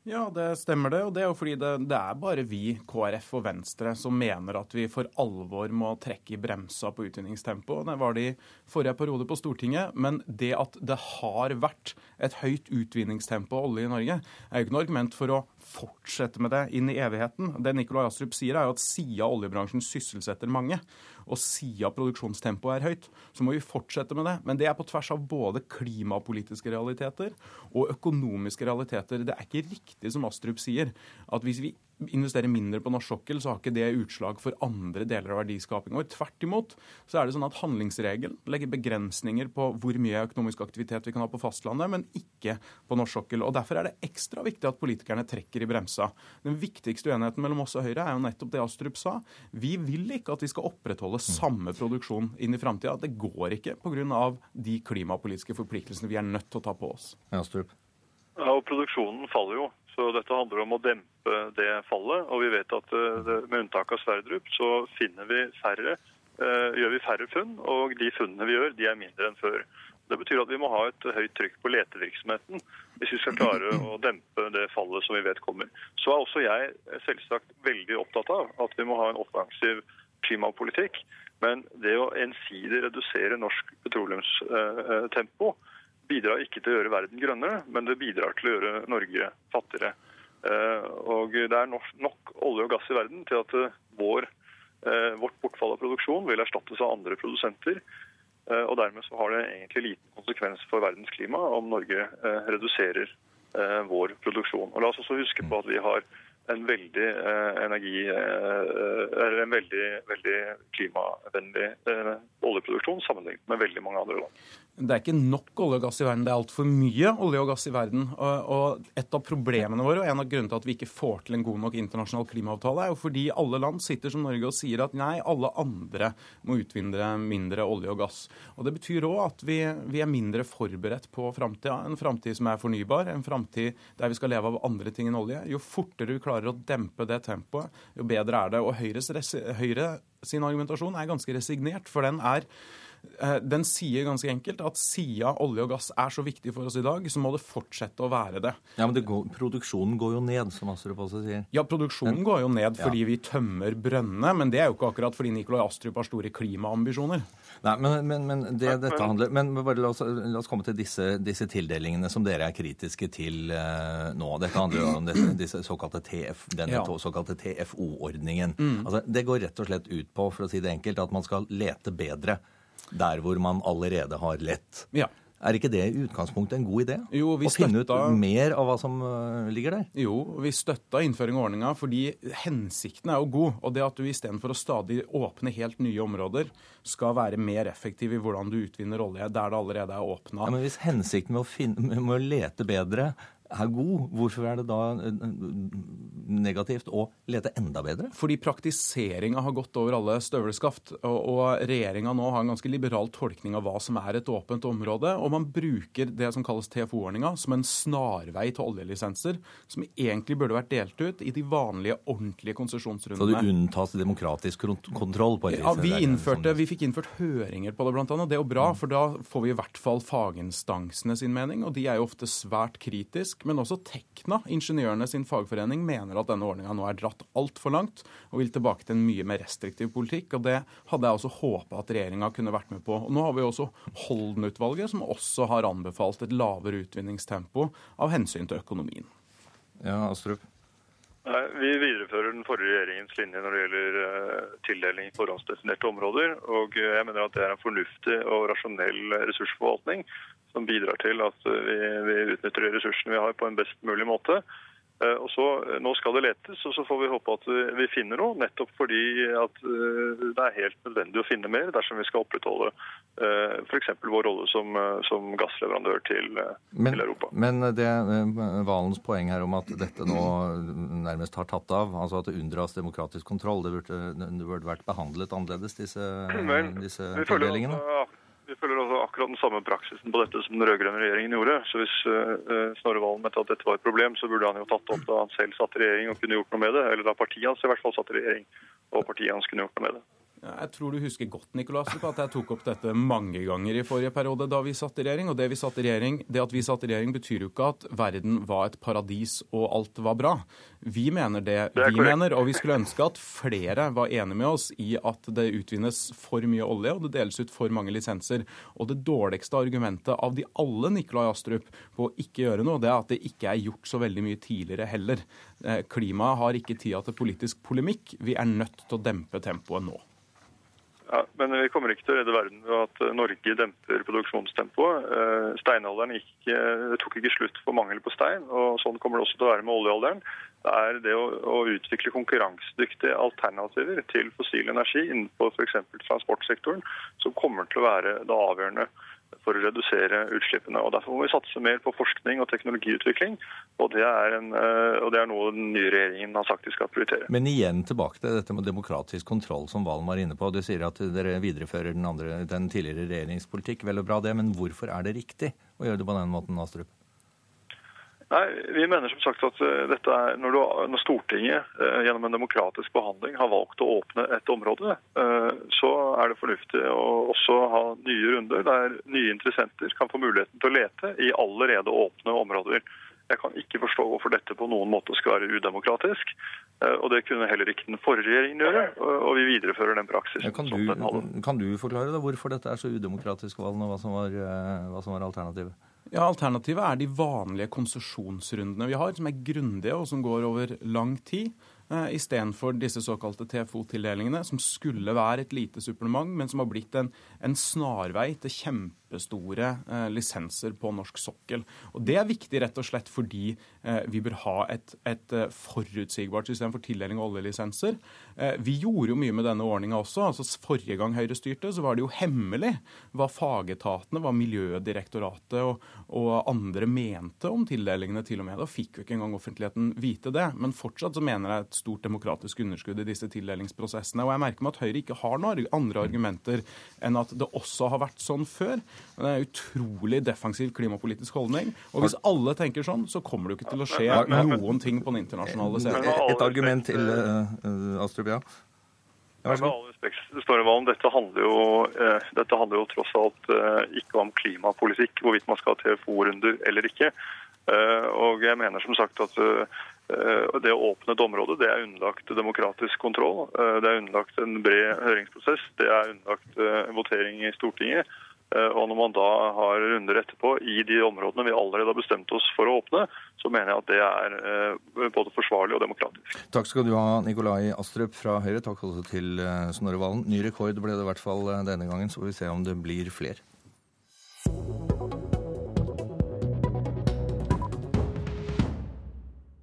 [0.09, 1.03] Ja, det stemmer det.
[1.05, 4.57] Og det er jo fordi det, det, er bare vi, KrF og Venstre, som mener
[4.63, 7.85] at vi for alvor må trekke i bremsa på utvinningstempoet.
[7.91, 8.37] Det var det i
[8.71, 9.93] forrige periode på Stortinget.
[9.93, 14.69] Men det at det har vært et høyt utvinningstempo av olje i Norge, er jo
[14.69, 17.55] ikke noe argument for å fortsette med det inn i evigheten.
[17.63, 20.81] Det Nikolai Astrup sier, er jo at siden oljebransjen sysselsetter mange,
[21.31, 24.37] og siden produksjonstempoet er høyt, så må vi fortsette med det.
[24.49, 27.37] Men det er på tvers av både klimapolitiske realiteter
[27.71, 29.27] og økonomiske realiteter.
[29.27, 30.93] Det er ikke riktig som Astrup sier,
[31.31, 31.75] at hvis vi
[32.09, 35.99] investerer mindre på norsk sokkel, så har ikke det utslag for andre deler av verdiskapingen
[35.99, 36.09] vår.
[36.15, 36.75] Tvert imot
[37.11, 41.25] så er det sånn at handlingsregelen legger begrensninger på hvor mye økonomisk aktivitet vi kan
[41.25, 42.57] ha på fastlandet, men ikke
[42.89, 43.45] på norsk sokkel.
[43.47, 46.11] Og Derfor er det ekstra viktig at politikerne trekker i bremsa.
[46.47, 49.19] Den viktigste uenigheten mellom oss og Høyre er jo nettopp det Astrup sa.
[49.53, 52.97] Vi vil ikke at vi skal opprettholde samme produksjon inn i framtida.
[53.01, 54.25] Det går ikke pga.
[54.53, 57.15] de klimapolitiske forpliktelsene vi er nødt til å ta på oss.
[57.31, 57.73] Astrup.
[58.39, 59.69] Ja, og Produksjonen faller jo.
[59.95, 62.25] Så dette handler om å dempe det fallet.
[62.31, 65.97] Og vi vet at eh, med unntak av Sverdrup, så finner vi færre,
[66.41, 67.57] eh, gjør vi færre funn.
[67.69, 69.65] Og de funnene vi gjør, de er mindre enn før.
[70.11, 72.63] Det betyr at vi må ha et høyt trykk på letevirksomheten
[72.99, 75.71] hvis vi skal klare å dempe det fallet som vi vet kommer.
[76.03, 76.73] Så er også jeg
[77.07, 79.85] selvsagt veldig opptatt av at vi må ha en offensiv
[80.27, 80.99] klimapolitikk.
[81.41, 85.55] Men det å ensidig redusere norsk petroleumstempo
[86.11, 89.95] bidrar ikke til å gjøre verden grønnere, men det bidrar til å gjøre Norge fattigere.
[90.41, 94.29] Eh, og det er nok olje og gass i verden til at eh, vår,
[94.89, 97.83] eh, vårt bortfall av produksjon vil erstattes av andre produsenter.
[98.51, 102.09] Og dermed så har det egentlig liten konsekvens for verdens klima om Norge
[102.51, 103.13] reduserer
[103.87, 104.73] vår produksjon.
[104.73, 106.03] Og La oss også huske på at vi har
[106.51, 107.07] en veldig
[107.63, 110.41] energi, en veldig, veldig
[110.75, 111.69] klimavennlig
[112.43, 114.43] oljeproduksjon sammenlignet med veldig mange andre land.
[114.81, 117.51] Det er ikke nok olje og gass i verden, det er altfor mye olje og
[117.51, 118.07] gass i verden.
[118.17, 121.37] Og et av problemene våre, og en av grunnene til at vi ikke får til
[121.37, 124.85] en god nok internasjonal klimaavtale, er jo fordi alle land sitter som Norge og sier
[124.85, 126.13] at nei, alle andre
[126.49, 128.23] må utvinne mindre olje og gass.
[128.57, 129.61] Og Det betyr òg at vi,
[129.93, 131.81] vi, er mindre forberedt på framtida.
[131.85, 135.21] En framtid som er fornybar, en framtid der vi skal leve av andre ting enn
[135.21, 135.43] olje.
[135.51, 138.65] Jo fortere vi klarer å dempe det tempoet, jo bedre er det.
[138.65, 139.13] Og Høyres,
[139.61, 139.91] Høyre
[140.27, 142.47] sin argumentasjon er ganske resignert, for den er
[143.43, 146.85] den sier ganske enkelt at siden olje og gass er så viktig for oss i
[146.85, 148.53] dag, så må det fortsette å være det.
[148.77, 151.45] Ja, Men det går, produksjonen går jo ned, som Astrup også sier.
[151.55, 153.09] Ja, produksjonen men, går jo ned fordi ja.
[153.11, 157.25] vi tømmer brønnene, men det er jo ikke akkurat fordi Nikolai Astrup har store klimaambisjoner.
[157.67, 160.77] Nei, men, men, men det dette handler Men bare la oss, la oss komme til
[160.79, 164.31] disse, disse, tildelingene som dere er kritiske til uh, nå.
[164.41, 167.01] Dette handler jo om disse, disse såkalte TF, denne ja.
[167.03, 168.57] såkalte TFO-ordningen.
[168.57, 168.79] Mm.
[168.87, 171.27] Altså, det går rett og slett ut på, for å si det enkelt, at man
[171.27, 172.39] skal lete bedre
[172.91, 174.87] der hvor man allerede har lett.
[174.97, 175.09] Ja.
[175.41, 176.97] Er ikke det i utgangspunktet en god idé?
[177.17, 179.87] Jo, vi Å finne ut mer av hva som uh, ligger der?
[180.03, 182.03] Jo, vi støtta innføring av ordninga fordi
[182.43, 183.57] hensikten er jo god.
[183.65, 186.53] Og det at du istedenfor å stadig åpne helt nye områder,
[186.85, 190.45] skal være mer effektiv i hvordan du utvinner olje der det allerede er åpna.
[190.45, 193.15] Ja, men hvis hensikten med å, finne, med å lete bedre
[193.51, 195.25] er god, hvorfor er det da eh,
[196.31, 198.11] negativt å lete enda bedre?
[198.17, 200.95] Fordi praktiseringa har gått over alle støvelskaft.
[201.01, 204.69] Og, og regjeringa nå har en ganske liberal tolkning av hva som er et åpent
[204.71, 205.17] område.
[205.19, 209.41] Og man bruker det som kalles TFO-ordninga som en snarvei til oljelisenser,
[209.71, 213.21] som egentlig burde vært delt ut i de vanlige, ordentlige konsesjonsrundene.
[213.21, 215.39] Så det unntas demokratisk kontroll?
[215.41, 218.31] på et Ja, vi, innførte, vi fikk innført høringer på det, blant annet.
[218.31, 221.75] Det er jo bra, for da får vi i hvert fall faginstansene sin mening, og
[221.77, 226.47] de er jo ofte svært kritiske men også Tekna, ingeniørene sin fagforening, mener at denne
[226.47, 230.37] ordninga nå er dratt altfor langt og vil tilbake til en mye mer restriktiv politikk.
[230.39, 230.59] og Det
[230.93, 232.99] hadde jeg også håpa at regjeringa kunne vært med på.
[233.07, 233.71] Og Nå har vi også
[234.07, 239.07] Holden-utvalget, som også har anbefalt et lavere utvinningstempo av hensyn til økonomien.
[239.85, 240.43] Ja, Astrup.
[241.29, 246.37] Nei, Vi viderefører den forrige regjeringens linje når det gjelder uh, tildeling i forhåndsdefinerte områder.
[246.49, 250.07] og Jeg mener at det er en fornuftig og rasjonell ressursforvaltning
[250.53, 251.79] som bidrar til at eh, vi,
[252.09, 254.41] vi utnytter de ressursene vi har på en best mulig måte.
[255.01, 257.47] Eh, og så, eh, Nå skal det letes, og så får vi håpe at
[257.79, 258.37] vi finner noe.
[258.41, 259.01] Nettopp fordi
[259.39, 262.73] at det er helt nødvendig å finne mer dersom vi skal opprettholde
[263.21, 263.91] f.eks.
[264.01, 266.31] vår rolle som, som gassleverandør til,
[266.73, 267.29] men, til, Europa.
[267.33, 267.89] Men det
[268.65, 270.23] Valens poeng her om at dette nå
[271.05, 274.87] nærmest har tatt av, altså at det unndras demokratisk kontroll, det burde, det burde vært
[274.89, 276.09] behandlet annerledes, disse,
[276.49, 277.77] men, disse tildelingene?
[277.77, 281.57] Vi følger altså akkurat den samme praksisen på dette som den rød-grønne regjeringen gjorde.
[281.71, 284.69] Så hvis uh, Snorre Valen mente at dette var et problem, så burde han jo
[284.71, 286.87] tatt det opp da han selv satt i regjering og kunne gjort noe med det.
[286.93, 288.49] Eller da partiet hans i hvert fall satt i regjering
[288.97, 290.05] og partiet hans kunne gjort noe med det.
[290.41, 294.13] Jeg tror du husker godt Nicolas, at jeg tok opp dette mange ganger i forrige
[294.15, 295.29] periode da vi satt i regjering.
[295.29, 297.67] Og det, vi satt i regjering, det at vi satt i regjering, betyr jo ikke
[297.75, 300.33] at verden var et paradis og alt var bra.
[300.81, 304.49] Vi mener det, det vi mener, og vi skulle ønske at flere var enige med
[304.49, 308.49] oss i at det utvinnes for mye olje og det deles ut for mange lisenser.
[308.81, 312.89] Og det dårligste argumentet av de alle Nikolai Astrup på å ikke gjøre noe, det
[312.89, 315.21] er at det ikke er gjort så veldig mye tidligere heller.
[315.61, 318.17] Eh, klimaet har ikke tida til politisk polemikk.
[318.25, 320.01] Vi er nødt til å dempe tempoet nå.
[321.11, 325.09] Ja, men vi kommer ikke til å redde verden ved at eh, Norge demper produksjonstempoet.
[325.11, 326.31] Eh, steinalderen gikk,
[327.03, 329.67] tok ikke slutt for mangel på stein, og sånn kommer det også til å være
[329.67, 330.23] med oljealderen.
[330.63, 335.79] Det er det å, å utvikle konkurransedyktige alternativer til fossil energi innenfor f.eks.
[336.05, 336.85] transportsektoren
[337.25, 338.87] som kommer til å være det avgjørende
[339.45, 340.81] for å redusere utslippene.
[340.83, 343.39] Og Derfor må vi satse mer på forskning og teknologiutvikling.
[343.83, 346.75] Og det er, en, eh, og det er noe den nye regjeringen har sagt de
[346.75, 347.31] skal prioritere.
[347.33, 350.53] Men igjen tilbake til dette med demokratisk kontroll, som Valen var inne på.
[350.53, 353.87] Du sier at dere viderefører den, andre, den tidligere regjeringspolitikk.
[353.89, 356.61] Vel og bra det, men hvorfor er det riktig å gjøre det på den måten,
[356.61, 356.91] Astrup?
[358.31, 360.61] Nei, Vi mener som sagt at eh, dette er, når, du,
[360.93, 365.51] når Stortinget eh, gjennom en demokratisk behandling har valgt å åpne et område, eh,
[365.81, 365.91] så
[366.23, 370.71] er det fornuftig å også ha nye runder der nye interessenter kan få muligheten til
[370.71, 372.87] å lete i allerede åpne områder.
[373.31, 376.33] Jeg kan ikke forstå hvorfor dette på noen måte skal være udemokratisk.
[376.81, 380.49] Og det kunne heller ikke den forrige regjeringen gjøre, og vi viderefører den praksisen.
[380.49, 384.01] Ja, kan, du, kan, du, forklare da hvorfor dette er så udemokratisk, Valen, og hva
[384.03, 384.35] som var,
[384.91, 385.90] hva som var alternativet?
[386.11, 390.73] Ja, Alternativet er de vanlige konsesjonsrundene vi har, som er grundige og som går over
[390.83, 391.53] lang tid.
[391.91, 396.95] eh, istedenfor disse såkalte TFO-tildelingene, som skulle være et lite supplement, men som har blitt
[396.95, 397.11] en,
[397.43, 401.65] en snarvei til kjempestore eh, lisenser på norsk sokkel.
[401.95, 405.51] Og Det er viktig rett og slett fordi eh, vi bør ha et, et eh,
[405.51, 407.99] forutsigbart system for tildeling av oljelisenser.
[408.41, 410.23] Eh, vi gjorde jo mye med denne ordninga også.
[410.31, 412.73] altså Forrige gang Høyre styrte, så var det jo hemmelig
[413.13, 415.83] hva fagetatene, hva Miljødirektoratet og,
[416.17, 418.57] og andre mente om tildelingene til og med.
[418.63, 420.47] Da fikk jo ikke engang offentligheten vite det.
[420.57, 424.25] Men fortsatt så mener jeg et stort demokratisk underskudd i disse tildelingsprosessene.
[424.25, 426.65] Og jeg merker meg at Høyre ikke har noen andre argumenter
[427.05, 428.81] enn at det også har vært sånn før.
[429.19, 431.75] Men det er en utrolig defensiv klimapolitisk holdning.
[431.93, 435.05] Og hvis alle tenker sånn, så kommer det jo ikke til å skje noen ting
[435.05, 436.11] på den internasjonale scenen.
[436.31, 438.41] Et argument til uh, Astrup, ja.
[439.43, 441.61] Ja, med all respekt, Storevalen, dette handler, jo,
[441.97, 446.59] eh, dette handler jo tross alt eh, ikke om klimapolitikk, hvorvidt man skal ha TFO-runder
[446.69, 447.09] eller ikke.
[447.71, 449.81] Eh, og jeg mener som sagt at eh,
[450.61, 453.47] det å åpne et område det er underlagt demokratisk kontroll.
[453.57, 455.65] Eh, det er underlagt en bred høringsprosess.
[455.81, 458.13] Det er underlagt eh, votering i Stortinget.
[458.51, 462.33] Eh, og når man da har runder etterpå i de områdene vi allerede har bestemt
[462.35, 463.05] oss for å åpne,
[463.39, 466.35] så mener jeg at det er eh, både forsvarlig og demokratisk.
[466.55, 468.65] Takk skal du ha, Nikolai Astrup fra Høyre.
[468.67, 470.27] Takk også til eh, Snorre Valen.
[470.31, 472.79] Ny rekord ble det i hvert fall denne gangen, så får vi se om det
[472.83, 473.47] blir flere.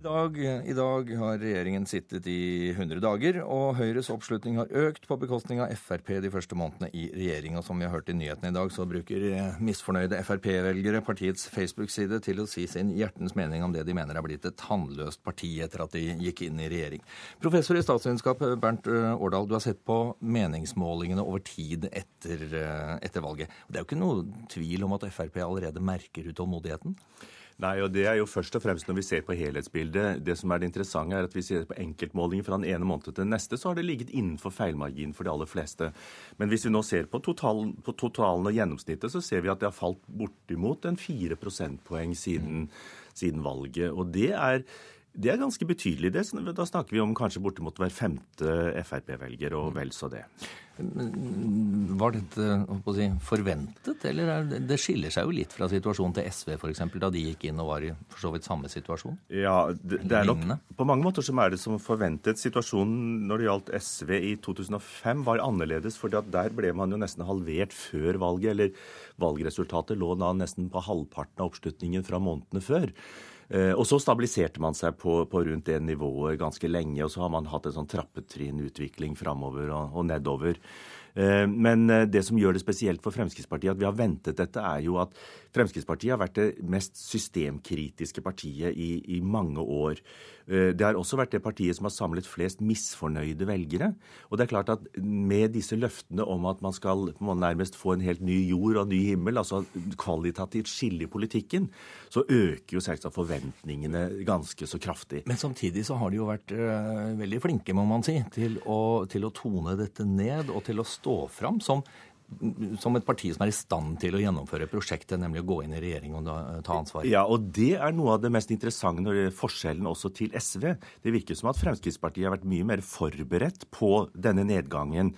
[0.08, 5.18] Dag, I dag har regjeringen sittet i 100 dager, og Høyres oppslutning har økt på
[5.20, 7.58] bekostning av Frp de første månedene i regjering.
[7.60, 9.26] Og som vi har hørt i nyhetene i dag, så bruker
[9.64, 14.26] misfornøyde Frp-velgere partiets Facebook-side til å si sin hjertens mening om det de mener er
[14.26, 17.04] blitt et tannløst parti etter at de gikk inn i regjering.
[17.44, 22.48] Professor i statsvitenskap Bernt Årdal, du har sett på meningsmålingene over tid etter,
[23.04, 23.52] etter valget.
[23.68, 26.96] Det er jo ikke noe tvil om at Frp allerede merker utålmodigheten?
[27.58, 30.20] Nei, og det er jo først og fremst når vi ser på helhetsbildet.
[30.22, 33.08] Det som er det interessante, er at vi ser på enkeltmålinger fra den ene måneden
[33.08, 35.90] til den neste, så har det ligget innenfor feilmarginen for de aller fleste.
[36.38, 39.64] Men hvis vi nå ser på totalen, på totalen og gjennomsnittet, så ser vi at
[39.64, 42.68] det har falt bortimot en fire prosentpoeng siden,
[43.18, 43.90] siden valget.
[43.90, 44.62] Og det er
[45.18, 46.12] det er ganske betydelig.
[46.14, 46.24] Det.
[46.54, 48.54] Da snakker vi om kanskje bortimot hver femte
[48.86, 50.24] Frp-velger, og vel så det.
[50.78, 52.48] Var dette
[52.94, 57.10] si, forventet, eller det, det skiller seg jo litt fra situasjonen til SV f.eks., da
[57.14, 59.18] de gikk inn og var i for så vidt samme situasjon?
[59.34, 60.44] Ja, det, det er nok
[60.78, 62.38] På mange måter som er det som forventet.
[62.38, 67.26] Situasjonen når det gjaldt SV i 2005 var annerledes, for der ble man jo nesten
[67.26, 68.54] halvert før valget.
[68.54, 72.94] Eller valgresultatet lå da nesten på halvparten av oppslutningen fra månedene før.
[73.48, 77.24] Eh, og så stabiliserte man seg på, på, rundt det nivået ganske lenge, og så
[77.24, 80.60] har man hatt en sånn trappetrinnutvikling framover og, og nedover.
[81.16, 84.60] Eh, men eh, det som gjør det spesielt for Fremskrittspartiet at vi har ventet dette,
[84.60, 85.16] er jo at
[85.56, 90.04] Fremskrittspartiet har vært det mest systemkritiske partiet i, i mange år.
[90.48, 93.92] Eh, det har også vært det partiet som har samlet flest misfornøyde velgere.
[94.32, 98.06] Og det er klart at med disse løftene om at man skal nærmest få en
[98.06, 99.64] helt ny jord og ny himmel, altså
[100.00, 101.70] kvalitativt skille i politikken,
[102.10, 105.24] så øker jo selvsagt forventningene ganske så kraftig.
[105.28, 109.06] Men samtidig så har de jo vært uh, veldig flinke, må man si, til å,
[109.12, 111.84] til å tone dette ned og til å stå fram som,
[112.82, 115.76] som et parti som er i stand til å gjennomføre prosjektet, nemlig å gå inn
[115.78, 116.28] i regjering og
[116.68, 117.08] ta ansvar.
[117.08, 120.36] Ja, og det er noe av det mest interessante når det er forskjellen også til
[120.36, 120.68] SV.
[121.06, 125.14] Det virker som at Fremskrittspartiet har vært mye mer forberedt på denne nedgangen.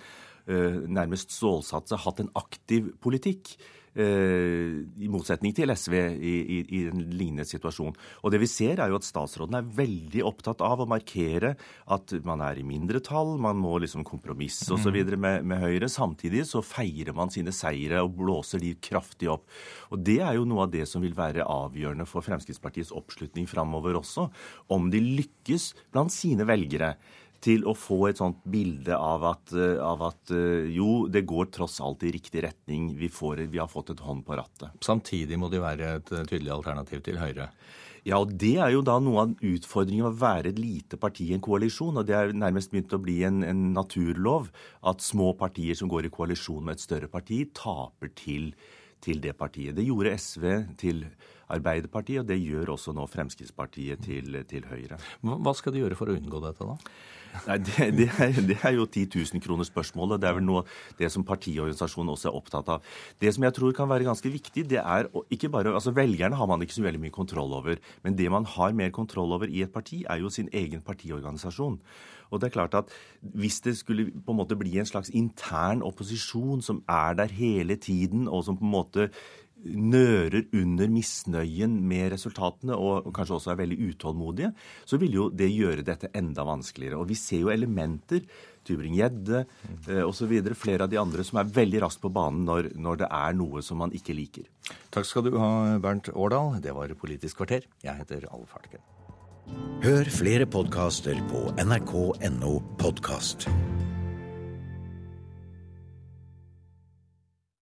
[0.46, 3.56] Eh, nærmest stålsatt seg, hatt en aktiv politikk.
[4.00, 7.96] Eh, i motsetning til SV i, i, i, en lignende situasjon.
[8.22, 11.52] Og det vi ser er jo at Statsråden er veldig opptatt av å markere
[11.90, 14.94] at man er i mindretall, man må liksom kompromisse osv.
[14.94, 15.16] Mm.
[15.20, 15.90] Med, med Høyre.
[15.90, 19.48] Samtidig så feirer man sine seire og blåser de kraftig opp.
[19.90, 23.98] Og Det er jo noe av det som vil være avgjørende for Fremskrittspartiets oppslutning framover
[24.00, 24.30] også.
[24.72, 26.94] Om de lykkes blant sine velgere
[27.44, 31.50] til å få et sånt bilde av at, eh, av at, eh, jo, det går
[31.50, 32.94] tross alt i riktig retning.
[32.96, 34.70] Vi, får, vi har fått et hånd på rattet.
[34.84, 37.50] Samtidig må de være et eh, tydelig alternativ til Høyre?
[38.04, 41.34] Ja, og det er jo da noe av utfordringen å være et lite parti i
[41.36, 42.00] en koalisjon.
[42.00, 44.48] Og det er nærmest begynt å bli en, en naturlov
[44.88, 48.54] at små partier som går i koalisjon med et større parti, taper til,
[49.04, 49.76] til det partiet.
[49.76, 50.48] Det gjorde SV
[50.80, 51.04] til
[51.50, 55.00] Arbeiderpartiet, og det gjør også nå Fremskrittspartiet til, til Høyre.
[55.20, 56.94] Hva skal de gjøre for å unngå dette, da?
[57.46, 60.20] Nei, det, det, er, det, er, jo 10 000 kroner spørsmålet.
[60.22, 60.64] Det er vel noe
[60.98, 62.86] det som partiorganisasjonen også er opptatt av.
[63.22, 66.50] Det som jeg tror kan være ganske viktig, det er ikke bare altså Velgerne har
[66.50, 67.80] man ikke så veldig mye kontroll over.
[68.04, 71.80] Men det man har mer kontroll over i et parti, er jo sin egen partiorganisasjon.
[72.30, 75.82] Og det er klart at Hvis det skulle på en måte bli en slags intern
[75.82, 79.10] opposisjon som er der hele tiden, og som på en måte
[79.64, 84.52] nører under misnøyen med resultatene og kanskje også er veldig utålmodige,
[84.88, 87.00] så vil jo det gjøre dette enda vanskeligere.
[87.00, 88.24] Og vi ser jo elementer,
[88.68, 89.44] Tybring-Gjedde
[89.88, 93.10] eh, osv., flere av de andre som er veldig raskt på banen når, når det
[93.20, 94.48] er noe som man ikke liker.
[94.92, 96.60] Takk skal du ha, Bernt Årdal.
[96.62, 97.64] Det var Politisk kvarter.
[97.84, 98.84] Jeg heter Alf Hartgen.
[99.82, 103.48] Hør flere podkaster på nrk.no podkast.